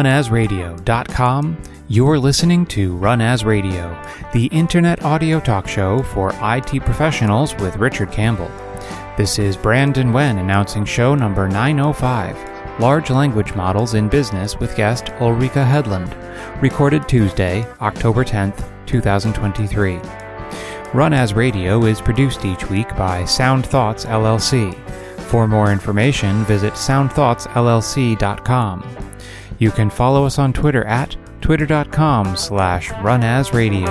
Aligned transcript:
Runasradio.com, 0.00 1.60
you're 1.88 2.18
listening 2.18 2.64
to 2.66 2.96
Run 2.96 3.20
As 3.20 3.44
Radio, 3.44 4.02
the 4.32 4.46
internet 4.46 5.04
audio 5.04 5.38
talk 5.38 5.68
show 5.68 6.02
for 6.02 6.32
IT 6.40 6.82
professionals 6.86 7.54
with 7.56 7.76
Richard 7.76 8.10
Campbell. 8.10 8.50
This 9.18 9.38
is 9.38 9.58
Brandon 9.58 10.10
Wen 10.10 10.38
announcing 10.38 10.86
show 10.86 11.14
number 11.14 11.46
905 11.48 12.80
Large 12.80 13.10
Language 13.10 13.54
Models 13.54 13.92
in 13.92 14.08
Business 14.08 14.58
with 14.58 14.74
guest 14.74 15.10
Ulrika 15.20 15.58
Hedlund, 15.58 16.16
recorded 16.62 17.06
Tuesday, 17.06 17.66
October 17.82 18.24
10th, 18.24 18.66
2023. 18.86 20.00
Run 20.94 21.12
As 21.12 21.34
Radio 21.34 21.84
is 21.84 22.00
produced 22.00 22.46
each 22.46 22.70
week 22.70 22.88
by 22.96 23.26
Sound 23.26 23.66
Thoughts 23.66 24.06
LLC. 24.06 24.74
For 25.24 25.46
more 25.46 25.70
information, 25.70 26.42
visit 26.46 26.72
soundthoughtsllc.com. 26.72 29.09
You 29.60 29.70
can 29.70 29.90
follow 29.90 30.24
us 30.24 30.38
on 30.38 30.54
Twitter 30.54 30.84
at 30.86 31.16
twitter.com 31.42 32.34
slash 32.34 32.88
runasradio. 32.88 33.86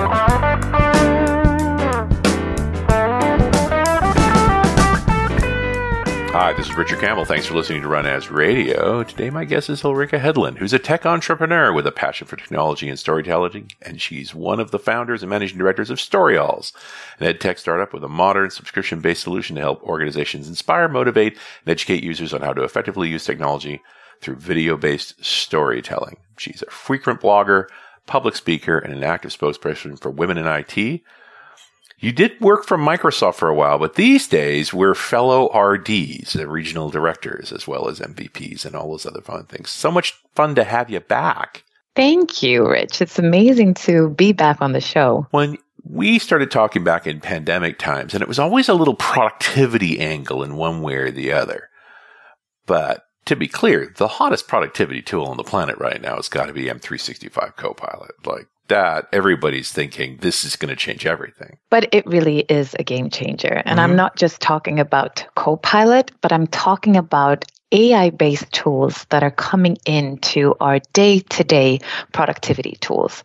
Hi, 6.32 6.52
this 6.54 6.68
is 6.68 6.76
Richard 6.76 6.98
Campbell. 6.98 7.24
Thanks 7.24 7.46
for 7.46 7.54
listening 7.54 7.82
to 7.82 7.88
Run 7.88 8.04
As 8.04 8.32
Radio. 8.32 9.04
Today, 9.04 9.30
my 9.30 9.44
guest 9.44 9.70
is 9.70 9.84
Ulrika 9.84 10.18
Hedlund, 10.18 10.58
who's 10.58 10.72
a 10.72 10.78
tech 10.80 11.06
entrepreneur 11.06 11.72
with 11.72 11.86
a 11.86 11.92
passion 11.92 12.26
for 12.26 12.34
technology 12.34 12.88
and 12.88 12.98
storytelling, 12.98 13.70
and 13.82 14.00
she's 14.00 14.34
one 14.34 14.58
of 14.58 14.72
the 14.72 14.78
founders 14.80 15.22
and 15.22 15.30
managing 15.30 15.58
directors 15.58 15.90
of 15.90 15.98
StoryAlls, 15.98 16.72
an 17.20 17.28
ed 17.28 17.40
tech 17.40 17.58
startup 17.58 17.92
with 17.92 18.02
a 18.02 18.08
modern 18.08 18.50
subscription 18.50 19.00
based 19.00 19.22
solution 19.22 19.54
to 19.54 19.62
help 19.62 19.84
organizations 19.84 20.48
inspire, 20.48 20.88
motivate, 20.88 21.34
and 21.34 21.70
educate 21.70 22.02
users 22.02 22.34
on 22.34 22.40
how 22.40 22.52
to 22.52 22.64
effectively 22.64 23.08
use 23.08 23.24
technology 23.24 23.80
through 24.20 24.36
video 24.36 24.76
based 24.76 25.22
storytelling. 25.24 26.16
She's 26.36 26.62
a 26.66 26.70
frequent 26.70 27.20
blogger, 27.20 27.66
public 28.06 28.36
speaker, 28.36 28.78
and 28.78 28.92
an 28.92 29.04
active 29.04 29.36
spokesperson 29.36 30.00
for 30.00 30.10
women 30.10 30.38
in 30.38 30.46
IT. 30.46 31.02
You 31.98 32.12
did 32.12 32.40
work 32.40 32.64
for 32.64 32.78
Microsoft 32.78 33.34
for 33.34 33.48
a 33.48 33.54
while, 33.54 33.78
but 33.78 33.94
these 33.94 34.26
days 34.26 34.72
we're 34.72 34.94
fellow 34.94 35.50
RDs, 35.52 36.34
uh, 36.34 36.48
regional 36.48 36.88
directors, 36.88 37.52
as 37.52 37.68
well 37.68 37.88
as 37.88 38.00
MVPs 38.00 38.64
and 38.64 38.74
all 38.74 38.90
those 38.90 39.04
other 39.04 39.20
fun 39.20 39.44
things. 39.44 39.68
So 39.68 39.90
much 39.90 40.18
fun 40.34 40.54
to 40.54 40.64
have 40.64 40.88
you 40.88 41.00
back. 41.00 41.62
Thank 41.94 42.42
you, 42.42 42.66
Rich. 42.66 43.02
It's 43.02 43.18
amazing 43.18 43.74
to 43.74 44.10
be 44.10 44.32
back 44.32 44.62
on 44.62 44.72
the 44.72 44.80
show. 44.80 45.26
When 45.32 45.58
we 45.84 46.18
started 46.18 46.50
talking 46.50 46.84
back 46.84 47.06
in 47.06 47.20
pandemic 47.20 47.78
times, 47.78 48.14
and 48.14 48.22
it 48.22 48.28
was 48.28 48.38
always 48.38 48.68
a 48.70 48.74
little 48.74 48.94
productivity 48.94 50.00
angle 50.00 50.42
in 50.42 50.56
one 50.56 50.80
way 50.80 50.94
or 50.94 51.10
the 51.10 51.32
other. 51.32 51.68
But 52.64 53.04
to 53.26 53.36
be 53.36 53.48
clear, 53.48 53.92
the 53.96 54.08
hottest 54.08 54.48
productivity 54.48 55.02
tool 55.02 55.26
on 55.26 55.36
the 55.36 55.44
planet 55.44 55.78
right 55.78 56.00
now 56.00 56.16
has 56.16 56.28
got 56.28 56.46
to 56.46 56.52
be 56.52 56.64
M365 56.64 57.56
Copilot. 57.56 58.26
Like, 58.26 58.48
that, 58.68 59.08
everybody's 59.12 59.72
thinking 59.72 60.18
this 60.18 60.44
is 60.44 60.56
going 60.56 60.70
to 60.70 60.76
change 60.76 61.04
everything. 61.04 61.58
But 61.70 61.92
it 61.92 62.06
really 62.06 62.40
is 62.48 62.74
a 62.78 62.84
game 62.84 63.10
changer. 63.10 63.62
And 63.66 63.78
mm-hmm. 63.78 63.80
I'm 63.80 63.96
not 63.96 64.16
just 64.16 64.40
talking 64.40 64.80
about 64.80 65.26
Copilot, 65.34 66.12
but 66.22 66.32
I'm 66.32 66.46
talking 66.46 66.96
about 66.96 67.44
AI 67.72 68.10
based 68.10 68.50
tools 68.52 69.06
that 69.10 69.22
are 69.22 69.30
coming 69.30 69.76
into 69.86 70.54
our 70.60 70.80
day 70.92 71.20
to 71.20 71.44
day 71.44 71.80
productivity 72.12 72.76
tools. 72.80 73.22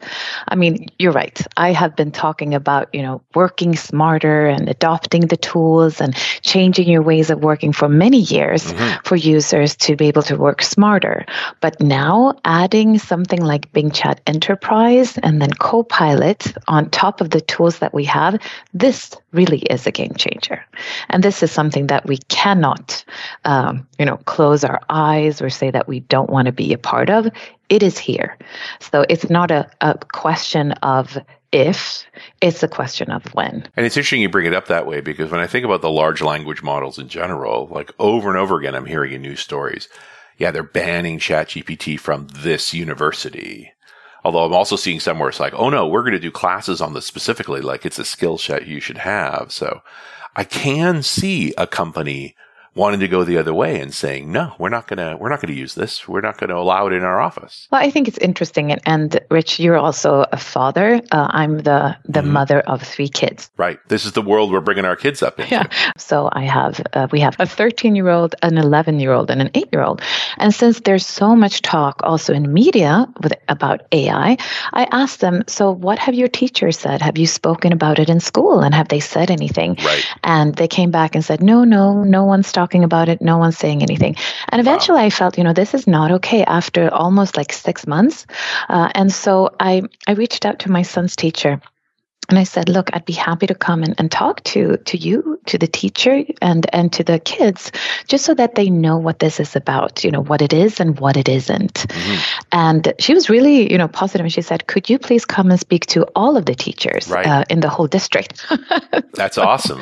I 0.47 0.56
mean, 0.56 0.88
you're 1.00 1.11
right. 1.11 1.39
I 1.57 1.72
have 1.72 1.95
been 1.95 2.11
talking 2.11 2.53
about, 2.53 2.89
you 2.94 3.01
know, 3.01 3.22
working 3.34 3.75
smarter 3.75 4.47
and 4.47 4.69
adopting 4.69 5.28
the 5.28 5.38
tools 5.38 6.01
and 6.01 6.16
changing 6.41 6.88
your 6.88 7.01
ways 7.01 7.29
of 7.29 7.39
working 7.39 7.73
for 7.73 7.89
many 7.89 8.19
years 8.19 8.73
mm-hmm. 8.73 9.01
for 9.03 9.16
users 9.16 9.75
to 9.78 9.95
be 9.95 10.07
able 10.07 10.23
to 10.23 10.35
work 10.35 10.61
smarter. 10.61 11.25
But 11.61 11.79
now 11.81 12.35
adding 12.45 13.00
something 13.00 13.41
like 13.41 13.72
Bing 13.73 13.91
Chat 13.91 14.22
Enterprise 14.28 15.17
and 15.17 15.41
then 15.41 15.51
Copilot 15.53 16.53
on 16.67 16.89
top 16.89 17.22
of 17.22 17.29
the 17.29 17.41
tools 17.41 17.79
that 17.79 17.94
we 17.94 18.05
have, 18.05 18.39
this 18.73 19.16
really 19.35 19.59
is 19.59 19.85
a 19.85 19.91
game 19.91 20.13
changer. 20.16 20.63
And 21.09 21.23
this 21.23 21.44
is 21.44 21.51
something 21.51 21.88
that 21.88 22.06
we 22.06 22.18
cannot, 22.29 23.03
um, 23.44 23.88
you 24.00 24.06
know, 24.06 24.18
close 24.18 24.63
our 24.63 24.81
eyes 24.90 25.41
or 25.41 25.50
say 25.50 25.72
that 25.72 25.88
we 25.88 26.00
don't 26.01 26.29
want 26.29 26.47
to 26.47 26.51
be 26.51 26.73
a 26.73 26.78
part 26.78 27.09
of. 27.09 27.28
It 27.69 27.84
is 27.84 27.97
here. 27.97 28.38
So 28.79 29.06
it's 29.09 29.29
not 29.29 29.51
a, 29.51 29.69
a 29.81 29.97
question 30.12 30.72
of 30.84 31.18
if, 31.51 32.06
it's 32.41 32.63
a 32.63 32.68
question 32.68 33.12
of 33.12 33.23
when. 33.34 33.68
And 33.78 33.85
it's 33.85 33.96
interesting 33.96 34.22
you 34.22 34.29
bring 34.29 34.46
it 34.46 34.53
up 34.53 34.68
that 34.68 34.85
way 34.85 35.01
because 35.01 35.31
when 35.31 35.40
I 35.40 35.47
think 35.47 35.66
about 35.66 35.81
the 35.81 35.90
large 35.90 36.22
language 36.22 36.62
models 36.62 37.00
in 37.00 37.07
general, 37.07 37.67
like 37.72 37.91
over 38.00 38.29
and 38.29 38.38
over 38.38 38.59
again, 38.59 38.75
I'm 38.75 38.85
hearing 38.85 39.13
in 39.13 39.22
news 39.22 39.40
stories, 39.40 39.88
yeah, 40.38 40.52
they're 40.52 40.63
banning 40.63 41.19
ChatGPT 41.19 42.00
from 42.00 42.28
this 42.28 42.73
university. 42.73 43.72
Although 44.25 44.43
I'm 44.43 44.53
also 44.53 44.75
seeing 44.75 44.99
somewhere 44.99 45.29
it's 45.29 45.39
like, 45.39 45.53
oh 45.53 45.69
no, 45.69 45.85
we're 45.87 46.01
going 46.01 46.13
to 46.13 46.19
do 46.19 46.31
classes 46.31 46.81
on 46.81 46.93
this 46.93 47.05
specifically, 47.05 47.61
like 47.61 47.85
it's 47.85 47.99
a 47.99 48.03
skill 48.03 48.39
set 48.39 48.65
you 48.65 48.79
should 48.79 48.97
have. 48.97 49.51
So 49.51 49.83
I 50.35 50.43
can 50.43 51.03
see 51.03 51.53
a 51.59 51.67
company 51.67 52.35
wanting 52.75 52.99
to 52.99 53.07
go 53.07 53.23
the 53.23 53.37
other 53.37 53.53
way 53.53 53.79
and 53.79 53.93
saying, 53.93 54.29
no, 54.31 54.53
we're 54.59 54.69
not 54.69 54.85
going 54.87 54.97
to, 54.97 55.15
we're 55.17 55.29
not 55.29 55.41
going 55.41 55.53
to 55.53 55.59
use 55.59 55.75
this. 55.75 56.07
We're 56.07 56.21
not 56.21 56.37
going 56.37 56.49
to 56.49 56.57
allow 56.57 56.87
it 56.87 56.93
in 56.93 57.03
our 57.03 57.21
office. 57.21 57.69
Well, 57.71 57.81
I 57.81 57.89
think 57.89 58.09
it's 58.09 58.17
interesting. 58.17 58.73
And, 58.73 58.81
and 58.85 59.19
Rich, 59.31 59.61
you're 59.61 59.77
also 59.77 60.25
a 60.31 60.37
father. 60.37 61.01
Uh, 61.11 61.27
I'm 61.29 61.59
the, 61.59 61.95
the 62.03 62.19
mm-hmm. 62.19 62.31
mother 62.31 62.59
of 62.59 62.81
three 62.81 63.07
kids. 63.07 63.49
Right. 63.55 63.79
This 63.87 64.05
is 64.05 64.11
the 64.11 64.21
world 64.21 64.51
we're 64.51 64.59
bringing 64.59 64.83
our 64.83 64.95
kids 64.95 65.23
up 65.23 65.39
into. 65.39 65.45
Yeah. 65.55 65.67
So 65.95 66.27
I 66.33 66.43
have, 66.43 66.81
uh, 66.91 67.07
we 67.13 67.21
have 67.21 67.37
a 67.39 67.45
13 67.45 67.95
year 67.95 68.09
old, 68.09 68.35
an 68.41 68.57
11 68.57 68.99
year 68.99 69.13
old, 69.13 69.31
and 69.31 69.41
an 69.41 69.51
eight 69.53 69.69
year 69.71 69.83
old. 69.83 70.01
And 70.37 70.53
since 70.53 70.81
there's 70.81 71.05
so 71.05 71.33
much 71.33 71.61
talk 71.61 72.01
also 72.03 72.33
in 72.33 72.51
media 72.51 73.07
with, 73.21 73.33
about 73.47 73.87
AI, 73.93 74.35
I 74.73 74.87
asked 74.91 75.21
them, 75.21 75.43
so 75.47 75.71
what 75.71 75.97
have 75.99 76.13
your 76.13 76.27
teachers 76.27 76.77
said? 76.77 77.01
Have 77.01 77.17
you 77.17 77.25
spoken 77.25 77.71
about 77.71 77.99
it 77.99 78.09
in 78.09 78.19
school? 78.19 78.59
And 78.59 78.75
have 78.75 78.89
they 78.89 78.99
said 78.99 79.31
anything? 79.31 79.77
Right. 79.85 80.05
And 80.23 80.55
they 80.55 80.67
came 80.67 80.91
back 80.91 81.15
and 81.15 81.23
said, 81.23 81.41
no, 81.41 81.63
no, 81.63 82.03
no 82.03 82.25
one's 82.25 82.51
talking 82.51 82.64
talking 82.65 82.83
about 82.83 83.09
it. 83.09 83.21
No 83.21 83.37
one's 83.37 83.57
saying 83.57 83.83
anything. 83.83 84.15
And 84.49 84.59
eventually 84.59 84.97
wow. 84.97 85.05
I 85.05 85.09
felt, 85.11 85.37
you 85.37 85.43
know, 85.43 85.53
this 85.53 85.75
is 85.75 85.85
not 85.85 86.11
okay 86.13 86.43
after 86.43 86.91
almost 86.91 87.37
like 87.37 87.53
six 87.53 87.85
months. 87.85 88.25
Uh, 88.67 88.89
and 88.95 89.13
so 89.13 89.51
I, 89.59 89.83
I 90.07 90.13
reached 90.13 90.45
out 90.47 90.59
to 90.59 90.71
my 90.71 90.81
son's 90.81 91.15
teacher 91.15 91.61
and 92.29 92.39
I 92.39 92.43
said, 92.43 92.69
look, 92.69 92.89
I'd 92.93 93.05
be 93.05 93.13
happy 93.13 93.47
to 93.47 93.55
come 93.55 93.83
and, 93.83 93.93
and 93.97 94.11
talk 94.11 94.43
to, 94.45 94.77
to 94.77 94.97
you, 94.97 95.39
to 95.45 95.57
the 95.57 95.67
teacher 95.67 96.23
and, 96.41 96.65
and 96.73 96.91
to 96.93 97.03
the 97.03 97.19
kids, 97.19 97.71
just 98.07 98.25
so 98.25 98.33
that 98.33 98.55
they 98.55 98.69
know 98.69 98.97
what 98.97 99.19
this 99.19 99.39
is 99.39 99.55
about, 99.55 100.03
you 100.03 100.11
know, 100.11 100.23
what 100.23 100.41
it 100.41 100.53
is 100.53 100.79
and 100.79 100.99
what 100.99 101.17
it 101.17 101.29
isn't. 101.29 101.73
Mm-hmm. 101.73 102.39
And 102.51 102.93
she 102.99 103.13
was 103.13 103.29
really, 103.29 103.71
you 103.71 103.77
know, 103.77 103.87
positive. 103.87 104.25
And 104.25 104.33
she 104.33 104.41
said, 104.41 104.67
could 104.67 104.89
you 104.89 104.97
please 104.97 105.25
come 105.25 105.51
and 105.51 105.59
speak 105.59 105.85
to 105.87 106.03
all 106.15 106.35
of 106.35 106.45
the 106.45 106.55
teachers 106.55 107.09
right. 107.09 107.27
uh, 107.27 107.43
in 107.49 107.59
the 107.59 107.69
whole 107.69 107.87
district? 107.87 108.45
That's 109.13 109.37
awesome. 109.37 109.81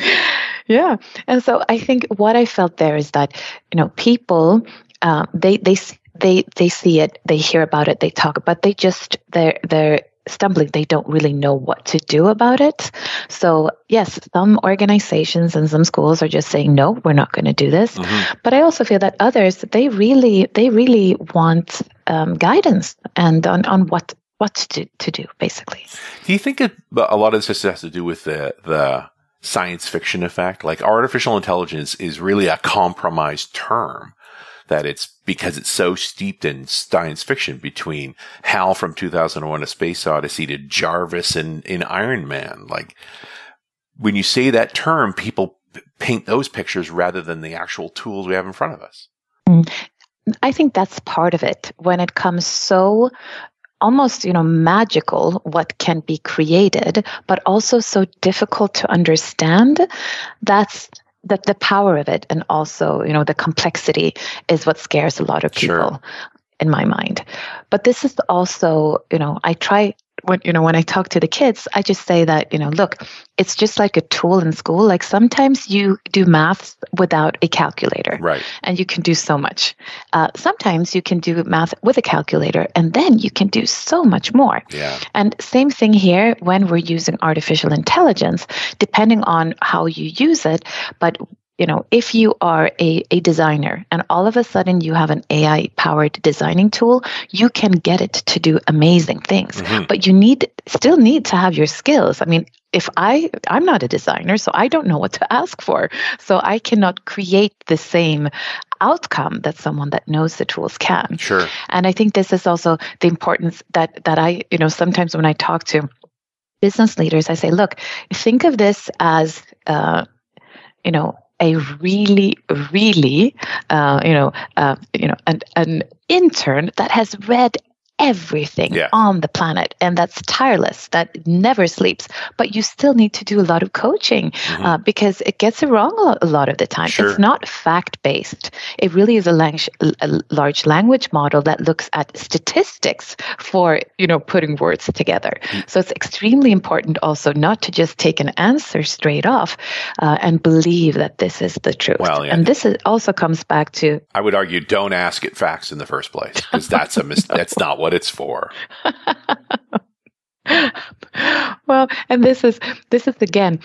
yeah. 0.68 0.98
And 1.28 1.42
so 1.42 1.64
I 1.70 1.80
think 1.80 2.08
what 2.08 2.36
I 2.36 2.46
felt 2.46 2.78
there 2.78 2.98
is 2.98 3.12
that, 3.12 3.42
you 3.72 3.78
know, 3.78 3.90
people, 3.96 4.66
uh, 5.02 5.26
they, 5.34 5.58
they, 5.58 5.78
they, 6.20 6.44
they 6.56 6.70
see 6.70 7.00
it, 7.00 7.20
they 7.26 7.38
hear 7.38 7.62
about 7.62 7.88
it, 7.88 8.02
they 8.02 8.10
talk, 8.10 8.44
but 8.46 8.64
they 8.64 8.74
just, 8.74 9.18
they're, 9.32 9.60
they're, 9.64 10.02
stumbling 10.28 10.70
they 10.72 10.86
don't 10.86 11.08
really 11.08 11.34
know 11.34 11.54
what 11.54 11.86
to 11.86 11.98
do 11.98 12.28
about 12.28 12.62
it. 12.62 12.92
So 13.30 13.72
yes 13.90 14.20
some 14.34 14.60
organizations 14.64 15.56
and 15.56 15.70
some 15.70 15.84
schools 15.84 16.22
are 16.22 16.28
just 16.28 16.50
saying 16.50 16.74
no 16.74 16.92
we're 16.92 17.14
not 17.14 17.32
going 17.32 17.46
to 17.46 17.54
do 17.54 17.70
this. 17.70 17.98
Mm-hmm. 17.98 18.40
but 18.44 18.54
i 18.54 18.62
also 18.62 18.84
feel 18.84 19.00
that 19.00 19.16
others 19.20 19.58
they 19.72 19.90
really 19.90 20.48
they 20.54 20.70
really 20.70 21.16
want 21.34 21.82
um, 22.08 22.36
guidance 22.36 22.96
and 23.16 23.46
on, 23.48 23.66
on 23.66 23.88
what 23.88 24.14
what 24.38 24.56
to, 24.56 24.86
to 25.00 25.12
do 25.12 25.26
basically. 25.40 25.86
Do 26.26 26.34
you 26.34 26.40
think 26.40 26.60
it, 26.60 26.74
a 26.96 27.16
lot 27.16 27.34
of 27.34 27.46
this 27.46 27.62
has 27.62 27.82
to 27.82 27.90
do 27.90 28.04
with 28.04 28.26
the 28.26 28.56
the 28.66 29.10
science 29.42 29.88
fiction 29.88 30.24
effect? 30.24 30.64
Like 30.64 30.82
artificial 30.82 31.38
intelligence 31.38 31.96
is 31.96 32.20
really 32.20 32.48
a 32.48 32.58
compromised 32.58 33.54
term 33.56 34.14
that 34.74 34.88
it's 34.88 35.06
because 35.24 35.56
it's 35.56 35.70
so 35.70 35.94
steeped 35.94 36.44
in 36.44 36.66
science 36.66 37.22
fiction 37.22 37.58
between 37.60 38.16
Hal 38.42 38.74
from 38.74 38.96
2001 38.96 39.62
A 39.62 39.68
Space 39.68 40.08
Odyssey 40.08 40.48
to 40.48 40.58
Jarvis 40.58 41.36
in, 41.36 41.62
in 41.62 41.84
Iron 41.84 42.28
Man. 42.28 42.66
Like 42.68 42.96
when 43.96 44.16
you 44.16 44.24
say 44.24 44.50
that 44.50 44.74
term, 44.74 45.14
people 45.14 45.60
paint 46.00 46.26
those 46.26 46.48
pictures 46.48 46.90
rather 46.90 47.22
than 47.22 47.42
the 47.42 47.54
actual 47.54 47.90
tools 47.90 48.28
we 48.28 48.34
have 48.34 48.48
in 48.48 48.54
front 48.54 48.74
of 48.74 48.82
us. 48.82 49.10
Mm. 49.48 49.72
I 50.42 50.52
think 50.52 50.74
that's 50.74 51.00
part 51.02 51.36
of 51.36 51.44
it 51.44 51.72
when 51.78 52.00
it 52.00 52.16
comes 52.16 52.48
so 52.48 53.12
almost 53.80 54.26
you 54.26 54.34
know 54.34 54.42
magical 54.42 55.42
what 55.44 55.78
can 55.78 56.00
be 56.00 56.18
created 56.20 57.06
but 57.28 57.44
also 57.46 57.80
so 57.80 58.06
difficult 58.22 58.74
to 58.74 58.90
understand 58.90 59.86
that's 60.42 60.90
the, 61.24 61.40
the 61.46 61.56
power 61.56 61.98
of 61.98 62.10
it 62.10 62.26
and 62.30 62.44
also 62.50 63.04
you 63.04 63.14
know 63.14 63.24
the 63.24 63.34
complexity 63.34 64.14
is 64.48 64.66
what 64.66 64.78
scares 64.78 65.20
a 65.20 65.24
lot 65.24 65.44
of 65.44 65.52
people 65.54 65.76
sure. 65.76 66.00
in 66.60 66.70
my 66.70 66.86
mind 66.86 67.24
but 67.70 67.84
this 67.84 68.04
is 68.04 68.16
also 68.30 69.04
you 69.12 69.20
know 69.20 69.40
i 69.44 69.54
try 69.54 69.94
when 70.24 70.40
you 70.44 70.54
know 70.54 70.62
when 70.62 70.76
I 70.76 70.82
talk 70.82 71.10
to 71.10 71.20
the 71.20 71.28
kids, 71.28 71.68
I 71.74 71.82
just 71.82 72.06
say 72.06 72.26
that 72.26 72.54
you 72.54 72.60
know, 72.60 72.70
look, 72.70 72.96
it's 73.38 73.56
just 73.56 73.80
like 73.80 73.98
a 73.98 74.02
tool 74.02 74.40
in 74.40 74.52
school. 74.52 74.86
Like 74.86 75.04
sometimes 75.04 75.70
you 75.70 75.98
do 76.12 76.26
math 76.26 76.76
without 76.98 77.38
a 77.42 77.48
calculator, 77.48 78.18
right? 78.22 78.44
And 78.64 78.80
you 78.80 78.86
can 78.86 79.02
do 79.02 79.16
so 79.16 79.38
much. 79.38 79.76
Uh, 80.14 80.30
sometimes 80.36 80.96
you 80.96 81.02
can 81.02 81.20
do 81.20 81.44
math 81.44 81.74
with 81.84 81.98
a 81.98 82.02
calculator, 82.02 82.68
and 82.76 82.94
then 82.94 83.20
you 83.20 83.32
can 83.32 83.48
do 83.48 83.66
so 83.66 84.04
much 84.04 84.34
more. 84.34 84.62
Yeah. 84.70 85.00
And 85.14 85.36
same 85.40 85.70
thing 85.70 85.94
here 85.94 86.36
when 86.40 86.68
we're 86.68 86.78
using 86.78 87.18
artificial 87.22 87.74
intelligence, 87.74 88.48
depending 88.80 89.24
on 89.24 89.56
how 89.62 89.86
you 89.86 90.06
use 90.06 90.46
it, 90.46 90.66
but 91.00 91.18
you 91.64 91.68
know, 91.68 91.86
if 91.92 92.14
you 92.14 92.36
are 92.42 92.72
a, 92.78 93.06
a 93.10 93.22
designer 93.22 93.86
and 93.90 94.04
all 94.10 94.28
of 94.28 94.36
a 94.36 94.44
sudden 94.44 94.82
you 94.82 94.94
have 94.94 95.12
an 95.12 95.24
AI 95.30 95.70
powered 95.78 96.12
designing 96.22 96.70
tool, 96.70 97.06
you 97.30 97.50
can 97.50 97.72
get 97.72 98.02
it 98.02 98.12
to 98.12 98.38
do 98.42 98.60
amazing 98.68 99.22
things. 99.22 99.62
Mm-hmm. 99.62 99.86
But 99.88 100.06
you 100.06 100.12
need 100.12 100.52
still 100.66 100.98
need 100.98 101.24
to 101.28 101.38
have 101.38 101.54
your 101.54 101.68
skills. 101.68 102.22
I 102.22 102.26
mean, 102.26 102.48
if 102.74 102.90
I 102.98 103.32
I'm 103.48 103.64
not 103.64 103.82
a 103.82 103.88
designer, 103.88 104.36
so 104.36 104.52
I 104.54 104.68
don't 104.68 104.88
know 104.88 104.98
what 104.98 105.14
to 105.14 105.32
ask 105.32 105.62
for. 105.62 105.90
So 106.20 106.38
I 106.44 106.60
cannot 106.60 107.06
create 107.06 107.54
the 107.68 107.78
same 107.78 108.28
outcome 108.82 109.40
that 109.44 109.58
someone 109.58 109.92
that 109.92 110.06
knows 110.06 110.36
the 110.36 110.44
tools 110.44 110.78
can. 110.78 111.16
Sure. 111.18 111.48
And 111.70 111.88
I 111.88 111.94
think 111.94 112.14
this 112.14 112.34
is 112.34 112.46
also 112.46 112.78
the 113.00 113.08
importance 113.08 113.64
that 113.72 114.04
that 114.04 114.20
I, 114.20 114.42
you 114.52 114.58
know, 114.58 114.68
sometimes 114.68 115.16
when 115.16 115.26
I 115.26 115.32
talk 115.32 115.64
to 115.72 115.88
business 116.62 117.00
leaders, 117.00 117.30
I 117.30 117.36
say, 117.36 117.52
look, 117.52 117.80
think 118.12 118.44
of 118.44 118.58
this 118.58 118.90
as 119.00 119.42
uh, 119.66 120.04
you 120.84 120.92
know 120.92 121.23
a 121.42 121.56
really, 121.56 122.38
really, 122.72 123.36
uh, 123.70 124.02
you 124.04 124.14
know, 124.14 124.32
uh, 124.58 124.76
you 124.94 125.08
know, 125.08 125.16
an, 125.28 125.40
an 125.56 125.84
intern 126.10 126.72
that 126.78 126.92
has 126.92 127.16
read 127.28 127.58
everything 128.00 128.74
yeah. 128.74 128.90
on 128.92 129.22
the 129.22 129.28
planet 129.28 129.76
and 129.80 129.96
that's 129.96 130.20
tireless 130.24 130.88
that 130.90 131.26
never 131.28 131.68
sleeps 131.68 132.08
but 132.38 132.56
you 132.56 132.64
still 132.64 132.96
need 132.96 133.14
to 133.14 133.24
do 133.24 133.40
a 133.40 133.46
lot 133.46 133.62
of 133.62 133.74
coaching 133.74 134.32
mm-hmm. 134.32 134.66
uh, 134.66 134.78
because 134.80 135.22
it 135.22 135.38
gets 135.38 135.62
it 135.62 135.70
wrong 135.70 136.18
a 136.22 136.26
lot 136.26 136.50
of 136.50 136.58
the 136.58 136.66
time 136.66 136.88
sure. 136.88 137.12
it's 137.12 137.20
not 137.20 137.48
fact 137.48 138.02
based 138.02 138.50
it 138.80 138.92
really 138.94 139.16
is 139.16 139.28
a, 139.28 139.32
lang- 139.32 139.60
a, 140.02 140.20
large 140.32 140.66
language 140.66 141.12
model 141.14 141.42
that 141.42 141.62
looks 141.62 141.88
at 141.94 142.16
statistics 142.18 143.16
for 143.38 143.80
you 144.00 144.08
know 144.08 144.20
putting 144.20 144.56
words 144.56 144.90
together 144.94 145.34
mm-hmm. 145.44 145.62
so 145.68 145.80
it's 145.80 145.92
extremely 145.92 146.52
important 146.52 146.98
also 147.04 147.32
not 147.34 147.62
to 147.62 147.72
just 147.72 148.00
take 148.00 148.20
an 148.20 148.30
answer 148.30 148.82
straight 148.82 149.28
off 149.28 149.56
uh, 150.00 150.18
and 150.20 150.42
believe 150.42 150.96
that 150.96 151.20
this 151.20 151.44
is 151.44 151.56
the 151.62 151.74
truth 151.74 152.00
well, 152.00 152.26
yeah. 152.26 152.34
and 152.34 152.48
this 152.48 152.66
is, 152.66 152.76
also 152.86 153.14
comes 153.14 153.44
back 153.44 153.72
to 153.72 154.02
i 154.16 154.20
would 154.20 154.34
argue 154.34 154.60
don't 154.60 154.94
ask 154.94 155.24
it 155.24 155.38
facts 155.38 155.72
in 155.72 155.78
the 155.78 155.86
first 155.86 156.12
place 156.12 156.34
because 156.36 156.68
that's 156.68 156.98
a 156.98 157.04
mis- 157.04 157.26
that's 157.26 157.58
not 157.60 157.78
what 157.78 157.83
it's 157.92 158.10
for. 158.10 158.52
well, 161.66 161.88
and 162.10 162.24
this 162.24 162.44
is 162.44 162.60
this 162.92 163.08
is 163.08 163.16
again 163.20 163.60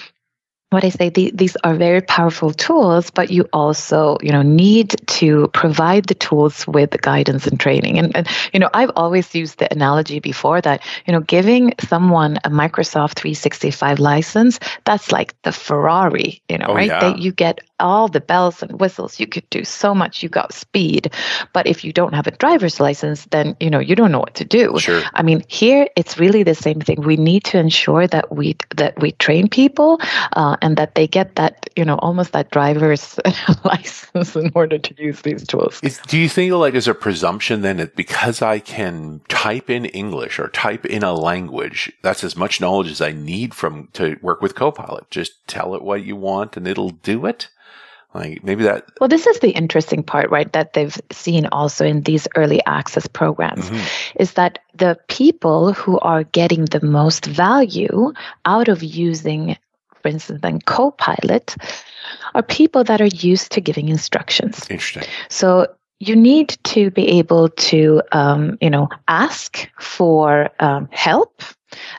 what 0.71 0.85
I 0.85 0.91
say, 0.91 1.09
the, 1.09 1.31
these 1.35 1.57
are 1.65 1.75
very 1.75 2.03
powerful 2.03 2.53
tools, 2.53 3.11
but 3.11 3.31
you 3.31 3.49
also, 3.55 4.19
you 4.21 4.31
know, 4.31 4.43
need 4.43 4.97
to 5.07 5.49
provide 5.55 6.05
the 6.07 6.15
tools 6.15 6.67
with 6.67 6.91
the 6.91 6.99
guidance 6.99 7.47
and 7.47 7.59
training. 7.59 7.99
And, 7.99 8.15
and, 8.15 8.29
you 8.53 8.61
know, 8.61 8.69
I've 8.75 8.91
always 8.95 9.35
used 9.35 9.59
the 9.59 9.73
analogy 9.73 10.21
before 10.21 10.61
that, 10.61 10.83
you 11.07 11.13
know, 11.13 11.21
giving 11.21 11.73
someone 11.81 12.37
a 12.45 12.51
Microsoft 12.51 13.15
365 13.15 13.99
license, 13.99 14.61
that's 14.85 15.11
like 15.11 15.35
the 15.43 15.53
Ferrari, 15.53 16.43
you 16.51 16.59
know, 16.59 16.67
oh, 16.69 16.75
right? 16.75 16.89
Yeah. 16.89 17.01
That 17.01 17.19
you 17.19 17.33
get 17.33 17.61
all 17.81 18.09
the 18.09 18.21
bells 18.21 18.63
and 18.63 18.81
whistles. 18.81 19.21
You 19.21 19.27
could 19.27 19.49
do 19.51 19.65
so 19.65 19.95
much. 19.95 20.23
You 20.23 20.29
got 20.29 20.53
speed. 20.53 21.13
But 21.53 21.67
if 21.67 21.85
you 21.85 21.93
don't 21.93 22.15
have 22.15 22.27
a 22.27 22.31
driver's 22.33 22.81
license, 22.81 23.27
then, 23.27 23.57
you 23.61 23.71
know, 23.71 23.79
you 23.79 23.95
don't 23.95 24.13
know 24.13 24.21
what 24.21 24.35
to 24.37 24.45
do. 24.45 24.79
Sure. 24.79 25.03
I 25.15 25.23
mean, 25.23 25.43
here 25.49 25.89
it's 25.97 26.19
really 26.19 26.43
the 26.43 26.55
same 26.55 26.81
thing. 26.81 27.03
We 27.03 27.17
need 27.17 27.45
to 27.45 27.59
ensure 27.59 28.07
that 28.07 28.35
we, 28.35 28.57
that 28.77 29.01
we 29.01 29.13
train 29.13 29.49
people, 29.49 30.01
uh, 30.33 30.57
and 30.63 30.77
that 30.77 30.95
they 30.95 31.07
get 31.07 31.37
that, 31.37 31.69
you 31.77 31.85
know, 31.85 31.97
almost 31.97 32.33
that 32.33 32.51
driver's 32.51 33.19
license 33.65 34.37
in 34.37 34.51
order 34.55 34.79
to 34.79 35.03
use 35.03 35.23
these 35.23 35.47
tools. 35.47 35.81
Is, 35.83 36.01
do 36.07 36.19
you 36.19 36.29
think 36.29 36.53
like 36.53 36.73
there's 36.73 36.89
a 36.89 36.95
presumption 36.95 37.63
then 37.63 37.79
that 37.79 37.97
because 37.97 38.43
I 38.43 38.59
can 38.59 39.21
type 39.29 39.71
in 39.71 39.85
English 39.87 40.39
or 40.39 40.49
type 40.49 40.85
in 40.87 41.03
a 41.03 41.13
language, 41.13 41.93
that's 42.03 42.25
as 42.25 42.37
much 42.37 42.61
knowledge 42.61 42.91
as 42.91 43.01
I 43.01 43.13
need 43.13 43.55
from 43.55 43.89
to 43.95 44.17
work 44.23 44.43
with 44.43 44.55
Copilot? 44.55 45.11
Just 45.11 45.47
tell 45.47 45.75
it 45.75 45.83
what 45.83 46.05
you 46.05 46.17
want 46.17 46.57
and 46.57 46.67
it'll 46.67 46.91
do 46.91 47.27
it? 47.27 47.49
Like 48.15 48.43
maybe 48.43 48.65
that. 48.65 48.87
Well, 49.01 49.09
this 49.09 49.27
is 49.27 49.41
the 49.41 49.51
interesting 49.51 50.03
part, 50.03 50.31
right? 50.31 50.51
That 50.53 50.73
they've 50.73 50.99
seen 51.13 51.47
also 51.47 51.85
in 51.85 52.03
these 52.03 52.27
early 52.37 52.65
access 52.65 53.07
programs 53.07 53.69
mm-hmm. 53.69 54.21
is 54.21 54.33
that 54.35 54.61
the 54.75 54.99
people 55.09 55.73
who 55.73 55.99
are 56.01 56.25
getting 56.25 56.65
the 56.65 56.85
most 56.85 57.27
value 57.27 58.13
out 58.45 58.69
of 58.69 58.83
using 58.83 59.57
for 60.03 60.09
instance, 60.09 60.41
then 60.43 60.61
Copilot, 60.61 61.57
are 62.35 62.43
people 62.43 62.85
that 62.85 63.01
are 63.01 63.07
used 63.07 63.53
to 63.53 63.61
giving 63.61 63.89
instructions. 63.89 64.67
Interesting. 64.71 65.05
So 65.29 65.67
you 66.01 66.15
need 66.15 66.57
to 66.65 66.91
be 66.91 67.19
able 67.19 67.49
to, 67.49 68.03
um, 68.13 68.59
you 68.61 68.71
know, 68.71 68.89
ask 69.09 69.69
for 69.79 70.51
um, 70.61 70.89
help. 70.93 71.43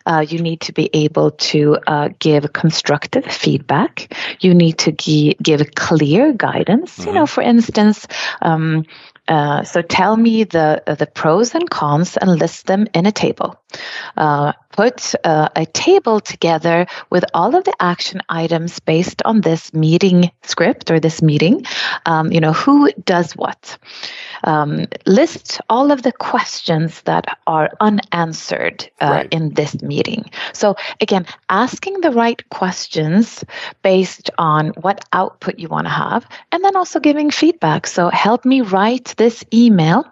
Uh, 0.05 0.25
you 0.27 0.39
need 0.39 0.61
to 0.61 0.73
be 0.73 0.89
able 0.93 1.31
to 1.31 1.77
uh, 1.87 2.09
give 2.19 2.51
constructive 2.53 3.25
feedback. 3.25 4.13
You 4.39 4.53
need 4.53 4.77
to 4.79 4.91
gi- 4.91 5.37
give 5.41 5.75
clear 5.75 6.33
guidance. 6.33 6.97
Mm-hmm. 6.97 7.07
You 7.07 7.13
know, 7.15 7.25
for 7.25 7.41
instance, 7.41 8.07
um, 8.41 8.85
uh, 9.27 9.63
so 9.63 9.81
tell 9.81 10.17
me 10.17 10.43
the 10.43 10.81
the 10.85 11.05
pros 11.05 11.53
and 11.53 11.69
cons 11.69 12.17
and 12.17 12.39
list 12.39 12.65
them 12.65 12.87
in 12.93 13.05
a 13.05 13.11
table. 13.11 13.61
Uh, 14.17 14.53
put 14.79 15.13
uh, 15.25 15.49
a 15.57 15.65
table 15.65 16.21
together 16.21 16.87
with 17.09 17.25
all 17.33 17.53
of 17.53 17.65
the 17.65 17.75
action 17.81 18.21
items 18.29 18.79
based 18.79 19.21
on 19.25 19.41
this 19.41 19.73
meeting 19.73 20.31
script 20.43 20.89
or 20.89 21.01
this 21.01 21.21
meeting. 21.21 21.65
Um, 22.05 22.31
you 22.31 22.39
know 22.39 22.53
who 22.53 22.89
does 23.03 23.33
what. 23.33 23.77
Um, 24.45 24.87
list 25.05 25.59
all 25.69 25.91
of 25.91 26.01
the 26.03 26.13
questions 26.13 27.01
that 27.01 27.25
are 27.45 27.69
unanswered 27.81 28.89
uh, 29.01 29.05
right. 29.05 29.33
in 29.33 29.49
this 29.49 29.81
meeting. 29.81 30.31
So 30.53 30.77
again, 31.01 31.25
asking 31.49 31.99
the 31.99 32.11
right 32.11 32.41
questions 32.49 33.43
based 33.83 34.31
on 34.37 34.69
what 34.79 35.03
output 35.11 35.59
you 35.59 35.67
want 35.67 35.87
to 35.87 35.93
have, 36.05 36.25
and 36.53 36.63
then 36.63 36.77
also 36.77 37.01
giving 37.01 37.31
feedback. 37.31 37.85
So 37.85 38.07
help 38.07 38.45
me 38.45 38.61
write 38.61 39.13
this 39.17 39.43
email 39.53 40.05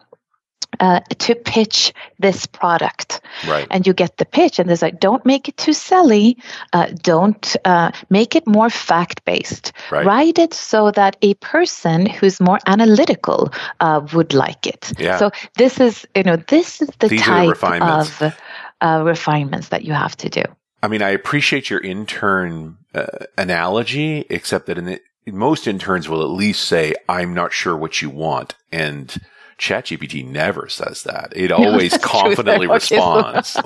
uh, 0.80 1.00
to 1.20 1.36
pitch 1.36 1.94
this 2.20 2.46
product. 2.46 3.22
Right. 3.48 3.68
And 3.72 3.86
you 3.88 3.94
get 3.94 4.18
the 4.18 4.26
pitch, 4.26 4.60
and 4.60 4.70
there's 4.70 4.82
like, 4.82 5.00
don't 5.00 5.26
make 5.26 5.48
it 5.48 5.58
too 5.58 5.74
silly. 5.74 6.38
Uh, 6.74 6.88
don't 7.02 7.56
uh, 7.66 7.92
make 8.10 8.36
it 8.36 8.48
more 8.48 8.70
fact 8.70 9.24
based. 9.26 9.72
Right. 9.92 10.06
Write 10.06 10.40
it 10.40 10.54
so 10.54 10.92
that 10.92 11.18
a 11.22 11.34
person 11.36 12.06
who's 12.06 12.40
more 12.40 12.60
analytical 12.68 13.52
uh, 13.80 14.02
would 14.14 14.34
like 14.34 14.68
it. 14.68 14.94
Yeah. 14.98 15.18
So 15.18 15.32
this 15.56 15.80
is, 15.80 16.06
you 16.16 16.24
know, 16.24 16.36
this 16.36 16.82
is 16.82 16.90
the 17.00 17.08
These 17.08 17.22
type 17.22 17.46
the 17.46 17.50
refinements. 17.50 18.22
of 18.22 18.36
uh, 18.82 19.02
refinements 19.06 19.70
that 19.70 19.84
you 19.84 19.94
have 19.94 20.16
to 20.18 20.30
do. 20.30 20.44
I 20.84 20.88
mean, 20.88 21.02
I 21.02 21.10
appreciate 21.10 21.70
your 21.70 21.80
intern 21.80 22.78
uh, 22.94 23.26
analogy, 23.38 24.26
except 24.30 24.68
that 24.68 24.78
in, 24.78 24.86
the, 24.86 25.02
most 25.26 25.68
interns 25.68 26.08
will 26.08 26.22
at 26.22 26.30
least 26.30 26.66
say, 26.66 26.94
"I'm 27.10 27.34
not 27.34 27.52
sure 27.52 27.76
what 27.76 28.02
you 28.02 28.10
want," 28.10 28.56
and 28.72 29.20
ChatGPT 29.58 30.26
never 30.26 30.70
says 30.70 31.04
that. 31.04 31.34
It 31.36 31.52
always 31.54 31.94
no, 31.94 32.00
confidently 32.00 32.68
responds. 32.68 33.58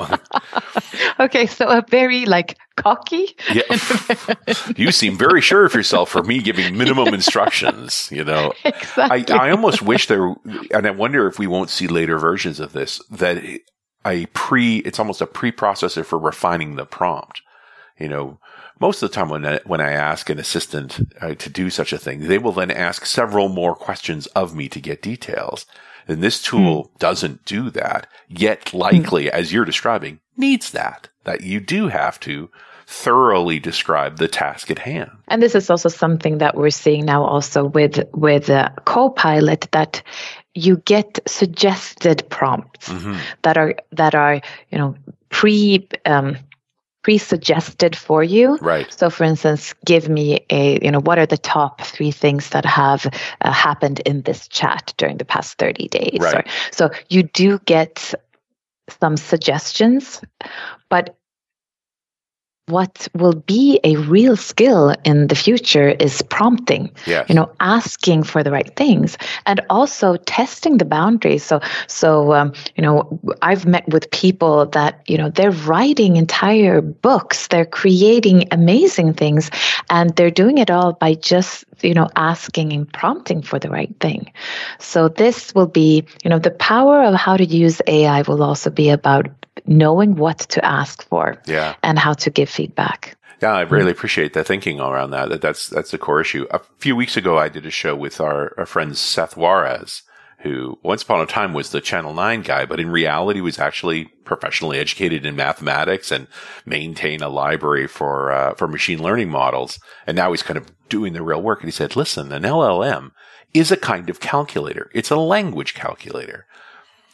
okay, 1.19 1.45
so 1.45 1.67
a 1.67 1.83
very 1.89 2.25
like 2.25 2.57
cocky. 2.75 3.35
yeah, 3.53 3.63
you 4.77 4.91
seem 4.91 5.17
very 5.17 5.41
sure 5.41 5.65
of 5.65 5.73
yourself 5.73 6.09
for 6.09 6.23
me 6.23 6.39
giving 6.39 6.77
minimum 6.77 7.13
instructions. 7.13 8.09
You 8.11 8.23
know, 8.23 8.53
exactly. 8.63 9.35
I, 9.35 9.47
I 9.47 9.51
almost 9.51 9.81
wish 9.81 10.07
there, 10.07 10.33
and 10.73 10.87
I 10.87 10.91
wonder 10.91 11.27
if 11.27 11.37
we 11.37 11.47
won't 11.47 11.69
see 11.69 11.87
later 11.87 12.17
versions 12.17 12.59
of 12.59 12.73
this 12.73 13.01
that 13.09 13.43
a 14.05 14.25
pre, 14.27 14.77
it's 14.77 14.99
almost 14.99 15.21
a 15.21 15.27
pre-processor 15.27 16.05
for 16.05 16.17
refining 16.17 16.75
the 16.75 16.85
prompt. 16.85 17.41
You 17.99 18.09
know, 18.09 18.39
most 18.81 19.03
of 19.03 19.09
the 19.09 19.15
time 19.15 19.29
when 19.29 19.45
I, 19.45 19.59
when 19.65 19.79
I 19.79 19.91
ask 19.91 20.29
an 20.29 20.39
assistant 20.39 20.99
uh, 21.21 21.35
to 21.35 21.49
do 21.49 21.69
such 21.69 21.93
a 21.93 21.99
thing, 21.99 22.27
they 22.27 22.39
will 22.39 22.51
then 22.51 22.71
ask 22.71 23.05
several 23.05 23.47
more 23.47 23.75
questions 23.75 24.25
of 24.27 24.55
me 24.55 24.67
to 24.69 24.81
get 24.81 25.03
details. 25.03 25.67
And 26.07 26.23
this 26.23 26.41
tool 26.41 26.85
mm. 26.85 26.99
doesn't 26.99 27.45
do 27.45 27.69
that, 27.69 28.07
yet 28.27 28.73
likely, 28.73 29.25
mm. 29.25 29.29
as 29.29 29.53
you're 29.53 29.65
describing, 29.65 30.19
needs 30.35 30.71
that, 30.71 31.09
that 31.25 31.41
you 31.41 31.59
do 31.59 31.89
have 31.89 32.19
to 32.21 32.49
thoroughly 32.87 33.59
describe 33.59 34.17
the 34.17 34.27
task 34.27 34.71
at 34.71 34.79
hand. 34.79 35.11
And 35.27 35.41
this 35.41 35.55
is 35.55 35.69
also 35.69 35.87
something 35.87 36.39
that 36.39 36.57
we're 36.57 36.71
seeing 36.71 37.05
now 37.05 37.23
also 37.23 37.65
with, 37.65 38.03
with 38.13 38.49
uh, 38.49 38.69
Copilot 38.85 39.69
that 39.71 40.01
you 40.55 40.77
get 40.77 41.19
suggested 41.27 42.27
prompts 42.29 42.89
mm-hmm. 42.89 43.17
that 43.43 43.57
are, 43.57 43.75
that 43.91 44.15
are, 44.15 44.41
you 44.71 44.77
know, 44.77 44.95
pre, 45.29 45.87
um, 46.05 46.35
pre-suggested 47.03 47.95
for 47.95 48.23
you. 48.23 48.57
Right. 48.61 48.91
So, 48.91 49.09
for 49.09 49.23
instance, 49.23 49.73
give 49.85 50.09
me 50.09 50.45
a 50.49 50.83
you 50.83 50.91
know 50.91 51.01
what 51.01 51.19
are 51.19 51.25
the 51.25 51.37
top 51.37 51.81
three 51.81 52.11
things 52.11 52.49
that 52.49 52.65
have 52.65 53.07
uh, 53.41 53.51
happened 53.51 53.99
in 54.01 54.21
this 54.21 54.47
chat 54.47 54.93
during 54.97 55.17
the 55.17 55.25
past 55.25 55.57
thirty 55.57 55.87
days. 55.87 56.19
Right. 56.19 56.35
Or, 56.35 56.43
so 56.71 56.89
you 57.09 57.23
do 57.23 57.59
get 57.59 58.13
some 58.99 59.17
suggestions, 59.17 60.21
but 60.89 61.17
what 62.71 63.07
will 63.13 63.33
be 63.33 63.79
a 63.83 63.95
real 63.97 64.35
skill 64.35 64.95
in 65.03 65.27
the 65.27 65.35
future 65.35 65.89
is 65.89 66.21
prompting 66.23 66.89
yes. 67.05 67.27
you 67.29 67.35
know 67.35 67.51
asking 67.59 68.23
for 68.23 68.43
the 68.43 68.51
right 68.51 68.75
things 68.75 69.17
and 69.45 69.61
also 69.69 70.15
testing 70.17 70.77
the 70.77 70.85
boundaries 70.85 71.43
so 71.43 71.59
so 71.87 72.33
um, 72.33 72.53
you 72.75 72.81
know 72.81 73.19
i've 73.41 73.65
met 73.65 73.87
with 73.89 74.09
people 74.11 74.65
that 74.67 75.01
you 75.07 75.17
know 75.17 75.29
they're 75.29 75.51
writing 75.51 76.15
entire 76.15 76.81
books 76.81 77.47
they're 77.47 77.65
creating 77.65 78.47
amazing 78.51 79.13
things 79.13 79.51
and 79.89 80.15
they're 80.15 80.31
doing 80.31 80.57
it 80.57 80.71
all 80.71 80.93
by 80.93 81.13
just 81.13 81.65
you 81.83 81.93
know 81.93 82.07
asking 82.15 82.73
and 82.73 82.91
prompting 82.93 83.41
for 83.41 83.59
the 83.59 83.69
right 83.69 83.93
thing 83.99 84.31
so 84.79 85.07
this 85.07 85.53
will 85.55 85.67
be 85.67 86.05
you 86.23 86.29
know 86.29 86.39
the 86.39 86.51
power 86.51 87.03
of 87.03 87.13
how 87.13 87.37
to 87.37 87.45
use 87.45 87.81
ai 87.87 88.21
will 88.23 88.43
also 88.43 88.69
be 88.69 88.89
about 88.89 89.27
knowing 89.65 90.15
what 90.15 90.39
to 90.39 90.63
ask 90.63 91.07
for 91.07 91.41
yeah. 91.45 91.75
and 91.83 91.99
how 91.99 92.13
to 92.13 92.29
give 92.29 92.49
feedback. 92.49 93.17
Yeah, 93.41 93.53
I 93.53 93.61
really 93.61 93.91
mm. 93.91 93.95
appreciate 93.95 94.33
the 94.33 94.43
thinking 94.43 94.79
around 94.79 95.11
that. 95.11 95.29
that. 95.29 95.41
That's 95.41 95.67
that's 95.67 95.91
the 95.91 95.97
core 95.97 96.21
issue. 96.21 96.45
A 96.51 96.59
few 96.77 96.95
weeks 96.95 97.17
ago, 97.17 97.39
I 97.39 97.49
did 97.49 97.65
a 97.65 97.71
show 97.71 97.95
with 97.95 98.21
our, 98.21 98.53
our 98.57 98.67
friend 98.67 98.95
Seth 98.95 99.35
Juarez, 99.35 100.03
who 100.43 100.77
once 100.83 101.03
upon 101.03 101.21
a 101.21 101.25
time 101.25 101.53
was 101.53 101.71
the 101.71 101.81
Channel 101.81 102.13
9 102.13 102.41
guy, 102.41 102.65
but 102.65 102.79
in 102.79 102.89
reality 102.89 103.41
was 103.41 103.59
actually 103.59 104.05
professionally 104.25 104.79
educated 104.79 105.25
in 105.25 105.35
mathematics 105.35 106.11
and 106.11 106.27
maintain 106.65 107.21
a 107.21 107.29
library 107.29 107.87
for, 107.87 108.31
uh, 108.31 108.53
for 108.55 108.67
machine 108.67 109.01
learning 109.01 109.29
models. 109.29 109.79
And 110.07 110.15
now 110.15 110.31
he's 110.31 110.43
kind 110.43 110.57
of 110.57 110.71
doing 110.89 111.13
the 111.13 111.23
real 111.23 111.41
work. 111.41 111.61
And 111.61 111.67
he 111.67 111.71
said, 111.71 111.95
listen, 111.95 112.31
an 112.31 112.43
LLM 112.43 113.11
is 113.53 113.71
a 113.71 113.77
kind 113.77 114.09
of 114.09 114.19
calculator. 114.19 114.89
It's 114.93 115.11
a 115.11 115.17
language 115.17 115.73
calculator. 115.73 116.45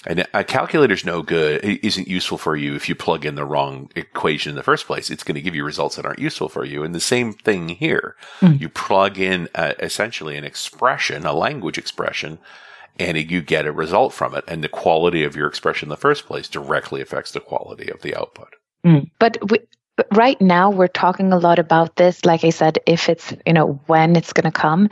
And 0.06 0.26
a 0.34 0.44
calculator 0.44 0.94
is 0.94 1.04
no 1.04 1.22
good. 1.22 1.64
It 1.66 1.86
isn't 1.86 2.08
useful 2.08 2.38
for 2.38 2.56
you 2.56 2.76
if 2.76 2.88
you 2.88 2.96
plug 2.96 3.26
in 3.26 3.36
the 3.36 3.46
wrong 3.46 3.90
equation 3.96 4.52
in 4.52 4.56
the 4.56 4.64
first 4.64 4.86
place. 4.86 5.10
It's 5.10 5.24
going 5.24 5.36
to 5.36 5.42
give 5.42 5.56
you 5.56 5.66
results 5.66 5.96
that 5.96 6.06
aren't 6.06 6.20
useful 6.20 6.50
for 6.50 6.64
you. 6.64 6.84
And 6.84 6.94
the 6.96 7.00
same 7.02 7.34
thing 7.34 7.70
here. 7.70 8.16
Mm. 8.40 8.62
You 8.62 8.70
plug 8.70 9.18
in 9.18 9.50
uh, 9.56 9.74
essentially 9.80 10.38
an 10.38 10.44
expression, 10.44 11.26
a 11.26 11.34
language 11.34 11.78
expression, 11.78 12.38
and 13.00 13.18
you 13.30 13.42
get 13.42 13.66
a 13.66 13.72
result 13.72 14.14
from 14.14 14.36
it. 14.36 14.44
And 14.48 14.64
the 14.64 14.70
quality 14.70 15.24
of 15.24 15.36
your 15.36 15.48
expression 15.48 15.88
in 15.88 15.90
the 15.90 15.98
first 15.98 16.26
place 16.26 16.48
directly 16.48 17.02
affects 17.02 17.32
the 17.32 17.40
quality 17.40 17.90
of 17.90 18.02
the 18.02 18.16
output. 18.16 18.56
Mm. 18.86 19.10
But 19.20 19.38
we, 19.50 19.60
but 19.96 20.08
right 20.16 20.40
now 20.40 20.70
we're 20.70 20.88
talking 20.88 21.34
a 21.34 21.40
lot 21.40 21.58
about 21.58 21.96
this 21.96 22.24
like 22.24 22.44
i 22.44 22.52
said 22.52 22.78
if 22.86 23.10
it's 23.10 23.34
you 23.48 23.54
know 23.54 23.82
when 23.88 24.16
it's 24.16 24.32
going 24.32 24.44
to 24.44 24.52
come 24.52 24.88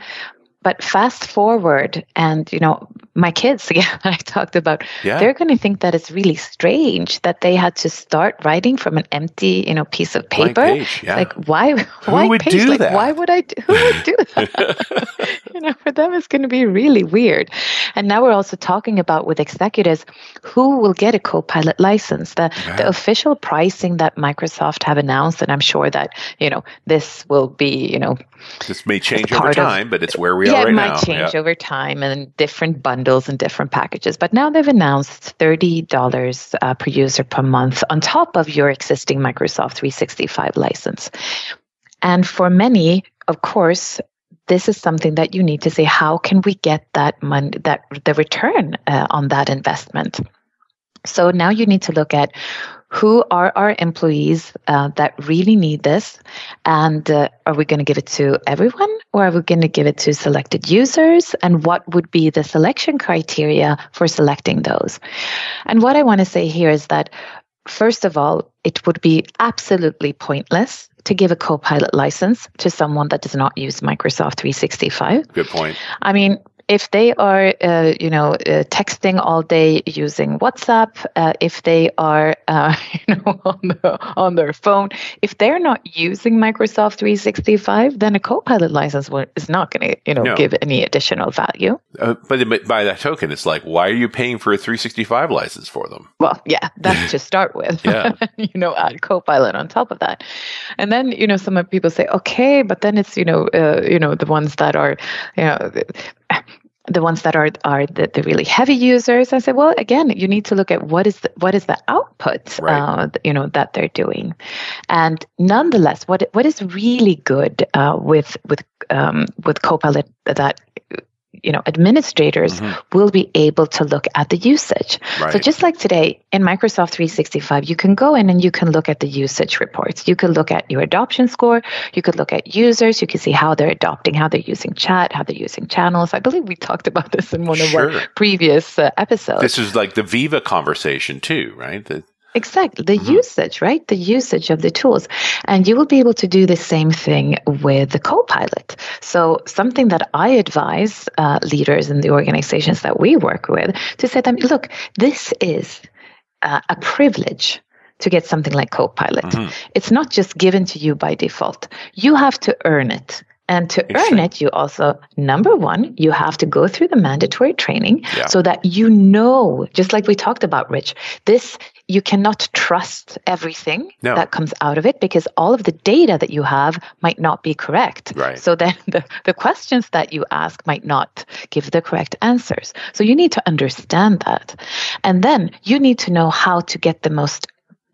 but 0.66 0.82
fast 0.82 1.28
forward, 1.28 2.04
and 2.16 2.52
you 2.52 2.58
know, 2.58 2.88
my 3.16 3.30
kids 3.30 3.70
again, 3.70 3.98
I 4.04 4.16
talked 4.16 4.54
about, 4.54 4.84
yeah. 5.02 5.18
they're 5.18 5.34
going 5.34 5.48
to 5.48 5.56
think 5.56 5.80
that 5.80 5.94
it's 5.94 6.10
really 6.10 6.36
strange 6.36 7.20
that 7.22 7.40
they 7.40 7.56
had 7.56 7.74
to 7.76 7.90
start 7.90 8.36
writing 8.44 8.76
from 8.76 8.98
an 8.98 9.06
empty, 9.10 9.64
you 9.66 9.74
know, 9.74 9.84
piece 9.86 10.14
of 10.14 10.28
paper. 10.28 10.62
Page, 10.62 11.02
yeah. 11.02 11.16
Like, 11.16 11.32
why? 11.48 11.76
Who 11.76 12.12
why 12.12 12.28
would 12.28 12.42
page? 12.42 12.52
do 12.52 12.66
like, 12.66 12.78
that? 12.78 12.92
Why 12.92 13.12
would 13.12 13.30
I? 13.30 13.40
Do, 13.40 13.54
who 13.66 13.72
would 13.72 14.02
do 14.04 14.16
that? 14.34 15.38
you 15.54 15.60
know, 15.60 15.72
for 15.82 15.90
them, 15.90 16.12
it's 16.12 16.28
going 16.28 16.42
to 16.42 16.48
be 16.48 16.66
really 16.66 17.02
weird. 17.02 17.50
And 17.94 18.06
now 18.06 18.22
we're 18.22 18.32
also 18.32 18.56
talking 18.56 18.98
about 18.98 19.26
with 19.26 19.40
executives 19.40 20.04
who 20.42 20.78
will 20.78 20.94
get 20.94 21.14
a 21.14 21.18
Copilot 21.18 21.80
license. 21.80 22.34
The 22.34 22.50
yeah. 22.66 22.76
the 22.76 22.86
official 22.86 23.34
pricing 23.34 23.96
that 23.96 24.16
Microsoft 24.16 24.84
have 24.84 24.98
announced, 24.98 25.42
and 25.42 25.50
I'm 25.50 25.60
sure 25.60 25.90
that 25.90 26.10
you 26.38 26.50
know 26.50 26.62
this 26.86 27.24
will 27.28 27.48
be, 27.48 27.90
you 27.90 27.98
know, 27.98 28.16
this 28.66 28.84
may 28.86 29.00
change 29.00 29.32
over 29.32 29.52
time, 29.52 29.86
of, 29.86 29.90
but 29.90 30.02
it's 30.02 30.16
where 30.16 30.36
we 30.36 30.46
yeah, 30.46 30.62
are 30.62 30.64
right 30.64 30.68
it 30.68 30.72
might 30.72 30.88
now. 30.88 31.00
change 31.00 31.34
over 31.34 31.54
time 31.54 32.02
and 32.02 32.36
different 32.36 32.82
bundles 32.82 33.05
and 33.06 33.38
different 33.38 33.70
packages. 33.70 34.16
But 34.16 34.32
now 34.32 34.50
they've 34.50 34.66
announced 34.66 35.38
$30 35.38 36.54
uh, 36.60 36.74
per 36.74 36.90
user 36.90 37.24
per 37.24 37.42
month 37.42 37.84
on 37.88 38.00
top 38.00 38.36
of 38.36 38.48
your 38.48 38.68
existing 38.68 39.18
Microsoft 39.20 39.74
365 39.74 40.56
license. 40.56 41.10
And 42.02 42.26
for 42.26 42.50
many, 42.50 43.04
of 43.28 43.40
course, 43.40 44.00
this 44.46 44.68
is 44.68 44.76
something 44.76 45.16
that 45.16 45.34
you 45.34 45.42
need 45.42 45.62
to 45.62 45.70
say 45.70 45.84
how 45.84 46.18
can 46.18 46.40
we 46.44 46.54
get 46.54 46.86
that 46.92 47.22
money 47.22 47.50
that 47.64 47.82
the 48.04 48.14
return 48.14 48.76
uh, 48.86 49.06
on 49.10 49.28
that 49.28 49.50
investment 49.50 50.20
so 51.04 51.30
now 51.30 51.50
you 51.50 51.66
need 51.66 51.82
to 51.82 51.92
look 51.92 52.14
at 52.14 52.32
who 52.88 53.24
are 53.30 53.52
our 53.56 53.74
employees 53.78 54.52
uh, 54.68 54.88
that 54.96 55.14
really 55.26 55.56
need 55.56 55.82
this 55.82 56.18
and 56.64 57.10
uh, 57.10 57.28
are 57.44 57.54
we 57.54 57.64
going 57.64 57.78
to 57.78 57.84
give 57.84 57.98
it 57.98 58.06
to 58.06 58.38
everyone 58.46 58.95
or 59.16 59.26
are 59.26 59.30
we 59.30 59.40
going 59.40 59.62
to 59.62 59.68
give 59.68 59.86
it 59.86 59.96
to 59.96 60.12
selected 60.12 60.70
users 60.70 61.34
and 61.42 61.64
what 61.64 61.82
would 61.94 62.10
be 62.10 62.28
the 62.28 62.44
selection 62.44 62.98
criteria 62.98 63.78
for 63.92 64.06
selecting 64.06 64.60
those 64.60 65.00
and 65.64 65.82
what 65.82 65.96
i 65.96 66.02
want 66.02 66.18
to 66.18 66.26
say 66.26 66.46
here 66.46 66.68
is 66.68 66.88
that 66.88 67.08
first 67.66 68.04
of 68.04 68.18
all 68.18 68.52
it 68.62 68.86
would 68.86 69.00
be 69.00 69.24
absolutely 69.40 70.12
pointless 70.12 70.90
to 71.04 71.14
give 71.14 71.30
a 71.30 71.36
Copilot 71.36 71.94
license 71.94 72.48
to 72.58 72.68
someone 72.68 73.08
that 73.08 73.22
does 73.22 73.36
not 73.36 73.56
use 73.56 73.80
Microsoft 73.80 74.34
365. 74.38 75.32
Good 75.32 75.46
point. 75.46 75.76
I 76.02 76.12
mean, 76.12 76.38
if 76.68 76.90
they 76.90 77.14
are, 77.14 77.54
uh, 77.60 77.94
you 78.00 78.10
know, 78.10 78.32
uh, 78.32 78.64
texting 78.64 79.20
all 79.22 79.42
day 79.42 79.82
using 79.86 80.38
WhatsApp, 80.40 81.06
uh, 81.14 81.32
if 81.40 81.62
they 81.62 81.90
are, 81.96 82.34
uh, 82.48 82.74
you 83.08 83.14
know, 83.14 83.40
on, 83.44 83.60
the, 83.62 83.98
on 84.16 84.34
their 84.34 84.52
phone, 84.52 84.88
if 85.22 85.38
they're 85.38 85.60
not 85.60 85.96
using 85.96 86.38
Microsoft 86.38 86.96
365, 86.96 87.98
then 87.98 88.16
a 88.16 88.20
Copilot 88.20 88.72
license 88.72 89.08
is 89.36 89.48
not 89.48 89.70
going 89.70 89.92
to, 89.92 90.00
you 90.06 90.14
know, 90.14 90.24
no. 90.24 90.36
give 90.36 90.54
any 90.60 90.82
additional 90.82 91.30
value. 91.30 91.78
Uh, 92.00 92.14
but 92.28 92.66
by 92.66 92.82
that 92.84 92.98
token, 92.98 93.30
it's 93.30 93.46
like, 93.46 93.62
why 93.62 93.88
are 93.88 93.94
you 93.94 94.08
paying 94.08 94.38
for 94.38 94.52
a 94.52 94.58
365 94.58 95.30
license 95.30 95.68
for 95.68 95.88
them? 95.88 96.08
Well, 96.18 96.40
yeah, 96.46 96.68
that's 96.78 97.10
to 97.12 97.20
start 97.20 97.54
with. 97.54 97.84
yeah. 97.84 98.12
you 98.36 98.48
know, 98.54 98.74
add 98.74 99.00
Copilot 99.02 99.54
on 99.54 99.68
top 99.68 99.92
of 99.92 100.00
that, 100.00 100.24
and 100.78 100.90
then 100.90 101.12
you 101.12 101.26
know, 101.26 101.36
some 101.36 101.64
people 101.66 101.90
say, 101.90 102.06
okay, 102.08 102.62
but 102.62 102.80
then 102.80 102.98
it's 102.98 103.16
you 103.16 103.24
know, 103.24 103.46
uh, 103.48 103.82
you 103.88 103.98
know, 103.98 104.14
the 104.14 104.26
ones 104.26 104.56
that 104.56 104.74
are, 104.74 104.96
you 105.36 105.44
know 105.44 105.70
the 106.88 107.02
ones 107.02 107.22
that 107.22 107.36
are 107.36 107.50
are 107.64 107.86
the, 107.86 108.10
the 108.12 108.22
really 108.22 108.44
heavy 108.44 108.74
users 108.74 109.32
i 109.32 109.38
say 109.38 109.52
well 109.52 109.74
again 109.78 110.10
you 110.10 110.28
need 110.28 110.44
to 110.44 110.54
look 110.54 110.70
at 110.70 110.82
what 110.84 111.06
is 111.06 111.20
the, 111.20 111.30
what 111.38 111.54
is 111.54 111.66
the 111.66 111.78
output 111.88 112.58
right. 112.60 112.80
uh, 112.80 113.08
you 113.24 113.32
know 113.32 113.46
that 113.48 113.72
they're 113.72 113.88
doing 113.88 114.34
and 114.88 115.24
nonetheless 115.38 116.04
what 116.04 116.28
what 116.32 116.46
is 116.46 116.62
really 116.62 117.16
good 117.16 117.66
uh, 117.74 117.96
with 118.00 118.36
with 118.48 118.62
um, 118.90 119.26
with 119.44 119.62
copilot 119.62 120.08
that 120.24 120.60
you 121.42 121.52
know 121.52 121.62
administrators 121.66 122.60
mm-hmm. 122.60 122.98
will 122.98 123.10
be 123.10 123.30
able 123.34 123.66
to 123.66 123.84
look 123.84 124.06
at 124.14 124.28
the 124.30 124.36
usage. 124.36 124.98
Right. 125.20 125.32
so 125.32 125.38
just 125.38 125.62
like 125.62 125.78
today 125.78 126.20
in 126.32 126.42
microsoft 126.42 126.90
365 126.90 127.64
you 127.64 127.76
can 127.76 127.94
go 127.94 128.14
in 128.14 128.30
and 128.30 128.42
you 128.42 128.50
can 128.50 128.70
look 128.70 128.88
at 128.88 129.00
the 129.00 129.08
usage 129.08 129.60
reports. 129.60 130.08
You 130.08 130.16
can 130.16 130.32
look 130.32 130.50
at 130.50 130.70
your 130.70 130.80
adoption 130.80 131.28
score. 131.28 131.62
You 131.94 132.02
could 132.02 132.16
look 132.16 132.32
at 132.32 132.54
users. 132.54 133.00
You 133.00 133.06
can 133.06 133.20
see 133.20 133.32
how 133.32 133.54
they're 133.54 133.70
adopting 133.70 134.14
how 134.14 134.28
they're 134.28 134.40
using 134.40 134.74
chat 134.74 135.12
how 135.12 135.22
they're 135.22 135.36
using 135.36 135.66
channels. 135.66 136.14
I 136.14 136.20
believe 136.20 136.44
we 136.44 136.56
talked 136.56 136.86
about 136.86 137.12
this 137.12 137.32
in 137.32 137.44
one 137.46 137.58
sure. 137.58 137.88
of 137.88 137.94
our 137.96 138.08
previous 138.14 138.78
uh, 138.78 138.90
episodes. 138.96 139.42
This 139.42 139.58
is 139.58 139.74
like 139.74 139.94
the 139.94 140.02
viva 140.02 140.40
conversation 140.40 141.20
too 141.20 141.54
right? 141.56 141.84
The- 141.84 142.04
Exactly. 142.36 142.84
The 142.84 142.98
mm-hmm. 142.98 143.12
usage, 143.12 143.62
right? 143.62 143.86
The 143.88 143.96
usage 143.96 144.50
of 144.50 144.62
the 144.62 144.70
tools. 144.70 145.08
And 145.46 145.66
you 145.66 145.74
will 145.74 145.86
be 145.86 145.98
able 145.98 146.14
to 146.14 146.28
do 146.28 146.46
the 146.46 146.56
same 146.56 146.90
thing 146.90 147.38
with 147.46 147.90
the 147.90 147.98
Copilot. 147.98 148.76
So, 149.00 149.40
something 149.46 149.88
that 149.88 150.08
I 150.12 150.28
advise 150.28 151.08
uh, 151.18 151.38
leaders 151.42 151.90
in 151.90 152.02
the 152.02 152.10
organizations 152.10 152.82
that 152.82 153.00
we 153.00 153.16
work 153.16 153.48
with 153.48 153.74
to 153.98 154.08
say 154.08 154.20
to 154.20 154.22
them, 154.22 154.36
look, 154.36 154.68
this 154.96 155.32
is 155.40 155.80
uh, 156.42 156.60
a 156.68 156.76
privilege 156.76 157.60
to 158.00 158.10
get 158.10 158.26
something 158.26 158.52
like 158.52 158.70
Copilot. 158.70 159.24
Mm-hmm. 159.24 159.50
It's 159.74 159.90
not 159.90 160.10
just 160.10 160.36
given 160.36 160.64
to 160.66 160.78
you 160.78 160.94
by 160.94 161.14
default, 161.14 161.68
you 161.94 162.14
have 162.14 162.38
to 162.40 162.56
earn 162.64 162.90
it. 162.90 163.22
And 163.48 163.70
to 163.70 163.86
earn 163.96 164.18
it, 164.18 164.40
you 164.40 164.50
also, 164.50 164.98
number 165.16 165.54
one, 165.54 165.94
you 165.96 166.10
have 166.10 166.36
to 166.38 166.46
go 166.46 166.66
through 166.66 166.88
the 166.88 166.96
mandatory 166.96 167.52
training 167.52 168.02
yeah. 168.16 168.26
so 168.26 168.42
that 168.42 168.64
you 168.64 168.90
know, 168.90 169.68
just 169.72 169.92
like 169.92 170.08
we 170.08 170.16
talked 170.16 170.42
about, 170.42 170.68
Rich, 170.68 170.96
this, 171.26 171.56
you 171.88 172.02
cannot 172.02 172.48
trust 172.52 173.18
everything 173.26 173.92
no. 174.02 174.14
that 174.14 174.32
comes 174.32 174.52
out 174.60 174.78
of 174.78 174.86
it 174.86 175.00
because 175.00 175.28
all 175.36 175.54
of 175.54 175.62
the 175.62 175.72
data 175.72 176.18
that 176.18 176.30
you 176.30 176.42
have 176.42 176.78
might 177.00 177.18
not 177.18 177.42
be 177.42 177.54
correct. 177.54 178.12
Right. 178.16 178.38
So 178.38 178.56
then 178.56 178.74
the, 178.86 179.04
the 179.24 179.34
questions 179.34 179.88
that 179.90 180.12
you 180.12 180.24
ask 180.30 180.66
might 180.66 180.84
not 180.84 181.24
give 181.50 181.70
the 181.70 181.82
correct 181.82 182.16
answers. 182.22 182.72
So 182.92 183.04
you 183.04 183.14
need 183.14 183.32
to 183.32 183.42
understand 183.46 184.20
that. 184.20 184.60
And 185.04 185.22
then 185.22 185.52
you 185.62 185.78
need 185.78 185.98
to 186.00 186.12
know 186.12 186.30
how 186.30 186.60
to 186.60 186.78
get 186.78 187.02
the 187.02 187.10
most 187.10 187.46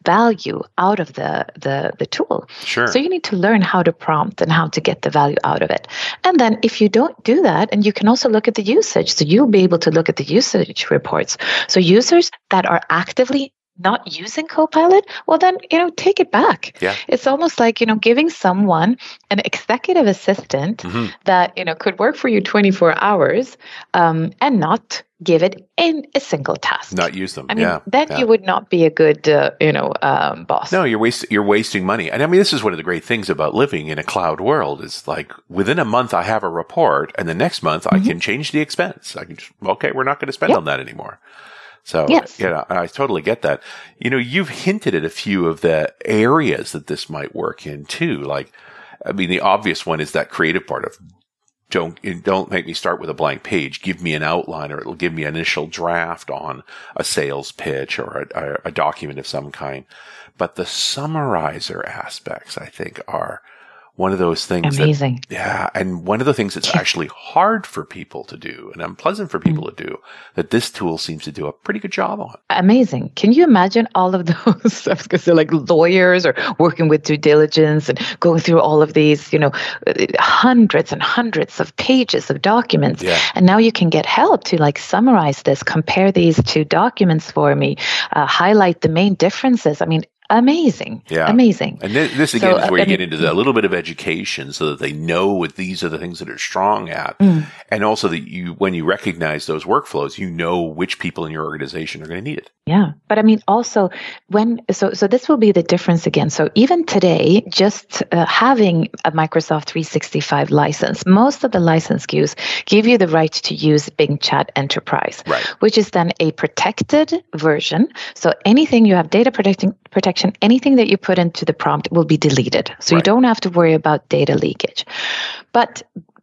value 0.05 0.63
out 0.79 0.99
of 0.99 1.13
the, 1.13 1.47
the, 1.55 1.93
the 1.99 2.07
tool. 2.07 2.49
Sure. 2.61 2.87
So 2.89 2.99
you 2.99 3.09
need 3.09 3.25
to 3.25 3.37
learn 3.37 3.63
how 3.63 3.83
to 3.83 3.93
prompt 3.93 4.41
and 4.41 4.51
how 4.51 4.69
to 4.69 4.81
get 4.81 5.03
the 5.03 5.11
value 5.11 5.37
out 5.45 5.63
of 5.63 5.71
it. 5.71 5.87
And 6.25 6.41
then 6.41 6.59
if 6.63 6.81
you 6.81 6.89
don't 6.89 7.23
do 7.23 7.43
that, 7.43 7.69
and 7.73 7.87
you 7.87 7.93
can 7.93 8.09
also 8.09 8.29
look 8.29 8.49
at 8.49 8.55
the 8.55 8.63
usage. 8.63 9.13
So 9.13 9.25
you'll 9.25 9.47
be 9.47 9.63
able 9.63 9.79
to 9.79 9.91
look 9.91 10.09
at 10.09 10.17
the 10.17 10.25
usage 10.25 10.91
reports. 10.91 11.37
So 11.69 11.79
users 11.79 12.31
that 12.51 12.67
are 12.67 12.81
actively 12.91 13.53
not 13.83 14.19
using 14.19 14.47
Copilot, 14.47 15.07
well, 15.27 15.39
then, 15.39 15.59
you 15.71 15.79
know, 15.79 15.91
take 15.91 16.21
it 16.21 16.31
back. 16.31 16.77
Yeah. 16.81 16.97
It's 17.09 17.27
almost 17.27 17.59
like, 17.61 17.81
you 17.81 17.87
know, 17.87 17.97
giving 17.97 18.31
someone 18.31 18.99
an 19.31 19.41
executive 19.45 20.07
assistant 20.07 20.79
mm-hmm. 20.79 21.07
that, 21.25 21.57
you 21.57 21.65
know, 21.65 21.75
could 21.75 21.99
work 21.99 22.17
for 22.17 22.29
you 22.29 22.41
24 22.41 23.03
hours 23.03 23.57
um, 23.95 24.33
and 24.41 24.61
not 24.61 25.03
give 25.23 25.43
it 25.43 25.69
in 25.77 26.05
a 26.15 26.21
single 26.21 26.57
task. 26.57 26.95
Not 26.95 27.15
use 27.15 27.35
them. 27.35 27.47
I 27.49 27.55
mean, 27.55 27.63
yeah, 27.63 27.79
then 27.87 28.09
yeah. 28.11 28.19
you 28.19 28.27
would 28.27 28.43
not 28.43 28.71
be 28.71 28.85
a 28.85 28.91
good, 28.91 29.29
uh, 29.29 29.53
you 29.61 29.73
know, 29.73 29.93
um, 30.03 30.45
boss. 30.45 30.73
No, 30.73 30.85
you're 30.85 30.99
wasting 30.99 31.29
you're 31.31 31.45
wasting 31.45 31.87
money. 31.87 32.11
And 32.11 32.23
I 32.23 32.27
mean, 32.27 32.39
this 32.39 32.53
is 32.53 32.65
one 32.65 32.73
of 32.73 32.77
the 32.77 32.83
great 32.83 33.05
things 33.05 33.31
about 33.31 33.55
living 33.55 33.87
in 33.87 33.99
a 33.99 34.03
cloud 34.03 34.41
world 34.41 34.83
is 34.83 35.07
like 35.07 35.33
within 35.49 35.79
a 35.79 35.85
month 35.85 36.13
I 36.13 36.23
have 36.23 36.43
a 36.43 36.49
report, 36.49 37.13
and 37.17 37.29
the 37.29 37.35
next 37.35 37.63
month 37.63 37.73
Mm-hmm. 37.83 37.97
I 37.97 38.07
can 38.07 38.21
change 38.21 38.53
the 38.53 38.61
expense. 38.61 39.17
I 39.17 39.25
can 39.25 39.37
just 39.37 39.51
okay, 39.65 39.93
we're 39.93 40.05
not 40.05 40.21
going 40.21 40.27
to 40.27 40.33
spend 40.33 40.51
Yep. 40.51 40.59
on 40.59 40.65
that 40.67 40.81
anymore. 40.81 41.19
So 41.85 42.07
Yes. 42.09 42.39
yeah, 42.39 42.65
I 42.69 42.87
totally 42.87 43.23
get 43.23 43.43
that. 43.43 43.63
You 43.99 44.11
know, 44.11 44.17
you've 44.19 44.49
hinted 44.51 44.95
at 44.95 45.05
a 45.05 45.11
few 45.11 45.47
of 45.47 45.61
the 45.63 45.93
areas 46.05 46.73
that 46.73 46.87
this 46.87 47.11
might 47.11 47.35
work 47.35 47.67
in 47.67 47.85
too. 47.85 48.23
Like, 48.23 48.53
I 49.05 49.13
mean, 49.13 49.29
the 49.31 49.41
obvious 49.41 49.85
one 49.85 50.01
is 50.01 50.13
that 50.13 50.31
creative 50.31 50.67
part 50.67 50.85
of 50.85 50.97
don't 51.71 51.99
don't 52.23 52.51
make 52.51 52.67
me 52.67 52.75
start 52.75 53.01
with 53.01 53.11
a 53.11 53.15
blank 53.15 53.43
page. 53.43 53.81
Give 53.83 54.03
me 54.03 54.15
an 54.15 54.23
outline, 54.23 54.71
or 54.71 54.79
it'll 54.79 54.95
give 54.95 55.13
me 55.15 55.25
an 55.25 55.35
initial 55.35 55.67
draft 55.67 56.31
on 56.31 56.63
a 56.97 57.03
sales 57.03 57.51
pitch 57.51 57.99
or 57.99 58.29
a, 58.35 58.61
a 58.67 58.71
document 58.71 59.19
of 59.19 59.27
some 59.27 59.51
kind. 59.51 59.87
But 60.39 60.55
the 60.57 60.67
summarizer 60.67 61.85
aspects, 61.87 62.59
I 62.59 62.67
think, 62.67 63.01
are 63.09 63.43
one 63.97 64.11
of 64.13 64.19
those 64.19 64.47
things. 64.47 64.77
that- 64.77 64.83
Amazing. 64.85 65.21
yeah, 65.29 65.69
and 65.75 66.07
one 66.07 66.21
of 66.21 66.27
the 66.27 66.33
things 66.35 66.55
that's 66.55 66.75
actually 66.75 67.09
hard 67.15 67.67
for 67.67 67.85
people 67.85 68.25
to 68.25 68.37
do 68.37 68.71
and 68.73 68.83
unpleasant 68.83 69.31
for 69.31 69.39
people 69.39 69.65
Mm. 69.65 69.77
to 69.77 69.85
do 69.85 69.99
that 70.35 70.51
this 70.51 70.71
tool 70.71 70.97
seems 70.99 71.25
to 71.25 71.33
do 71.33 71.47
a 71.47 71.53
pretty 71.53 71.79
good 71.79 71.93
job 71.93 72.19
on. 72.21 72.35
Amazing. 72.51 73.11
Can 73.17 73.33
you 73.33 73.45
imagine 73.45 73.87
all 73.95 74.15
of 74.15 74.25
those? 74.33 74.89
I 74.89 74.95
was 74.95 75.07
going 75.07 75.19
to 75.19 75.19
say, 75.19 75.33
like 75.33 75.51
lawyers 75.53 76.25
or 76.25 76.35
working 76.59 76.89
with 76.89 77.03
due 77.03 77.17
diligence 77.19 77.89
and 77.91 77.99
going 78.21 78.41
through 78.41 78.61
all 78.61 78.81
of 78.83 78.95
these, 78.95 79.33
you 79.33 79.39
know, 79.39 79.53
hundreds 80.19 80.93
and 80.93 81.03
hundreds 81.03 81.61
of 81.61 81.75
pages 81.77 82.31
of 82.31 82.43
documents. 82.43 83.03
Yeah. 83.03 83.19
And 83.35 83.47
now 83.47 83.59
you 83.59 83.73
can 83.73 83.91
get 83.91 84.07
help 84.07 84.45
to 84.45 84.61
like 84.61 84.79
summarize 84.79 85.43
this, 85.43 85.63
compare 85.63 86.11
these 86.13 86.43
two 86.45 86.65
documents 86.65 87.31
for 87.31 87.55
me, 87.55 87.77
uh, 88.13 88.27
highlight 88.27 88.81
the 88.81 88.89
main 88.89 89.15
differences. 89.15 89.81
I 89.83 89.87
mean, 89.87 90.05
amazing. 90.39 91.03
Yeah. 91.09 91.31
Amazing. 91.31 91.79
And 91.83 91.93
this, 91.95 92.17
this 92.17 92.35
again 92.35 92.53
So, 92.53 92.59
is 92.59 92.65
uh, 92.65 92.69
where 92.69 92.81
you 92.81 92.87
get 92.87 93.01
into 93.01 93.17
the, 93.17 93.31
a 93.31 93.35
little 93.35 93.53
bit 93.53 93.65
of 93.65 93.73
education 93.75 94.53
so 94.53 94.71
that 94.71 94.79
they 94.79 94.93
know 94.93 95.33
what 95.33 95.57
these 95.57 95.85
are 95.85 95.89
the 95.89 95.99
things 95.99 96.19
that 96.19 96.29
are 96.29 96.39
strong 96.39 96.89
at. 96.91 97.19
Mm. 97.19 97.47
And 97.69 97.85
also 97.85 98.09
that 98.09 98.29
you, 98.29 98.53
when 98.55 98.75
you 98.75 98.85
recognize 98.85 99.47
those 99.47 99.65
workflows, 99.65 100.19
you 100.19 100.31
know 100.31 100.63
which 100.63 100.99
people 100.99 101.25
in 101.27 101.33
your 101.33 101.45
organization 101.45 102.03
are 102.03 102.07
going 102.07 102.23
to 102.23 102.31
need 102.31 102.39
it. 102.39 102.51
Yeah, 102.67 102.93
but 103.09 103.19
I 103.19 103.23
mean, 103.23 103.43
also 103.49 103.91
when 104.29 104.61
so 104.71 104.93
so 104.93 105.09
this 105.09 105.29
will 105.29 105.37
be 105.37 105.51
the 105.51 105.65
difference 105.65 106.07
again. 106.07 106.31
So 106.31 106.49
even 106.55 106.85
today, 106.87 107.45
just 107.49 108.05
uh, 108.13 108.25
having 108.27 108.89
a 109.05 109.11
Microsoft 109.11 109.65
365 109.65 110.51
license, 110.51 111.05
most 111.05 111.43
of 111.43 111.51
the 111.51 111.59
license 111.59 112.07
SKUs 112.07 112.37
give 112.67 112.87
you 112.87 112.99
the 112.99 113.09
right 113.09 113.33
to 113.33 113.55
use 113.55 113.89
Bing 113.89 114.19
Chat 114.19 114.53
Enterprise, 114.55 115.25
Right. 115.27 115.45
which 115.59 115.77
is 115.77 115.91
then 115.91 116.13
a 116.21 116.31
protected 116.33 117.25
version. 117.35 117.89
So 118.15 118.33
anything 118.45 118.87
you 118.87 118.95
have 118.95 119.11
data 119.11 119.33
protecting 119.33 119.75
protection, 119.93 120.33
anything 120.43 120.77
that 120.77 120.89
you 120.89 120.97
put 120.97 121.19
into 121.19 121.45
the 121.45 121.53
prompt 121.53 121.89
will 121.93 122.05
be 122.05 122.17
deleted. 122.17 122.75
So 122.81 122.97
you 122.97 123.03
don't 123.03 123.25
have 123.25 123.41
to 123.43 123.51
worry 123.51 123.75
about 123.75 124.09
data 124.09 124.35
leakage. 124.35 124.85
But 125.53 125.83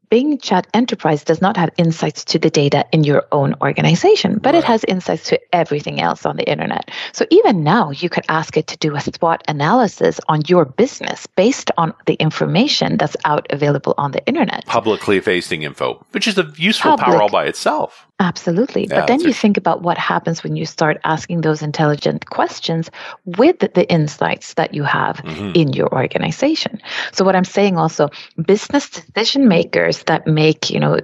Bing 0.09 0.39
Chat 0.39 0.65
Enterprise 0.73 1.23
does 1.23 1.39
not 1.39 1.55
have 1.55 1.69
insights 1.77 2.25
to 2.25 2.39
the 2.39 2.49
data 2.49 2.83
in 2.91 3.03
your 3.03 3.25
own 3.31 3.53
organization, 3.61 4.39
but 4.39 4.55
it 4.55 4.63
has 4.63 4.83
insights 4.85 5.29
to 5.29 5.39
everything 5.53 6.01
else 6.01 6.25
on 6.25 6.35
the 6.35 6.49
internet. 6.49 6.89
So 7.13 7.25
even 7.29 7.63
now, 7.63 7.91
you 7.91 8.09
could 8.09 8.25
ask 8.27 8.57
it 8.57 8.65
to 8.67 8.77
do 8.77 8.95
a 8.95 9.01
SWOT 9.01 9.43
analysis 9.47 10.19
on 10.27 10.41
your 10.47 10.65
business 10.65 11.27
based 11.27 11.69
on 11.77 11.93
the 12.07 12.15
information 12.15 12.97
that's 12.97 13.15
out 13.23 13.45
available 13.51 13.93
on 13.99 14.11
the 14.11 14.25
internet. 14.25 14.65
Publicly 14.65 15.19
facing 15.19 15.61
info, 15.61 16.03
which 16.11 16.27
is 16.27 16.39
a 16.39 16.51
useful 16.57 16.97
power 16.97 17.21
all 17.21 17.29
by 17.29 17.45
itself. 17.45 18.08
Absolutely. 18.21 18.87
Yeah, 18.87 18.99
but 18.99 19.07
then 19.07 19.21
you 19.21 19.31
think 19.31 19.55
about 19.55 19.81
what 19.81 19.97
happens 19.97 20.43
when 20.43 20.57
you 20.57 20.65
start 20.65 20.99
asking 21.05 21.41
those 21.41 21.61
intelligent 21.61 22.29
questions 22.29 22.91
with 23.25 23.59
the 23.59 23.89
insights 23.89 24.55
that 24.55 24.73
you 24.73 24.83
have 24.83 25.23
Mhm. 25.23 25.55
in 25.55 25.71
your 25.71 25.87
organization. 25.93 26.81
So 27.13 27.23
what 27.23 27.35
I'm 27.37 27.45
saying 27.45 27.77
also, 27.77 28.09
business 28.45 28.89
decision 28.89 29.47
makers 29.47 30.03
that 30.03 30.27
make, 30.27 30.69
you 30.69 30.81
know, 30.81 30.99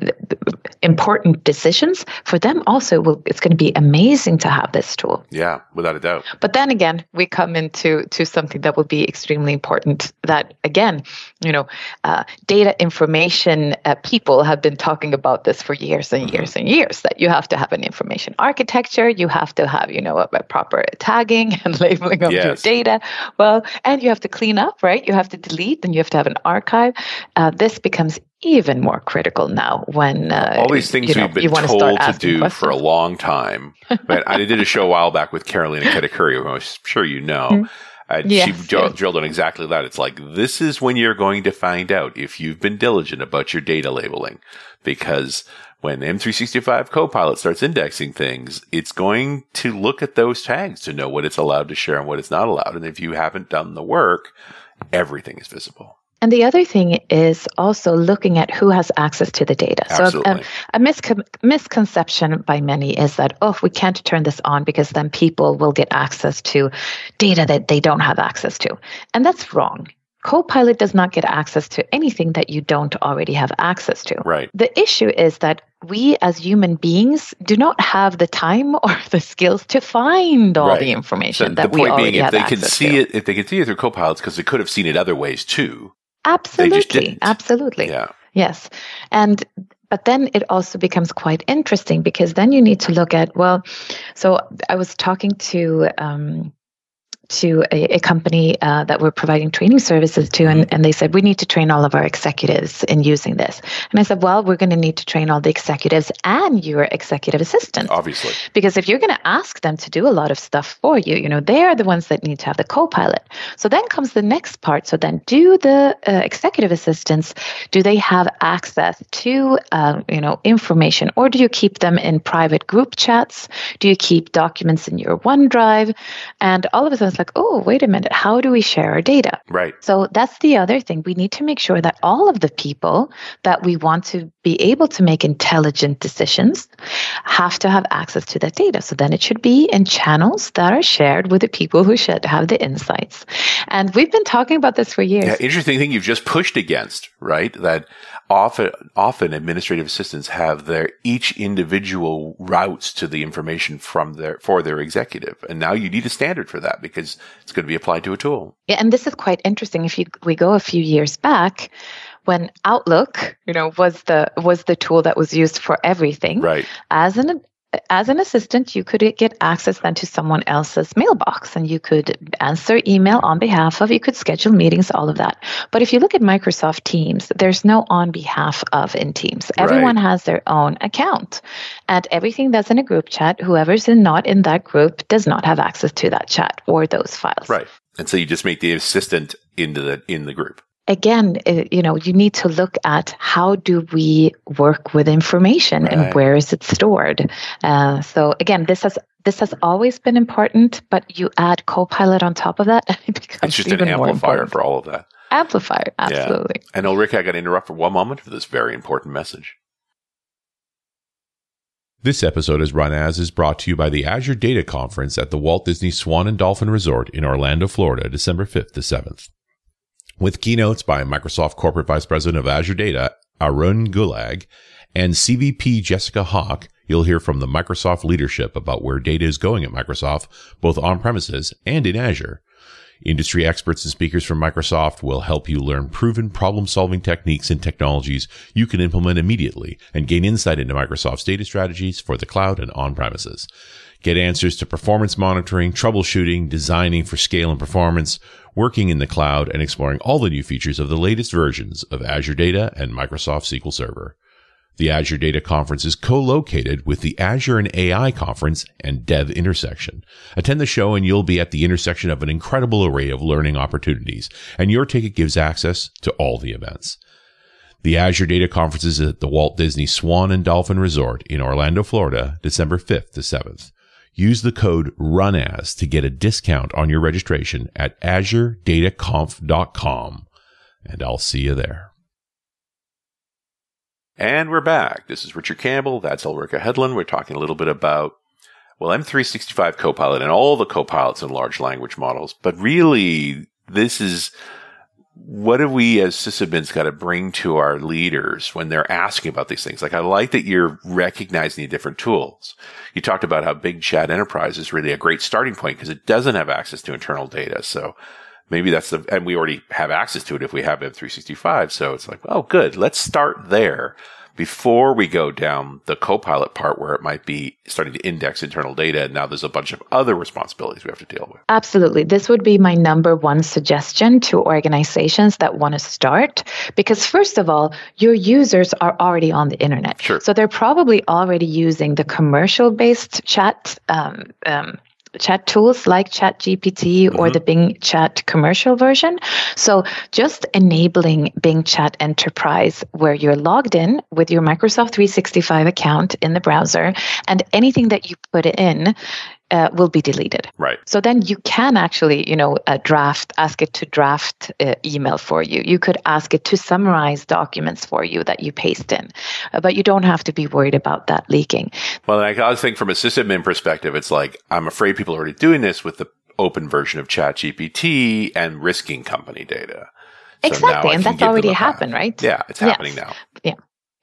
important 0.82 1.44
decisions, 1.46 2.06
for 2.26 2.38
them 2.38 2.62
also 2.68 3.00
will 3.00 3.22
it's 3.26 3.40
going 3.40 3.52
to 3.58 3.64
be 3.64 3.72
amazing 3.76 4.38
to 4.40 4.50
have 4.50 4.74
this 4.74 4.96
tool. 4.96 5.24
Yeah, 5.32 5.62
without 5.74 5.96
a 5.96 6.00
doubt. 6.02 6.26
But 6.42 6.52
then 6.52 6.70
again, 6.70 7.06
we 7.14 7.26
come 7.26 7.56
into 7.56 8.04
to 8.12 8.26
something 8.26 8.60
that 8.62 8.76
will 8.76 8.84
be 8.84 9.08
extremely 9.08 9.54
important. 9.54 10.12
That 10.24 10.54
again, 10.66 11.04
you 11.46 11.54
know, 11.54 11.66
uh, 12.04 12.26
data 12.48 12.76
information 12.82 13.76
uh, 13.86 13.96
people 14.04 14.44
have 14.44 14.62
been 14.62 14.76
talking 14.76 15.14
about 15.14 15.46
this 15.46 15.62
for 15.62 15.74
years 15.74 16.12
and 16.12 16.30
years 16.30 16.58
and 16.58 16.68
years. 16.68 17.05
That 17.06 17.20
you 17.20 17.30
have 17.30 17.48
to 17.50 17.58
have 17.58 17.72
an 17.72 17.84
information 17.84 18.34
architecture, 18.40 19.08
you 19.08 19.28
have 19.28 19.54
to 19.56 19.68
have 19.68 19.92
you 19.92 20.02
know 20.02 20.18
a, 20.18 20.28
a 20.34 20.44
proper 20.44 20.84
tagging 20.98 21.54
and 21.64 21.80
labeling 21.80 22.24
of 22.24 22.32
your 22.32 22.56
data. 22.56 23.00
Well, 23.38 23.64
and 23.84 24.02
you 24.02 24.10
have 24.10 24.20
to 24.22 24.28
clean 24.28 24.58
up, 24.58 24.82
right? 24.82 25.08
You 25.08 25.14
have 25.14 25.30
to 25.30 25.38
delete, 25.38 25.86
and 25.86 25.94
you 25.94 26.00
have 26.00 26.10
to 26.10 26.18
have 26.18 26.28
an 26.28 26.38
archive. 26.46 26.94
Uh, 27.36 27.52
this 27.52 27.78
becomes 27.78 28.20
even 28.42 28.82
more 28.82 29.00
critical 29.00 29.48
now 29.48 29.84
when 29.88 30.32
uh, 30.32 30.56
all 30.58 30.74
these 30.74 30.92
things 30.92 31.10
you 31.10 31.16
know, 31.16 31.28
we've 31.28 31.52
been 31.52 31.68
told 31.68 32.00
to 32.00 32.16
do 32.18 32.50
for 32.50 32.70
a 32.70 32.76
long 32.76 33.18
time. 33.18 33.74
But 34.08 34.28
I 34.28 34.38
did 34.38 34.60
a 34.60 34.66
show 34.66 34.84
a 34.84 34.88
while 34.88 35.12
back 35.12 35.32
with 35.32 35.46
Carolina 35.46 35.86
Kedikuri, 35.94 36.42
who 36.42 36.48
I'm 36.48 36.62
sure 36.84 37.04
you 37.06 37.22
know. 37.22 37.68
Uh, 38.08 38.22
she 38.22 38.36
Yes, 38.36 38.68
dr- 38.68 38.84
yes. 38.84 38.94
drilled 38.94 39.18
on 39.18 39.24
exactly 39.24 39.66
that. 39.68 39.84
It's 39.84 39.98
like, 39.98 40.18
this 40.36 40.62
is 40.62 40.80
when 40.82 40.96
you're 40.96 41.16
going 41.16 41.44
to 41.44 41.52
find 41.52 41.92
out 41.92 42.16
if 42.18 42.40
you've 42.40 42.60
been 42.60 42.78
diligent 42.78 43.22
about 43.22 43.54
your 43.54 43.62
data 43.62 43.90
labeling. 43.90 44.40
Because 44.84 45.44
when 45.86 46.00
M365 46.00 46.90
Copilot 46.90 47.38
starts 47.38 47.62
indexing 47.62 48.12
things, 48.12 48.66
it's 48.72 48.92
going 48.92 49.44
to 49.54 49.72
look 49.72 50.02
at 50.02 50.16
those 50.16 50.42
tags 50.42 50.82
to 50.82 50.94
know 50.94 51.08
what 51.08 51.26
it's 51.26 51.38
allowed 51.38 51.68
to 51.68 51.76
share 51.76 52.00
and 52.00 52.08
what 52.08 52.18
it's 52.18 52.32
not 52.32 52.48
allowed. 52.48 52.76
And 52.76 52.84
if 52.84 53.00
you 53.00 53.12
haven't 53.12 53.50
done 53.50 53.76
the 53.76 53.84
work, 53.84 54.34
everything 54.92 55.38
is 55.38 55.46
visible. 55.46 56.00
And 56.24 56.32
the 56.32 56.46
other 56.46 56.66
thing 56.66 57.02
is 57.12 57.48
also 57.56 57.96
looking 57.96 58.40
at 58.40 58.50
who 58.50 58.70
has 58.70 58.92
access 58.98 59.32
to 59.34 59.46
the 59.46 59.54
data. 59.54 59.86
So 59.90 60.06
Absolutely. 60.06 60.32
um, 60.32 60.42
a 60.74 60.80
miscon- 60.80 61.28
misconception 61.44 62.42
by 62.42 62.62
many 62.62 62.98
is 62.98 63.18
that, 63.18 63.38
oh, 63.44 63.56
we 63.62 63.70
can't 63.70 64.04
turn 64.04 64.24
this 64.24 64.42
on 64.44 64.64
because 64.64 64.90
then 64.90 65.12
people 65.12 65.56
will 65.56 65.72
get 65.72 65.90
access 65.92 66.42
to 66.54 66.72
data 67.20 67.46
that 67.46 67.68
they 67.68 67.80
don't 67.80 68.00
have 68.00 68.18
access 68.18 68.58
to. 68.58 68.76
And 69.14 69.24
that's 69.24 69.54
wrong. 69.54 69.88
Copilot 70.26 70.80
does 70.80 70.96
not 70.96 71.12
get 71.12 71.24
access 71.24 71.70
to 71.70 71.94
anything 71.94 72.34
that 72.34 72.50
you 72.50 72.60
don't 72.60 72.96
already 73.04 73.34
have 73.34 73.52
access 73.60 74.04
to. 74.06 74.16
Right. 74.26 74.50
The 74.56 74.78
issue 74.80 75.10
is 75.10 75.38
that 75.38 75.62
we 75.88 76.18
as 76.24 76.36
human 76.36 76.78
beings 76.78 77.36
do 77.44 77.56
not 77.56 77.80
have 77.80 78.18
the 78.18 78.26
time 78.26 78.74
or 78.84 78.98
the 79.12 79.22
skills 79.22 79.64
to 79.68 79.80
find 79.80 80.58
all 80.58 80.70
Right. 80.70 80.80
the 80.80 80.92
So 80.94 80.98
information 80.98 81.50
the 81.50 81.62
that 81.62 81.72
we 81.72 81.82
point 81.82 81.92
already 81.92 82.12
being, 82.14 82.26
if 82.26 82.34
have 82.34 82.50
they 82.50 82.56
can 82.56 82.58
see 82.58 82.90
to. 82.90 82.96
it, 83.02 83.14
if 83.14 83.26
they 83.26 83.36
can 83.36 83.46
see 83.46 83.60
it 83.60 83.66
through 83.66 83.76
Copilots, 83.76 84.18
because 84.18 84.36
they 84.36 84.42
could 84.42 84.60
have 84.60 84.70
seen 84.70 84.88
it 84.88 84.98
other 84.98 85.14
ways 85.14 85.46
too. 85.46 85.94
Absolutely. 86.26 87.20
Absolutely. 87.22 87.88
Yeah. 87.90 88.08
Yes. 88.34 88.72
And 89.12 89.46
but 89.90 90.06
then 90.06 90.30
it 90.34 90.42
also 90.50 90.80
becomes 90.80 91.12
quite 91.12 91.44
interesting 91.46 92.02
because 92.02 92.34
then 92.34 92.52
you 92.52 92.64
need 92.64 92.80
to 92.80 92.92
look 92.92 93.14
at 93.14 93.36
well, 93.36 93.64
so 94.16 94.40
I 94.70 94.76
was 94.76 94.96
talking 94.96 95.32
to 95.54 95.88
um, 96.00 96.52
to 97.30 97.64
a, 97.72 97.96
a 97.96 98.00
company 98.00 98.60
uh, 98.62 98.84
that 98.86 99.02
we're 99.02 99.12
providing 99.12 99.52
training 99.52 99.80
services 99.80 100.30
to, 100.30 100.46
and, 100.46 100.72
and 100.74 100.84
they 100.84 100.92
said 100.92 101.14
we 101.14 101.22
need 101.22 101.40
to 101.40 101.46
train 101.46 101.72
all 101.72 101.86
of 101.86 101.96
our 101.96 102.04
executives 102.04 102.84
in 102.86 103.04
using 103.04 103.36
this. 103.36 103.62
And 103.92 104.00
I 104.00 104.04
said, 104.04 104.22
well, 104.22 104.44
we're 104.44 104.56
going 104.56 104.70
to 104.70 104.76
need 104.76 104.98
to 104.98 105.06
train 105.06 105.30
all 105.30 105.42
the 105.42 105.50
executives 105.50 106.12
and 106.24 106.64
your 106.64 106.84
executive 106.92 107.42
assistants. 107.42 107.92
Obviously. 107.92 108.32
because 108.54 108.78
if 108.78 108.88
you're 108.88 109.00
going 109.00 109.14
to 109.14 109.28
ask 109.28 109.62
them 109.62 109.78
to 109.78 109.90
do 109.90 110.08
a 110.08 110.10
lot 110.10 110.32
of 110.32 110.40
stuff 110.40 110.78
for 110.82 110.98
you 110.98 111.16
you 111.16 111.30
know 111.30 111.40
they 111.40 111.64
are 111.64 111.76
the 111.76 111.84
ones 111.84 112.08
that 112.08 112.24
need 112.24 112.40
to 112.40 112.46
have 112.46 112.58
the 112.58 112.64
co-pilot. 112.64 113.24
So 113.58 113.70
then 113.70 113.86
comes 113.88 114.14
the 114.14 114.22
next 114.22 114.62
part. 114.62 114.88
So 114.88 114.98
then 114.98 115.22
do 115.26 115.58
the 115.58 115.98
uh, 116.08 116.12
executive 116.24 116.72
assistants 116.72 117.34
do 117.72 117.82
they 117.84 117.96
have 117.98 118.28
access 118.42 119.02
to 119.12 119.60
uh, 119.72 120.02
you 120.10 120.22
know 120.22 120.40
information 120.44 121.10
or 121.16 121.30
do 121.30 121.40
you 121.40 121.50
keep 121.50 121.80
them 121.80 121.98
in 121.98 122.20
private 122.20 122.68
group 122.68 122.96
chats? 122.96 123.48
Do 123.80 123.88
you 123.88 123.96
keep 123.96 124.32
documents 124.32 124.88
in 124.88 124.98
your 124.98 125.18
onedrive? 125.20 125.96
And 126.42 126.68
all 126.74 126.86
of 126.86 126.94
a 126.94 126.98
sudden 126.98 127.15
it's 127.16 127.20
like 127.20 127.32
oh 127.36 127.60
wait 127.66 127.82
a 127.82 127.88
minute 127.88 128.12
how 128.12 128.42
do 128.42 128.52
we 128.52 128.62
share 128.62 128.92
our 128.92 129.02
data 129.02 129.40
Right. 129.50 129.74
so 129.82 130.08
that's 130.12 130.38
the 130.40 130.58
other 130.58 130.80
thing. 130.80 131.04
We 131.06 131.14
need 131.14 131.32
to 131.34 131.44
make 131.44 131.60
sure 131.60 131.80
that 131.82 131.98
all 132.04 132.30
of 132.30 132.40
the 132.40 132.50
people 132.50 133.12
that 133.44 133.64
we 133.64 133.78
want 133.78 134.04
to 134.06 134.32
be 134.44 134.60
able 134.62 134.88
to 134.90 135.04
make 135.04 135.24
intelligent 135.24 136.00
decisions 136.00 136.68
have 137.24 137.58
to 137.60 137.70
have 137.70 137.86
access 137.90 138.26
to 138.26 138.40
that 138.40 138.56
data. 138.56 138.82
So 138.82 138.96
then 138.96 139.14
it 139.14 139.22
should 139.22 139.42
be 139.42 139.66
in 139.66 139.86
channels 139.86 140.52
that 140.52 140.74
are 140.74 140.82
shared 140.84 141.32
with 141.32 141.42
the 141.42 141.48
people 141.48 141.84
who 141.84 141.96
should 141.98 142.26
have 142.26 142.48
the 142.48 142.62
insights. 142.62 143.26
And 143.70 143.94
we've 143.96 144.12
been 144.12 144.24
talking 144.24 144.58
about 144.58 144.76
this 144.76 144.94
for 144.94 145.04
years. 145.04 145.26
Yeah, 145.26 145.38
interesting 145.40 145.78
thing 145.80 145.92
you've 145.92 146.04
just 146.04 146.26
pushed 146.26 146.58
against, 146.58 147.10
right? 147.20 147.54
That 147.62 147.88
often, 148.30 148.72
often 148.96 149.34
administrative 149.34 149.86
assistants 149.86 150.30
have 150.30 150.66
their 150.66 150.90
each 151.04 151.38
individual 151.38 152.36
routes 152.40 152.94
to 152.94 153.08
the 153.08 153.24
information 153.24 153.78
from 153.78 154.14
their, 154.14 154.40
for 154.42 154.62
their 154.62 154.80
executive. 154.80 155.44
And 155.50 155.60
now 155.60 155.74
you 155.74 155.90
need 155.90 156.06
a 156.06 156.10
standard 156.10 156.50
for 156.50 156.60
that 156.60 156.82
because 156.82 157.18
it's 157.42 157.52
going 157.52 157.66
to 157.66 157.68
be 157.68 157.76
applied 157.76 158.04
to 158.06 158.14
a 158.14 158.18
tool. 158.18 158.58
Yeah, 158.68 158.78
and 158.80 158.92
this 158.92 159.08
is 159.08 159.16
quite 159.16 159.42
interesting. 159.44 159.86
If 159.86 160.00
you 160.00 160.06
we 160.24 160.36
go 160.36 160.54
a 160.54 160.60
few 160.60 160.82
years 160.82 161.18
back, 161.18 161.70
when 162.26 162.52
Outlook, 162.66 163.38
you 163.46 163.54
know, 163.54 163.72
was 163.78 164.04
the 164.04 164.32
was 164.38 164.64
the 164.64 164.76
tool 164.76 165.02
that 165.04 165.18
was 165.18 165.34
used 165.34 165.60
for 165.60 165.78
everything. 165.84 166.42
Right. 166.42 166.66
as 166.92 167.18
an 167.18 167.42
as 167.90 168.10
an 168.10 168.20
assistant, 168.20 168.76
you 168.76 168.84
could 168.84 169.02
get 169.18 169.38
access 169.42 169.80
then 169.80 169.96
to 169.96 170.06
someone 170.06 170.44
else's 170.48 170.96
mailbox 170.96 171.56
and 171.56 171.70
you 171.70 171.80
could 171.80 172.18
answer 172.40 172.80
email 172.86 173.20
on 173.24 173.40
behalf 173.40 173.82
of, 173.82 173.92
you 173.92 174.00
could 174.00 174.16
schedule 174.16 174.52
meetings, 174.52 174.92
all 174.92 175.10
of 175.10 175.18
that. 175.18 175.44
But 175.72 175.82
if 175.82 175.94
you 175.94 176.00
look 176.00 176.16
at 176.16 176.22
Microsoft 176.22 176.84
Teams, 176.84 177.32
there's 177.36 177.66
no 177.66 177.86
on 177.90 178.12
behalf 178.12 178.64
of 178.72 178.96
in 178.96 179.14
Teams. 179.14 179.52
Everyone 179.58 179.96
right. 179.96 180.02
has 180.02 180.24
their 180.24 180.42
own 180.48 180.78
account. 180.82 181.42
And 181.88 182.08
everything 182.12 182.52
that's 182.52 182.72
in 182.72 182.78
a 182.78 182.84
group 182.84 183.10
chat, 183.10 183.42
whoever's 183.42 183.88
in, 183.88 184.04
not 184.04 184.26
in 184.26 184.44
that 184.44 184.64
group 184.64 185.08
does 185.08 185.28
not 185.28 185.46
have 185.46 185.60
access 185.60 185.92
to 185.94 186.10
that 186.10 186.28
chat 186.28 186.62
or 186.68 186.88
those 186.88 187.16
files. 187.16 187.50
Right. 187.50 187.68
And 187.98 188.10
so 188.10 188.18
you 188.18 188.26
just 188.26 188.46
make 188.46 188.60
the 188.60 188.74
assistant 188.74 189.36
into 189.58 189.82
the 189.82 190.02
in 190.08 190.26
the 190.26 190.34
group 190.34 190.62
again, 190.88 191.38
uh, 191.46 191.64
you 191.72 191.82
know, 191.82 191.96
you 191.98 192.14
need 192.14 192.34
to 192.34 192.48
look 192.48 192.78
at 192.84 193.16
how 193.20 193.56
do 193.56 193.82
we 193.92 194.34
work 194.58 194.94
with 194.94 195.08
information 195.08 195.84
right. 195.84 195.94
and 195.94 196.14
where 196.14 196.36
is 196.36 196.54
it 196.54 196.64
stored. 196.64 197.30
Uh, 197.64 198.02
so 198.02 198.34
again, 198.40 198.66
this 198.66 198.84
has 198.84 198.98
this 199.24 199.40
has 199.40 199.54
always 199.64 199.98
been 199.98 200.18
important, 200.18 200.82
but 200.92 201.18
you 201.18 201.32
add 201.38 201.66
Copilot 201.66 202.22
on 202.22 202.36
top 202.36 202.60
of 202.60 202.68
that, 202.68 202.84
and 202.88 203.00
it 203.08 203.22
becomes 203.22 203.44
it's 203.44 203.56
just 203.56 203.72
an 203.72 203.88
amplifier 203.88 204.46
for 204.48 204.62
all 204.62 204.80
of 204.80 204.86
that. 204.86 205.08
Amplifier, 205.32 205.94
absolutely. 205.98 206.62
Yeah. 206.62 206.70
And 206.76 206.86
Ulrika, 206.86 207.20
I 207.20 207.22
got 207.24 207.32
to 207.32 207.40
interrupt 207.40 207.68
for 207.68 207.74
one 207.74 207.94
moment 207.94 208.22
for 208.22 208.30
this 208.30 208.46
very 208.46 208.74
important 208.74 209.14
message. 209.14 209.56
This 212.04 212.22
episode 212.22 212.62
is 212.62 212.72
run 212.72 212.94
as 212.94 213.18
is 213.18 213.32
brought 213.32 213.58
to 213.60 213.72
you 213.72 213.76
by 213.76 213.90
the 213.90 214.06
Azure 214.06 214.36
Data 214.36 214.64
Conference 214.64 215.18
at 215.18 215.32
the 215.32 215.40
Walt 215.40 215.66
Disney 215.66 215.90
Swan 215.90 216.28
and 216.28 216.38
Dolphin 216.38 216.70
Resort 216.70 217.10
in 217.10 217.26
Orlando, 217.26 217.68
Florida, 217.68 218.08
December 218.08 218.46
5th 218.46 218.74
to 218.74 218.82
7th 218.82 219.30
with 220.20 220.42
keynotes 220.42 220.84
by 220.84 221.04
Microsoft 221.04 221.56
Corporate 221.56 221.88
Vice 221.88 222.06
President 222.06 222.38
of 222.40 222.48
Azure 222.48 222.74
Data, 222.74 223.16
Arun 223.42 223.92
Ulag, 223.92 224.46
and 224.94 225.14
CVP 225.14 225.84
Jessica 225.84 226.24
Hawk. 226.24 226.68
You'll 226.88 227.04
hear 227.04 227.20
from 227.20 227.40
the 227.40 227.48
Microsoft 227.48 228.04
leadership 228.04 228.56
about 228.56 228.84
where 228.84 229.00
data 229.00 229.26
is 229.26 229.38
going 229.38 229.64
at 229.64 229.72
Microsoft, 229.72 230.28
both 230.62 230.78
on 230.78 231.00
premises 231.00 231.54
and 231.66 231.86
in 231.86 231.96
Azure. 231.96 232.42
Industry 233.04 233.46
experts 233.46 233.84
and 233.84 233.92
speakers 233.92 234.24
from 234.24 234.40
Microsoft 234.40 235.04
will 235.04 235.22
help 235.22 235.50
you 235.50 235.60
learn 235.60 235.90
proven 235.90 236.30
problem 236.30 236.66
solving 236.66 237.02
techniques 237.02 237.50
and 237.50 237.62
technologies 237.62 238.28
you 238.54 238.66
can 238.68 238.80
implement 238.80 239.20
immediately 239.20 239.78
and 239.94 240.08
gain 240.08 240.24
insight 240.24 240.60
into 240.60 240.74
Microsoft's 240.74 241.24
data 241.24 241.44
strategies 241.44 242.00
for 242.00 242.18
the 242.18 242.26
cloud 242.26 242.60
and 242.60 242.72
on 242.72 242.96
premises. 242.96 243.48
Get 244.02 244.18
answers 244.18 244.56
to 244.58 244.66
performance 244.66 245.18
monitoring, 245.18 245.74
troubleshooting, 245.74 246.48
designing 246.48 247.04
for 247.04 247.18
scale 247.18 247.50
and 247.50 247.60
performance, 247.60 248.20
working 248.54 248.90
in 248.90 249.00
the 249.00 249.08
cloud, 249.08 249.50
and 249.50 249.62
exploring 249.62 250.00
all 250.02 250.20
the 250.20 250.30
new 250.30 250.44
features 250.44 250.80
of 250.80 250.90
the 250.90 250.98
latest 250.98 251.32
versions 251.32 251.84
of 251.84 252.04
Azure 252.04 252.36
Data 252.36 252.72
and 252.76 252.94
Microsoft 252.94 253.44
SQL 253.44 253.74
Server. 253.74 254.16
The 254.78 254.90
Azure 254.90 255.18
Data 255.18 255.40
Conference 255.40 255.86
is 255.86 255.96
co-located 255.96 256.86
with 256.86 257.00
the 257.00 257.18
Azure 257.18 257.58
and 257.58 257.74
AI 257.74 258.12
Conference 258.12 258.66
and 258.82 259.06
Dev 259.06 259.32
Intersection. 259.32 260.04
Attend 260.36 260.60
the 260.60 260.66
show 260.66 260.96
and 260.96 261.06
you'll 261.06 261.24
be 261.24 261.40
at 261.40 261.52
the 261.52 261.64
intersection 261.64 262.10
of 262.10 262.22
an 262.22 262.28
incredible 262.30 262.86
array 262.86 263.10
of 263.10 263.22
learning 263.22 263.56
opportunities, 263.56 264.30
and 264.58 264.70
your 264.70 264.86
ticket 264.86 265.16
gives 265.16 265.38
access 265.38 265.90
to 266.02 266.12
all 266.14 266.38
the 266.38 266.52
events. 266.52 266.98
The 267.84 267.96
Azure 267.98 268.26
Data 268.26 268.50
Conference 268.50 268.84
is 268.84 269.00
at 269.00 269.22
the 269.22 269.28
Walt 269.28 269.58
Disney 269.58 269.86
Swan 269.86 270.32
and 270.32 270.44
Dolphin 270.44 270.80
Resort 270.80 271.22
in 271.28 271.40
Orlando, 271.40 271.84
Florida, 271.84 272.40
December 272.42 272.78
5th 272.78 273.12
to 273.12 273.22
7th. 273.22 273.72
Use 274.14 274.42
the 274.42 274.52
code 274.52 274.92
RUNAS 274.98 275.76
to 275.76 275.86
get 275.86 276.04
a 276.04 276.10
discount 276.10 276.74
on 276.74 276.90
your 276.90 277.00
registration 277.00 277.70
at 277.76 278.02
azuredataconf.com. 278.02 280.28
And 280.86 281.04
I'll 281.04 281.18
see 281.18 281.42
you 281.42 281.54
there. 281.54 281.92
And 284.18 284.50
we're 284.50 284.62
back. 284.62 285.08
This 285.08 285.26
is 285.26 285.36
Richard 285.36 285.58
Campbell. 285.58 286.00
That's 286.00 286.26
Ulrika 286.26 286.60
Hedlund. 286.60 286.96
We're 286.96 287.04
talking 287.04 287.36
a 287.36 287.40
little 287.40 287.56
bit 287.56 287.68
about, 287.68 288.16
well, 288.80 288.98
M365 288.98 289.76
Copilot 289.76 290.22
and 290.22 290.32
all 290.32 290.56
the 290.56 290.66
copilots 290.66 291.22
and 291.22 291.32
large 291.32 291.60
language 291.60 291.98
models. 291.98 292.34
But 292.42 292.58
really, 292.58 293.48
this 293.68 294.00
is 294.00 294.32
what 295.16 295.58
do 295.58 295.68
we 295.68 296.00
as 296.00 296.16
sysadmins 296.16 296.74
got 296.74 296.84
to 296.84 296.94
bring 296.94 297.34
to 297.34 297.58
our 297.58 297.78
leaders 297.78 298.56
when 298.56 298.70
they're 298.70 298.90
asking 298.90 299.30
about 299.30 299.50
these 299.50 299.66
things? 299.66 299.82
Like, 299.82 299.94
I 299.94 300.00
like 300.00 300.32
that 300.32 300.46
you're 300.46 300.80
recognizing 300.86 301.64
the 301.64 301.70
different 301.70 301.98
tools. 301.98 302.56
You 302.94 303.02
talked 303.02 303.26
about 303.26 303.44
how 303.44 303.54
Bing 303.54 303.82
Chat 303.82 304.10
Enterprise 304.10 304.58
is 304.58 304.72
really 304.72 304.94
a 304.94 304.98
great 304.98 305.22
starting 305.22 305.56
point 305.56 305.78
because 305.78 305.90
it 305.90 306.06
doesn't 306.06 306.36
have 306.36 306.50
access 306.50 306.82
to 306.84 306.94
internal 306.94 307.28
data. 307.28 307.64
So 307.64 307.96
maybe 308.50 308.72
that's 308.72 308.90
the, 308.90 309.06
and 309.12 309.26
we 309.26 309.36
already 309.36 309.62
have 309.72 309.92
access 309.92 310.24
to 310.26 310.36
it 310.36 310.44
if 310.44 310.54
we 310.54 310.62
have 310.62 310.80
M365. 310.80 311.72
So 311.72 311.94
it's 311.94 312.08
like, 312.08 312.20
oh, 312.26 312.44
good. 312.44 312.76
Let's 312.76 313.00
start 313.00 313.50
there 313.50 313.96
before 314.36 314.94
we 314.94 315.08
go 315.08 315.32
down 315.32 315.82
the 315.86 315.96
copilot 315.96 316.54
part 316.54 316.80
where 316.80 316.94
it 316.94 317.02
might 317.02 317.26
be 317.26 317.58
starting 317.68 317.94
to 317.94 318.00
index 318.00 318.44
internal 318.44 318.76
data 318.76 319.06
and 319.06 319.14
now 319.14 319.26
there's 319.26 319.44
a 319.44 319.50
bunch 319.50 319.72
of 319.72 319.82
other 319.92 320.16
responsibilities 320.16 320.84
we 320.84 320.90
have 320.90 321.00
to 321.00 321.06
deal 321.06 321.28
with 321.32 321.42
absolutely 321.50 322.04
this 322.04 322.28
would 322.28 322.44
be 322.44 322.58
my 322.58 322.74
number 322.76 323.16
one 323.16 323.42
suggestion 323.42 324.20
to 324.20 324.42
organizations 324.42 325.38
that 325.38 325.58
want 325.58 325.74
to 325.74 325.80
start 325.80 326.44
because 326.76 327.06
first 327.06 327.38
of 327.38 327.50
all 327.50 327.74
your 327.98 328.14
users 328.14 328.74
are 328.76 328.96
already 329.00 329.32
on 329.32 329.50
the 329.50 329.58
internet 329.60 330.02
sure. 330.02 330.20
so 330.20 330.34
they're 330.34 330.48
probably 330.48 331.06
already 331.08 331.46
using 331.46 331.96
the 331.96 332.04
commercial 332.04 332.72
based 332.72 333.24
chat 333.24 333.78
um, 333.90 334.32
um, 334.46 334.78
chat 335.20 335.46
tools 335.48 335.88
like 335.88 336.10
ChatGPT 336.10 337.06
mm-hmm. 337.06 337.20
or 337.20 337.30
the 337.30 337.40
Bing 337.40 337.78
Chat 337.82 338.26
commercial 338.26 338.76
version. 338.76 339.20
So 339.56 339.84
just 340.12 340.46
enabling 340.54 341.34
Bing 341.42 341.64
Chat 341.64 341.98
Enterprise 342.00 342.84
where 342.92 343.14
you're 343.14 343.36
logged 343.36 343.76
in 343.76 344.02
with 344.12 344.32
your 344.32 344.42
Microsoft 344.42 344.92
365 344.92 345.68
account 345.68 346.16
in 346.16 346.34
the 346.34 346.42
browser 346.42 346.94
and 347.28 347.44
anything 347.54 347.90
that 347.90 348.10
you 348.10 348.16
put 348.32 348.46
in 348.46 348.96
uh, 349.52 349.70
will 349.74 349.90
be 349.90 350.02
deleted. 350.02 350.48
Right. 350.58 350.80
So 350.86 351.00
then 351.00 351.22
you 351.22 351.38
can 351.38 351.78
actually, 351.78 352.30
you 352.30 352.36
know, 352.36 352.58
uh, 352.68 352.78
draft, 352.84 353.34
ask 353.38 353.62
it 353.62 353.74
to 353.74 353.86
draft 353.86 354.52
uh, 354.60 354.76
email 354.84 355.18
for 355.18 355.44
you. 355.44 355.62
You 355.66 355.80
could 355.80 355.98
ask 356.06 356.34
it 356.34 356.46
to 356.46 356.58
summarize 356.58 357.26
documents 357.26 357.86
for 357.86 358.04
you 358.04 358.24
that 358.24 358.42
you 358.42 358.52
paste 358.52 358.92
in, 358.92 359.12
uh, 359.54 359.62
but 359.62 359.76
you 359.76 359.84
don't 359.84 360.04
have 360.04 360.24
to 360.26 360.34
be 360.34 360.48
worried 360.48 360.76
about 360.76 361.08
that 361.08 361.30
leaking. 361.30 361.72
Well, 362.08 362.20
I 362.20 362.34
always 362.36 362.62
think 362.62 362.78
from 362.78 362.90
a 362.90 362.94
sysadmin 362.94 363.44
perspective, 363.44 363.96
it's 363.96 364.12
like 364.12 364.42
I'm 364.50 364.68
afraid 364.68 364.96
people 364.96 365.16
are 365.16 365.20
already 365.20 365.34
doing 365.34 365.62
this 365.62 365.84
with 365.84 365.98
the 365.98 366.08
open 366.38 366.68
version 366.68 367.00
of 367.00 367.08
ChatGPT 367.08 368.32
and 368.36 368.62
risking 368.62 369.04
company 369.04 369.46
data. 369.46 369.90
So 370.44 370.50
exactly, 370.50 370.94
and 370.94 371.04
that's 371.04 371.22
already 371.24 371.52
happened, 371.54 371.94
right? 371.94 372.22
Yeah, 372.22 372.44
it's 372.50 372.60
happening 372.60 372.94
now. 372.94 373.14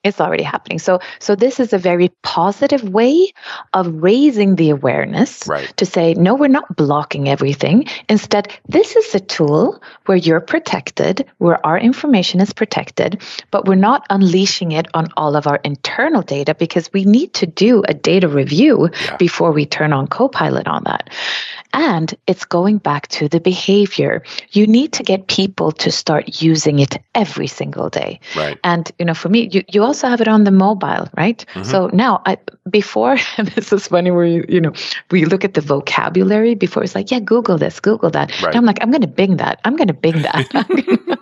It's 0.05 0.21
already 0.21 0.43
happening. 0.43 0.81
So, 0.81 0.99
so 1.21 1.37
this 1.37 1.61
is 1.61 1.73
a 1.73 1.79
very 1.79 2.09
positive 2.23 2.83
way 2.89 3.33
of 3.73 4.03
raising 4.03 4.57
the 4.57 4.71
awareness 4.71 5.47
right. 5.47 5.73
to 5.77 5.87
say, 5.87 6.15
no, 6.15 6.35
we're 6.35 6.49
not 6.49 6.75
blocking 6.77 7.29
everything. 7.29 7.87
Instead, 8.09 8.53
this 8.69 8.97
is 8.97 9.15
a 9.15 9.21
tool 9.21 9.81
where 10.07 10.17
you're 10.17 10.41
protected, 10.41 11.25
where 11.39 11.65
our 11.65 11.79
information 11.79 12.41
is 12.41 12.53
protected, 12.53 13.23
but 13.53 13.67
we're 13.67 13.77
not 13.77 14.05
unleashing 14.11 14.73
it 14.73 14.87
on 14.93 15.07
all 15.17 15.37
of 15.37 15.47
our 15.47 15.61
internal 15.63 16.23
data 16.23 16.55
because 16.55 16.93
we 16.93 17.05
need 17.05 17.33
to 17.35 17.47
do 17.47 17.85
a 17.89 17.95
data 17.95 18.27
review 18.27 18.91
yeah. 19.05 19.17
before 19.19 19.53
we 19.53 19.67
turn 19.67 19.93
on 19.93 20.09
Copilot 20.09 20.67
on 20.67 20.83
that. 20.85 21.11
And 21.73 22.15
it's 22.27 22.45
going 22.45 22.79
back 22.79 23.07
to 23.09 23.29
the 23.29 23.41
behavior. 23.41 24.25
You 24.51 24.67
need 24.67 24.93
to 24.95 25.03
get 25.03 25.29
people 25.29 25.73
to 25.73 25.91
start 25.91 26.43
using 26.43 26.81
it 26.81 26.99
every 27.15 27.47
single 27.47 27.89
day. 27.89 28.21
Right. 28.37 28.59
And, 28.65 28.91
you 28.99 29.07
know, 29.07 29.15
for 29.15 29.29
me, 29.29 29.49
you, 29.51 29.63
you 29.73 29.83
also 29.83 29.92
have 30.01 30.21
it 30.21 30.29
on 30.29 30.45
the 30.45 30.51
mobile, 30.51 31.09
right? 31.17 31.45
Mm-hmm. 31.55 31.65
So 31.65 31.89
now 31.93 32.23
I, 32.25 32.39
before, 32.71 33.19
this 33.39 33.73
is 33.73 33.89
funny 33.89 34.11
where 34.11 34.25
you, 34.25 34.45
you 34.49 34.61
know, 34.61 34.73
we 35.11 35.25
look 35.27 35.45
at 35.45 35.55
the 35.55 35.61
vocabulary 35.61 36.55
before 36.55 36.83
it's 36.83 36.95
like, 36.95 37.11
yeah, 37.11 37.21
Google 37.21 37.59
this, 37.59 37.81
Google 37.81 38.11
that. 38.11 38.41
Right. 38.43 38.57
I'm 38.57 38.65
like, 38.65 38.79
I'm 38.81 38.91
going 38.91 39.03
to 39.03 39.07
Bing 39.07 39.37
that. 39.37 39.61
I'm 39.65 39.77
going 39.77 39.89
to 39.89 39.95
Bing 39.95 40.23
that. 40.23 41.19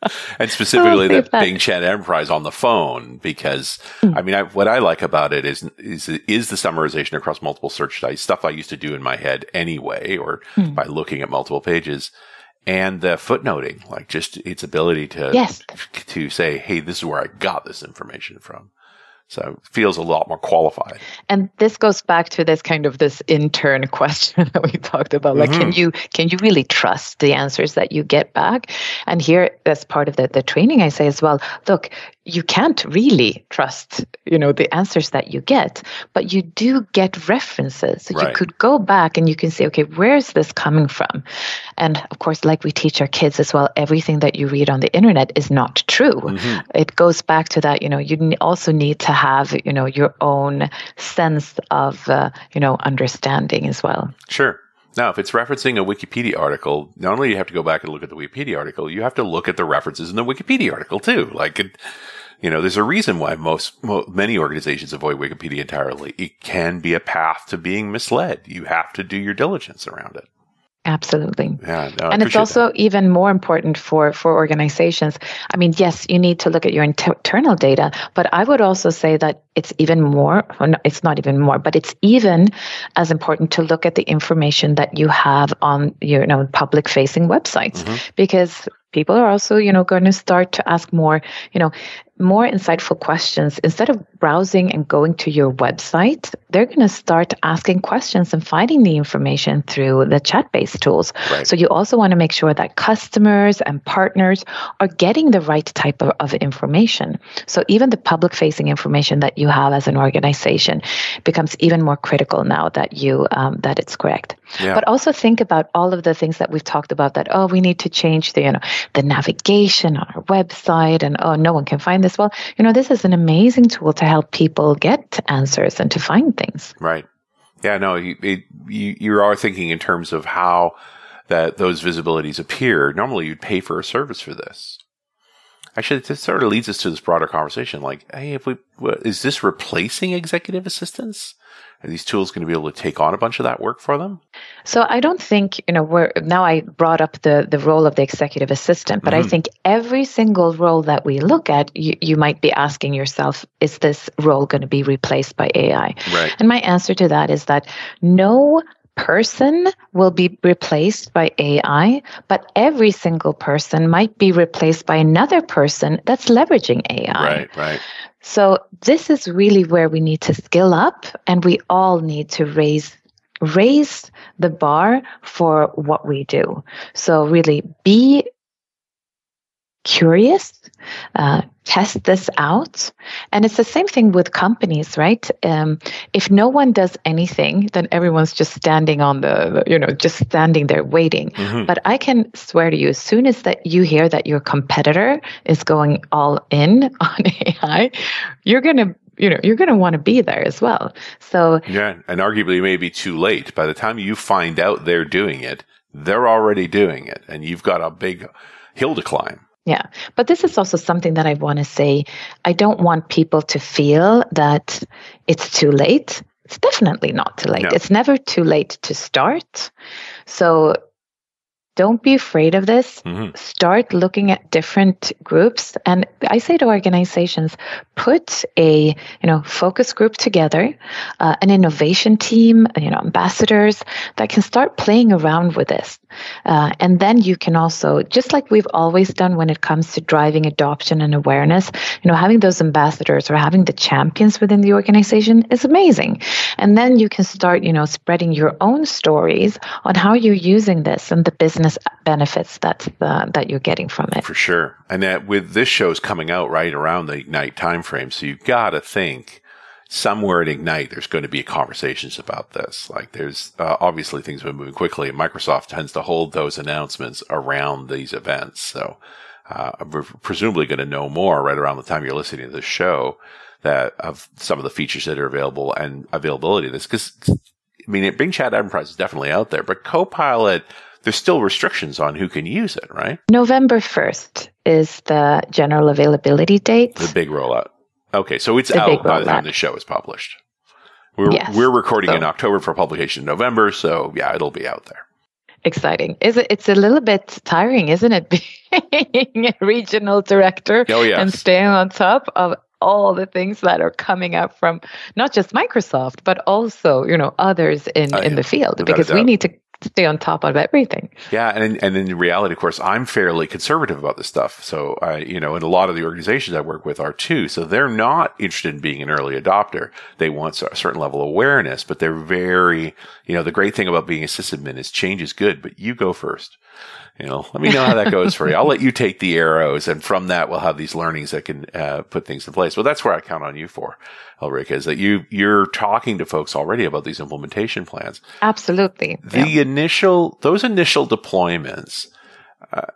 and 0.38 0.50
specifically 0.50 1.08
the 1.08 1.28
Bing 1.32 1.58
Chat 1.58 1.82
Enterprise 1.82 2.30
on 2.30 2.42
the 2.42 2.52
phone, 2.52 3.18
because 3.18 3.78
mm. 4.00 4.16
I 4.16 4.22
mean, 4.22 4.34
I, 4.34 4.42
what 4.42 4.68
I 4.68 4.78
like 4.78 5.02
about 5.02 5.32
it 5.32 5.44
is, 5.44 5.68
is, 5.78 6.08
is 6.08 6.48
the 6.48 6.56
summarization 6.56 7.16
across 7.16 7.42
multiple 7.42 7.70
search 7.70 8.00
sites, 8.00 8.22
stuff 8.22 8.44
I 8.44 8.50
used 8.50 8.70
to 8.70 8.76
do 8.76 8.94
in 8.94 9.02
my 9.02 9.16
head 9.16 9.44
anyway, 9.54 10.16
or 10.16 10.40
mm. 10.56 10.74
by 10.74 10.84
looking 10.84 11.22
at 11.22 11.30
multiple 11.30 11.60
pages. 11.60 12.10
And 12.66 13.00
the 13.00 13.16
footnoting, 13.16 13.88
like 13.90 14.08
just 14.08 14.36
its 14.38 14.62
ability 14.62 15.08
to, 15.08 15.30
yes. 15.32 15.62
to 16.06 16.28
say, 16.30 16.58
Hey, 16.58 16.80
this 16.80 16.98
is 16.98 17.04
where 17.04 17.20
I 17.20 17.26
got 17.26 17.64
this 17.64 17.82
information 17.82 18.38
from. 18.38 18.70
So 19.30 19.56
it 19.56 19.72
feels 19.72 19.96
a 19.96 20.02
lot 20.02 20.26
more 20.26 20.38
qualified. 20.38 20.98
And 21.28 21.50
this 21.58 21.76
goes 21.76 22.02
back 22.02 22.30
to 22.30 22.44
this 22.44 22.62
kind 22.62 22.84
of 22.84 22.98
this 22.98 23.22
intern 23.28 23.86
question 24.00 24.50
that 24.52 24.64
we 24.64 24.72
talked 24.72 25.14
about. 25.14 25.36
Like, 25.36 25.50
mm-hmm. 25.50 25.60
can 25.60 25.72
you 25.72 25.92
can 25.92 26.28
you 26.28 26.38
really 26.42 26.64
trust 26.64 27.20
the 27.20 27.32
answers 27.32 27.74
that 27.74 27.92
you 27.92 28.02
get 28.02 28.32
back? 28.32 28.72
And 29.06 29.22
here, 29.22 29.50
as 29.66 29.84
part 29.84 30.08
of 30.08 30.16
the, 30.16 30.26
the 30.26 30.42
training, 30.42 30.82
I 30.82 30.88
say 30.88 31.06
as 31.06 31.22
well, 31.22 31.40
look, 31.68 31.90
you 32.24 32.42
can't 32.42 32.84
really 32.84 33.44
trust, 33.50 34.04
you 34.24 34.38
know, 34.38 34.52
the 34.52 34.72
answers 34.74 35.10
that 35.10 35.32
you 35.32 35.40
get, 35.40 35.82
but 36.12 36.32
you 36.32 36.42
do 36.42 36.86
get 36.92 37.28
references. 37.28 38.04
So 38.04 38.14
right. 38.14 38.28
you 38.28 38.34
could 38.34 38.58
go 38.58 38.78
back 38.78 39.16
and 39.16 39.28
you 39.28 39.34
can 39.34 39.50
say, 39.50 39.66
okay, 39.66 39.84
where 39.84 40.16
is 40.16 40.32
this 40.32 40.52
coming 40.52 40.86
from? 40.86 41.24
And 41.78 42.02
of 42.10 42.18
course, 42.18 42.44
like 42.44 42.62
we 42.62 42.72
teach 42.72 43.00
our 43.00 43.06
kids 43.06 43.40
as 43.40 43.54
well, 43.54 43.70
everything 43.74 44.18
that 44.20 44.36
you 44.36 44.48
read 44.48 44.68
on 44.68 44.80
the 44.80 44.94
internet 44.94 45.32
is 45.34 45.50
not 45.50 45.82
true. 45.86 46.12
Mm-hmm. 46.12 46.70
It 46.74 46.94
goes 46.94 47.22
back 47.22 47.48
to 47.50 47.60
that, 47.62 47.82
you 47.82 47.88
know, 47.88 47.98
you 47.98 48.34
also 48.40 48.70
need 48.70 48.98
to 49.00 49.12
have, 49.20 49.54
you 49.64 49.72
know, 49.72 49.86
your 49.86 50.14
own 50.20 50.70
sense 50.96 51.58
of, 51.70 52.08
uh, 52.08 52.30
you 52.54 52.60
know, 52.60 52.76
understanding 52.80 53.66
as 53.66 53.82
well. 53.82 54.12
Sure. 54.28 54.58
Now, 54.96 55.10
if 55.10 55.18
it's 55.18 55.30
referencing 55.32 55.78
a 55.78 55.84
Wikipedia 55.84 56.36
article, 56.38 56.92
not 56.96 57.12
only 57.12 57.28
do 57.28 57.32
you 57.32 57.36
have 57.36 57.46
to 57.46 57.54
go 57.54 57.62
back 57.62 57.84
and 57.84 57.92
look 57.92 58.02
at 58.02 58.08
the 58.08 58.16
Wikipedia 58.16 58.56
article, 58.58 58.90
you 58.90 59.02
have 59.02 59.14
to 59.14 59.22
look 59.22 59.46
at 59.46 59.56
the 59.56 59.64
references 59.64 60.10
in 60.10 60.16
the 60.16 60.24
Wikipedia 60.24 60.72
article 60.72 60.98
too. 60.98 61.30
Like, 61.32 61.60
it, 61.60 61.78
you 62.40 62.50
know, 62.50 62.60
there's 62.60 62.78
a 62.78 62.82
reason 62.82 63.18
why 63.18 63.34
most, 63.34 63.74
many 64.08 64.38
organizations 64.38 64.92
avoid 64.92 65.18
Wikipedia 65.18 65.60
entirely. 65.60 66.14
It 66.16 66.40
can 66.40 66.80
be 66.80 66.94
a 66.94 67.00
path 67.00 67.44
to 67.48 67.58
being 67.58 67.92
misled. 67.92 68.40
You 68.46 68.64
have 68.64 68.92
to 68.94 69.04
do 69.04 69.16
your 69.16 69.34
diligence 69.34 69.86
around 69.86 70.16
it. 70.16 70.28
Absolutely. 70.86 71.58
Yeah, 71.60 71.90
no, 72.00 72.08
and 72.08 72.22
it's 72.22 72.34
also 72.34 72.68
that. 72.68 72.76
even 72.76 73.10
more 73.10 73.30
important 73.30 73.76
for 73.76 74.14
for 74.14 74.32
organizations. 74.34 75.18
I 75.52 75.58
mean, 75.58 75.74
yes, 75.76 76.06
you 76.08 76.18
need 76.18 76.40
to 76.40 76.50
look 76.50 76.64
at 76.64 76.72
your 76.72 76.84
internal 76.84 77.54
data, 77.54 77.90
but 78.14 78.32
I 78.32 78.44
would 78.44 78.62
also 78.62 78.88
say 78.88 79.18
that 79.18 79.42
it's 79.54 79.74
even 79.76 80.00
more. 80.00 80.46
No, 80.58 80.78
it's 80.82 81.04
not 81.04 81.18
even 81.18 81.38
more, 81.38 81.58
but 81.58 81.76
it's 81.76 81.94
even 82.00 82.48
as 82.96 83.10
important 83.10 83.50
to 83.52 83.62
look 83.62 83.84
at 83.84 83.94
the 83.94 84.04
information 84.04 84.76
that 84.76 84.96
you 84.96 85.08
have 85.08 85.52
on 85.60 85.94
your 86.00 86.22
you 86.22 86.26
know 86.26 86.48
public 86.50 86.88
facing 86.88 87.28
websites 87.28 87.84
mm-hmm. 87.84 87.96
because 88.16 88.66
people 88.92 89.16
are 89.16 89.28
also 89.28 89.56
you 89.56 89.72
know 89.72 89.84
going 89.84 90.04
to 90.04 90.12
start 90.12 90.52
to 90.52 90.66
ask 90.66 90.92
more 90.94 91.20
you 91.52 91.60
know 91.60 91.70
more 92.20 92.46
insightful 92.46 92.98
questions 92.98 93.58
instead 93.60 93.88
of 93.88 94.04
browsing 94.18 94.72
and 94.72 94.86
going 94.86 95.14
to 95.14 95.30
your 95.30 95.52
website 95.52 96.34
they're 96.50 96.66
going 96.66 96.80
to 96.80 96.88
start 96.88 97.32
asking 97.42 97.80
questions 97.80 98.34
and 98.34 98.46
finding 98.46 98.82
the 98.82 98.96
information 98.96 99.62
through 99.62 100.04
the 100.06 100.20
chat 100.20 100.50
based 100.52 100.80
tools 100.82 101.12
right. 101.30 101.46
so 101.46 101.56
you 101.56 101.66
also 101.68 101.96
want 101.96 102.10
to 102.10 102.16
make 102.16 102.32
sure 102.32 102.52
that 102.52 102.76
customers 102.76 103.60
and 103.62 103.84
partners 103.84 104.44
are 104.80 104.88
getting 104.88 105.30
the 105.30 105.40
right 105.40 105.66
type 105.66 106.02
of, 106.02 106.12
of 106.20 106.34
information 106.34 107.18
so 107.46 107.62
even 107.68 107.90
the 107.90 107.96
public 107.96 108.34
facing 108.34 108.68
information 108.68 109.20
that 109.20 109.38
you 109.38 109.48
have 109.48 109.72
as 109.72 109.88
an 109.88 109.96
organization 109.96 110.82
becomes 111.24 111.56
even 111.58 111.82
more 111.82 111.96
critical 111.96 112.44
now 112.44 112.68
that 112.68 112.92
you 112.96 113.26
um, 113.30 113.56
that 113.62 113.78
it's 113.78 113.96
correct 113.96 114.36
yeah. 114.60 114.74
but 114.74 114.86
also 114.86 115.12
think 115.12 115.40
about 115.40 115.70
all 115.74 115.94
of 115.94 116.02
the 116.02 116.14
things 116.14 116.38
that 116.38 116.50
we've 116.50 116.64
talked 116.64 116.92
about 116.92 117.14
that 117.14 117.28
oh 117.30 117.46
we 117.46 117.60
need 117.60 117.78
to 117.78 117.88
change 117.88 118.34
the 118.34 118.42
you 118.42 118.52
know 118.52 118.60
the 118.92 119.02
navigation 119.02 119.96
on 119.96 120.06
our 120.14 120.22
website 120.24 121.02
and 121.02 121.16
oh 121.20 121.36
no 121.36 121.52
one 121.52 121.64
can 121.64 121.78
find 121.78 122.02
this 122.02 122.09
well 122.18 122.32
you 122.56 122.64
know 122.64 122.72
this 122.72 122.90
is 122.90 123.04
an 123.04 123.12
amazing 123.12 123.64
tool 123.64 123.92
to 123.92 124.04
help 124.04 124.30
people 124.30 124.74
get 124.74 125.20
answers 125.28 125.80
and 125.80 125.90
to 125.90 125.98
find 125.98 126.36
things. 126.36 126.74
Right. 126.80 127.06
Yeah 127.62 127.78
no 127.78 127.94
you, 127.96 128.16
it, 128.22 128.44
you, 128.68 128.96
you 128.98 129.20
are 129.20 129.36
thinking 129.36 129.70
in 129.70 129.78
terms 129.78 130.12
of 130.12 130.24
how 130.24 130.72
that 131.28 131.58
those 131.58 131.82
visibilities 131.82 132.38
appear. 132.38 132.92
Normally 132.92 133.26
you'd 133.26 133.40
pay 133.40 133.60
for 133.60 133.78
a 133.78 133.84
service 133.84 134.20
for 134.20 134.34
this. 134.34 134.78
Actually 135.76 136.00
this 136.00 136.20
sort 136.20 136.42
of 136.42 136.50
leads 136.50 136.68
us 136.68 136.78
to 136.78 136.90
this 136.90 137.00
broader 137.00 137.26
conversation 137.26 137.80
like 137.80 138.04
hey 138.12 138.32
if 138.32 138.46
we 138.46 138.56
is 139.04 139.22
this 139.22 139.42
replacing 139.42 140.12
executive 140.12 140.66
assistants 140.66 141.34
are 141.82 141.88
these 141.88 142.04
tools 142.04 142.30
going 142.30 142.40
to 142.40 142.46
be 142.46 142.52
able 142.52 142.70
to 142.70 142.76
take 142.76 143.00
on 143.00 143.14
a 143.14 143.18
bunch 143.18 143.38
of 143.38 143.44
that 143.44 143.60
work 143.60 143.80
for 143.80 143.96
them? 143.96 144.20
So 144.64 144.84
I 144.88 145.00
don't 145.00 145.20
think, 145.20 145.60
you 145.66 145.72
know, 145.72 145.82
we're 145.82 146.12
now 146.22 146.44
I 146.44 146.60
brought 146.60 147.00
up 147.00 147.20
the 147.22 147.46
the 147.50 147.58
role 147.58 147.86
of 147.86 147.94
the 147.94 148.02
executive 148.02 148.50
assistant, 148.50 149.02
but 149.02 149.14
mm-hmm. 149.14 149.26
I 149.26 149.28
think 149.28 149.48
every 149.64 150.04
single 150.04 150.54
role 150.54 150.82
that 150.82 151.06
we 151.06 151.20
look 151.20 151.48
at, 151.48 151.74
you, 151.74 151.96
you 152.00 152.16
might 152.16 152.42
be 152.42 152.52
asking 152.52 152.92
yourself, 152.92 153.46
is 153.60 153.78
this 153.78 154.10
role 154.20 154.44
going 154.44 154.60
to 154.60 154.66
be 154.66 154.82
replaced 154.82 155.36
by 155.36 155.50
AI? 155.54 155.94
Right. 156.12 156.34
And 156.38 156.48
my 156.48 156.58
answer 156.58 156.94
to 156.94 157.08
that 157.08 157.30
is 157.30 157.46
that 157.46 157.66
no 158.02 158.62
person 158.96 159.66
will 159.94 160.10
be 160.10 160.38
replaced 160.44 161.14
by 161.14 161.30
AI, 161.38 162.02
but 162.28 162.52
every 162.54 162.90
single 162.90 163.32
person 163.32 163.88
might 163.88 164.18
be 164.18 164.32
replaced 164.32 164.84
by 164.84 164.96
another 164.96 165.40
person 165.40 166.00
that's 166.04 166.26
leveraging 166.26 166.82
AI. 166.90 167.38
Right, 167.38 167.56
right. 167.56 167.80
So 168.20 168.58
this 168.82 169.10
is 169.10 169.26
really 169.26 169.64
where 169.64 169.88
we 169.88 170.00
need 170.00 170.20
to 170.22 170.34
skill 170.34 170.74
up 170.74 171.06
and 171.26 171.44
we 171.44 171.58
all 171.68 172.00
need 172.00 172.28
to 172.30 172.44
raise 172.44 172.96
raise 173.40 174.10
the 174.38 174.50
bar 174.50 175.00
for 175.22 175.72
what 175.74 176.06
we 176.06 176.24
do. 176.24 176.62
So 176.94 177.26
really 177.26 177.62
be 177.84 178.28
curious, 179.84 180.52
uh, 181.14 181.42
test 181.64 182.04
this 182.04 182.28
out. 182.36 182.90
And 183.32 183.44
it's 183.44 183.56
the 183.56 183.64
same 183.64 183.86
thing 183.86 184.12
with 184.12 184.32
companies, 184.32 184.98
right? 184.98 185.30
Um, 185.42 185.78
if 186.12 186.30
no 186.30 186.48
one 186.48 186.72
does 186.72 186.96
anything, 187.04 187.70
then 187.72 187.88
everyone's 187.92 188.32
just 188.32 188.52
standing 188.54 189.00
on 189.00 189.20
the, 189.20 189.62
you 189.66 189.78
know, 189.78 189.88
just 189.88 190.18
standing 190.18 190.66
there 190.66 190.84
waiting. 190.84 191.30
Mm-hmm. 191.30 191.66
But 191.66 191.78
I 191.84 191.96
can 191.96 192.30
swear 192.34 192.70
to 192.70 192.76
you, 192.76 192.88
as 192.88 192.98
soon 192.98 193.26
as 193.26 193.42
that 193.42 193.64
you 193.64 193.82
hear 193.82 194.08
that 194.08 194.26
your 194.26 194.40
competitor 194.40 195.20
is 195.44 195.62
going 195.62 196.02
all 196.12 196.44
in 196.50 196.84
on 197.00 197.22
AI, 197.46 197.90
you're 198.44 198.60
going 198.60 198.78
to 198.78 198.94
you 199.18 199.28
know 199.28 199.38
you're 199.44 199.56
going 199.56 199.68
to 199.68 199.76
want 199.76 199.92
to 199.92 199.98
be 199.98 200.22
there 200.22 200.42
as 200.46 200.62
well 200.62 200.94
so 201.18 201.60
yeah 201.68 201.98
and 202.08 202.20
arguably 202.20 202.56
it 202.56 202.62
may 202.62 202.78
be 202.78 202.88
too 202.88 203.18
late 203.18 203.54
by 203.54 203.66
the 203.66 203.74
time 203.74 203.98
you 203.98 204.16
find 204.16 204.58
out 204.58 204.86
they're 204.86 205.04
doing 205.04 205.40
it 205.42 205.62
they're 205.92 206.26
already 206.26 206.66
doing 206.66 207.06
it 207.06 207.22
and 207.28 207.44
you've 207.44 207.62
got 207.62 207.82
a 207.82 207.90
big 207.90 208.26
hill 208.74 208.94
to 208.94 209.02
climb 209.02 209.40
yeah. 209.64 209.82
But 210.16 210.26
this 210.26 210.44
is 210.44 210.56
also 210.58 210.76
something 210.76 211.14
that 211.14 211.26
I 211.26 211.34
want 211.34 211.58
to 211.58 211.64
say. 211.64 212.04
I 212.44 212.52
don't 212.52 212.80
want 212.80 213.08
people 213.08 213.42
to 213.42 213.58
feel 213.58 214.24
that 214.32 214.82
it's 215.26 215.58
too 215.58 215.70
late. 215.70 216.22
It's 216.44 216.58
definitely 216.58 217.12
not 217.12 217.38
too 217.38 217.50
late. 217.50 217.62
No. 217.62 217.68
It's 217.72 217.90
never 217.90 218.16
too 218.16 218.42
late 218.42 218.70
to 218.82 218.94
start. 218.94 219.70
So 220.26 220.74
don't 221.76 222.02
be 222.02 222.14
afraid 222.14 222.54
of 222.54 222.66
this. 222.66 223.00
Mm-hmm. 223.02 223.36
Start 223.36 223.92
looking 223.92 224.30
at 224.30 224.50
different 224.50 225.12
groups. 225.22 225.76
And 225.86 226.06
I 226.26 226.38
say 226.38 226.56
to 226.58 226.66
organizations, 226.66 227.56
put 227.94 228.44
a 228.56 228.88
you 228.88 229.26
know 229.26 229.42
focus 229.42 229.92
group 229.92 230.16
together, 230.16 230.76
uh, 231.20 231.36
an 231.40 231.50
innovation 231.50 232.16
team, 232.16 232.66
you 232.76 232.90
know 232.90 232.98
ambassadors 232.98 233.82
that 234.16 234.28
can 234.28 234.42
start 234.42 234.76
playing 234.76 235.12
around 235.12 235.56
with 235.56 235.68
this. 235.68 235.98
Uh, 236.44 236.70
and 236.80 236.98
then 236.98 237.18
you 237.18 237.36
can 237.36 237.54
also, 237.54 238.02
just 238.02 238.32
like 238.32 238.50
we've 238.50 238.66
always 238.74 239.14
done 239.14 239.36
when 239.36 239.48
it 239.48 239.60
comes 239.60 239.92
to 239.92 240.00
driving 240.00 240.46
adoption 240.46 241.00
and 241.00 241.14
awareness, 241.14 241.70
you 242.02 242.10
know, 242.10 242.16
having 242.16 242.40
those 242.40 242.60
ambassadors 242.60 243.30
or 243.30 243.36
having 243.36 243.64
the 243.64 243.72
champions 243.72 244.40
within 244.40 244.60
the 244.60 244.72
organization 244.72 245.42
is 245.50 245.64
amazing. 245.64 246.20
And 246.58 246.76
then 246.76 246.98
you 246.98 247.08
can 247.08 247.24
start, 247.24 247.62
you 247.62 247.72
know, 247.72 247.84
spreading 247.84 248.32
your 248.32 248.56
own 248.60 248.86
stories 248.86 249.58
on 249.84 249.94
how 249.94 250.14
you're 250.14 250.34
using 250.34 250.82
this 250.82 251.12
and 251.12 251.24
the 251.24 251.32
business 251.32 251.59
benefits 252.04 252.58
that 252.58 252.88
uh, 253.00 253.26
that 253.26 253.50
you're 253.50 253.60
getting 253.60 253.88
from 253.88 254.08
it. 254.16 254.24
For 254.24 254.34
sure. 254.34 254.76
And 254.88 255.02
that 255.02 255.26
with 255.26 255.52
this 255.52 255.68
show's 255.68 256.00
coming 256.00 256.30
out 256.30 256.50
right 256.50 256.72
around 256.72 257.06
the 257.06 257.14
Ignite 257.14 257.56
timeframe, 257.56 258.12
so 258.12 258.26
you've 258.26 258.44
got 258.44 258.70
to 258.70 258.80
think 258.80 259.42
somewhere 259.88 260.40
at 260.40 260.48
Ignite, 260.48 260.90
there's 260.90 261.08
going 261.08 261.22
to 261.22 261.28
be 261.28 261.42
conversations 261.42 262.18
about 262.18 262.52
this. 262.52 262.88
Like 262.90 263.12
there's 263.12 263.52
uh, 263.58 263.76
obviously 263.80 264.22
things 264.22 264.42
have 264.42 264.50
been 264.50 264.56
moving 264.56 264.74
quickly 264.74 265.08
and 265.08 265.18
Microsoft 265.18 265.66
tends 265.66 265.92
to 265.92 266.02
hold 266.02 266.32
those 266.32 266.58
announcements 266.58 267.22
around 267.28 267.88
these 267.88 268.12
events. 268.12 268.60
So, 268.60 268.98
uh, 269.50 269.72
we're 269.90 270.04
presumably 270.04 270.64
going 270.66 270.78
to 270.78 270.86
know 270.86 271.08
more 271.08 271.42
right 271.42 271.58
around 271.58 271.76
the 271.76 271.82
time 271.82 272.04
you're 272.04 272.14
listening 272.14 272.46
to 272.46 272.52
this 272.52 272.64
show 272.64 273.18
that 273.62 273.94
of 273.98 274.28
some 274.36 274.58
of 274.58 274.64
the 274.64 274.70
features 274.70 275.04
that 275.06 275.18
are 275.18 275.26
available 275.26 275.74
and 275.74 276.06
availability 276.12 276.68
of 276.68 276.72
this. 276.72 276.86
Cause 276.86 277.12
I 277.28 277.90
mean, 277.90 278.16
Bing 278.16 278.30
Chat 278.30 278.54
Enterprise 278.54 278.90
is 278.90 278.96
definitely 278.96 279.32
out 279.32 279.50
there, 279.50 279.64
but 279.64 279.82
Copilot, 279.82 280.64
there's 281.02 281.16
still 281.16 281.42
restrictions 281.42 281.98
on 281.98 282.14
who 282.14 282.28
can 282.28 282.46
use 282.46 282.76
it, 282.76 282.92
right? 282.92 283.18
November 283.30 283.80
1st 283.80 284.48
is 284.66 285.00
the 285.06 285.42
general 285.50 285.88
availability 285.88 286.58
date. 286.58 286.94
The 286.96 287.12
big 287.12 287.28
rollout. 287.28 287.68
Okay, 288.12 288.38
so 288.38 288.58
it's 288.58 288.70
the 288.70 288.80
out 288.80 289.02
by 289.04 289.20
the 289.20 289.26
time 289.26 289.44
the 289.44 289.52
show 289.52 289.74
is 289.74 289.84
published. 289.84 290.36
We're 291.16 291.32
yes. 291.32 291.54
we're 291.54 291.70
recording 291.70 292.10
so. 292.10 292.16
in 292.16 292.24
October 292.24 292.60
for 292.60 292.74
publication 292.74 293.22
in 293.22 293.26
November, 293.26 293.72
so 293.72 294.12
yeah, 294.16 294.34
it'll 294.34 294.50
be 294.50 294.66
out 294.66 294.86
there. 294.86 295.06
Exciting. 295.64 296.16
Is 296.20 296.36
it? 296.36 296.46
It's 296.50 296.68
a 296.68 296.74
little 296.74 297.00
bit 297.00 297.38
tiring, 297.44 297.88
isn't 297.88 298.12
it? 298.12 298.30
Being 298.90 299.46
a 299.46 299.54
regional 299.60 300.22
director 300.22 300.86
oh, 300.88 301.02
yes. 301.02 301.18
and 301.18 301.32
staying 301.32 301.66
on 301.66 301.90
top 301.90 302.28
of 302.36 302.56
all 302.80 303.14
the 303.14 303.26
things 303.26 303.60
that 303.60 303.80
are 303.80 303.90
coming 303.90 304.34
up 304.34 304.58
from 304.58 304.80
not 305.16 305.32
just 305.32 305.52
Microsoft, 305.52 306.24
but 306.24 306.38
also 306.46 307.04
you 307.04 307.16
know 307.16 307.34
others 307.38 307.86
in 307.88 308.14
uh, 308.14 308.18
in 308.18 308.36
the 308.36 308.42
field 308.42 308.82
because 308.86 309.12
we 309.12 309.22
need 309.22 309.40
to 309.42 309.50
stay 309.82 310.06
on 310.06 310.18
top 310.18 310.44
of 310.44 310.56
everything. 310.56 311.10
Yeah, 311.30 311.48
and 311.50 311.82
and 311.82 311.96
in 311.96 312.16
reality, 312.18 312.52
of 312.52 312.58
course, 312.58 312.80
I'm 312.80 313.06
fairly 313.06 313.46
conservative 313.46 313.98
about 313.98 314.16
this 314.16 314.26
stuff. 314.26 314.62
So 314.62 314.98
I, 315.02 315.18
you 315.18 315.40
know, 315.40 315.54
and 315.54 315.62
a 315.62 315.68
lot 315.68 315.88
of 315.88 315.96
the 315.96 316.04
organizations 316.04 316.56
I 316.56 316.60
work 316.60 316.84
with 316.84 317.00
are 317.00 317.12
too. 317.12 317.48
So 317.48 317.64
they're 317.64 317.88
not 317.88 318.34
interested 318.38 318.74
in 318.74 318.80
being 318.80 319.02
an 319.02 319.10
early 319.10 319.40
adopter. 319.40 319.90
They 320.18 320.30
want 320.30 320.60
a 320.62 320.76
certain 320.76 321.00
level 321.00 321.22
of 321.22 321.28
awareness, 321.28 321.84
but 321.84 321.98
they're 321.98 322.14
very, 322.14 322.94
you 323.24 323.34
know, 323.34 323.42
the 323.42 323.52
great 323.52 323.74
thing 323.74 323.88
about 323.88 324.06
being 324.06 324.22
a 324.22 324.26
sysadmin 324.26 324.76
is 324.76 324.90
change 324.90 325.22
is 325.22 325.32
good, 325.32 325.62
but 325.62 325.78
you 325.78 325.94
go 325.94 326.12
first. 326.12 326.56
You 327.18 327.26
know, 327.26 327.46
let 327.52 327.62
me 327.62 327.70
know 327.70 327.84
how 327.84 327.94
that 327.94 328.10
goes 328.10 328.34
for 328.34 328.48
you. 328.48 328.54
I'll 328.54 328.66
let 328.66 328.80
you 328.80 328.92
take 328.92 329.18
the 329.18 329.36
arrows, 329.36 329.88
and 329.88 330.02
from 330.02 330.28
that, 330.28 330.48
we'll 330.48 330.60
have 330.60 330.78
these 330.78 330.94
learnings 330.94 331.32
that 331.32 331.44
can 331.44 331.66
uh, 331.74 332.02
put 332.02 332.24
things 332.24 332.46
in 332.46 332.54
place. 332.54 332.76
Well, 332.76 332.84
that's 332.84 333.04
where 333.04 333.12
I 333.12 333.20
count 333.20 333.44
on 333.44 333.56
you 333.56 333.68
for. 333.68 333.98
Ulrika, 334.40 334.74
is 334.74 334.86
that 334.86 334.96
you 334.96 335.26
you're 335.28 335.66
talking 335.66 336.16
to 336.18 336.24
folks 336.24 336.56
already 336.56 336.84
about 336.84 337.04
these 337.04 337.20
implementation 337.20 337.84
plans. 337.84 338.22
Absolutely. 338.40 339.18
The 339.22 339.46
yeah. 339.48 339.62
initial 339.62 340.38
those 340.40 340.64
initial 340.64 341.06
deployments. 341.06 342.06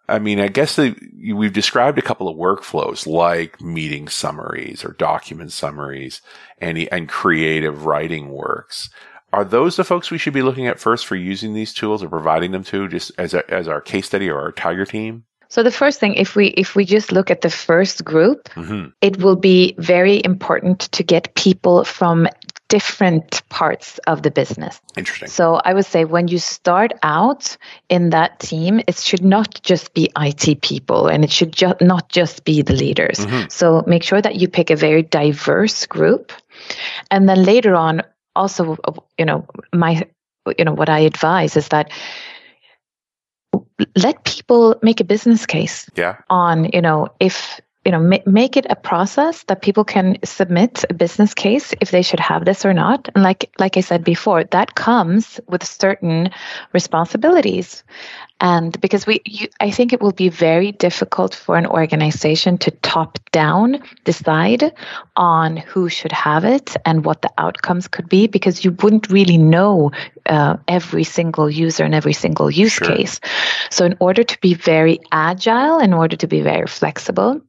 I 0.09 0.19
mean, 0.19 0.41
I 0.41 0.49
guess 0.49 0.77
the, 0.77 0.95
we've 1.35 1.53
described 1.53 1.99
a 1.99 2.03
couple 2.03 2.29
of 2.29 2.37
workflows 2.37 3.07
like 3.07 3.61
meeting 3.61 4.09
summaries 4.09 4.85
or 4.85 4.93
document 4.93 5.53
summaries 5.53 6.21
and, 6.59 6.79
and 6.93 7.09
creative 7.09 7.87
writing 7.87 8.31
works. 8.31 8.91
Are 9.35 9.45
those 9.45 9.75
the 9.75 9.83
folks 9.83 10.13
we 10.13 10.19
should 10.19 10.33
be 10.33 10.43
looking 10.43 10.69
at 10.69 10.79
first 10.79 11.07
for 11.07 11.17
using 11.17 11.55
these 11.55 11.75
tools 11.75 12.05
or 12.05 12.09
providing 12.09 12.53
them 12.53 12.63
to 12.65 12.87
just 12.87 13.11
as, 13.19 13.35
a, 13.35 13.43
as 13.53 13.67
our 13.67 13.81
case 13.81 14.07
study 14.07 14.31
or 14.31 14.39
our 14.41 14.53
Tiger 14.53 14.87
team? 14.87 15.25
So 15.49 15.65
the 15.65 15.73
first 15.73 15.99
thing, 15.99 16.15
if 16.15 16.37
we 16.37 16.49
if 16.49 16.77
we 16.77 16.85
just 16.85 17.11
look 17.11 17.33
at 17.33 17.41
the 17.41 17.51
first 17.51 18.05
group, 18.05 18.49
mm-hmm. 18.51 18.91
it 19.01 19.19
will 19.19 19.35
be 19.35 19.75
very 19.77 20.23
important 20.25 20.81
to 20.93 21.03
get 21.03 21.35
people 21.35 21.83
from 21.83 22.29
different 22.69 23.43
parts 23.49 23.99
of 24.07 24.23
the 24.23 24.31
business. 24.31 24.81
Interesting. 24.97 25.29
So 25.29 25.61
I 25.65 25.75
would 25.75 25.85
say 25.85 26.05
when 26.05 26.29
you 26.29 26.39
start 26.39 26.93
out 27.03 27.57
in 27.89 28.11
that 28.11 28.39
team, 28.39 28.81
it 28.87 28.97
should 28.99 29.25
not 29.25 29.61
just 29.63 29.95
be 29.95 30.11
IT 30.17 30.61
people 30.63 31.09
and 31.09 31.25
it 31.25 31.31
should 31.31 31.53
ju- 31.53 31.81
not 31.81 32.09
just 32.09 32.45
be 32.45 32.63
the 32.63 32.73
leaders. 32.73 33.19
Mm-hmm. 33.19 33.49
So 33.49 33.83
make 33.87 34.05
sure 34.05 34.23
that 34.23 34.37
you 34.37 34.49
pick 34.49 34.71
a 34.71 34.77
very 34.77 35.03
diverse 35.03 35.87
group. 35.87 36.33
And 37.11 37.29
then 37.29 37.45
later 37.45 37.75
on, 37.75 38.03
also, 38.37 38.77
uh, 38.85 38.93
you 39.19 39.25
know, 39.25 39.47
my, 39.73 40.07
you 40.59 40.65
know, 40.65 40.73
what 40.73 40.89
I 40.89 41.01
advise 41.01 41.57
is 41.57 41.69
that 41.69 41.91
let 43.97 44.25
people 44.25 44.77
make 44.83 45.01
a 45.01 45.05
business 45.05 45.47
case 45.47 45.89
yeah. 45.95 46.17
on, 46.29 46.71
you 46.73 46.83
know, 46.83 47.09
if 47.21 47.61
you 47.85 47.93
know 47.93 48.01
ma- 48.01 48.25
make 48.27 48.57
it 48.57 48.67
a 48.71 48.77
process 48.77 49.45
that 49.45 49.63
people 49.63 49.85
can 49.85 50.17
submit 50.25 50.85
a 50.89 50.95
business 50.95 51.35
case 51.35 51.75
if 51.81 51.91
they 51.91 52.03
should 52.03 52.21
have 52.21 52.45
this 52.45 52.65
or 52.65 52.73
not. 52.73 53.09
And 53.15 53.23
like 53.23 53.51
like 53.59 53.77
i 53.77 53.81
said 53.81 54.05
before 54.05 54.45
that 54.45 54.75
comes 54.75 55.41
with 55.49 55.65
certain 55.65 56.31
responsibilities. 56.73 57.85
And 58.41 58.79
because 58.81 59.07
we 59.07 59.21
you, 59.25 59.49
i 59.61 59.71
think 59.71 59.93
it 59.93 60.01
will 60.01 60.13
be 60.13 60.29
very 60.29 60.73
difficult 60.73 61.35
for 61.35 61.57
an 61.57 61.67
organization 61.67 62.59
to 62.59 62.71
top 62.71 63.19
down 63.33 63.83
decide 64.05 64.73
on 65.17 65.57
who 65.57 65.89
should 65.89 66.13
have 66.13 66.45
it 66.45 66.77
and 66.85 67.05
what 67.05 67.23
the 67.23 67.33
outcomes 67.39 67.89
could 67.89 68.09
be 68.09 68.27
because 68.27 68.65
you 68.65 68.73
wouldn't 68.83 69.11
really 69.11 69.39
know 69.39 69.93
uh, 70.27 70.57
every 70.69 71.05
single 71.05 71.51
user 71.51 71.85
and 71.85 71.95
every 71.95 72.13
single 72.13 72.51
use 72.51 72.73
sure. 72.73 72.89
case. 72.89 73.21
So 73.71 73.85
in 73.85 73.97
order 74.01 74.23
to 74.23 74.41
be 74.41 74.55
very 74.55 75.01
agile 75.13 75.79
in 75.79 75.93
order 75.93 76.17
to 76.17 76.27
be 76.27 76.41
very 76.41 76.67
flexible 76.67 77.43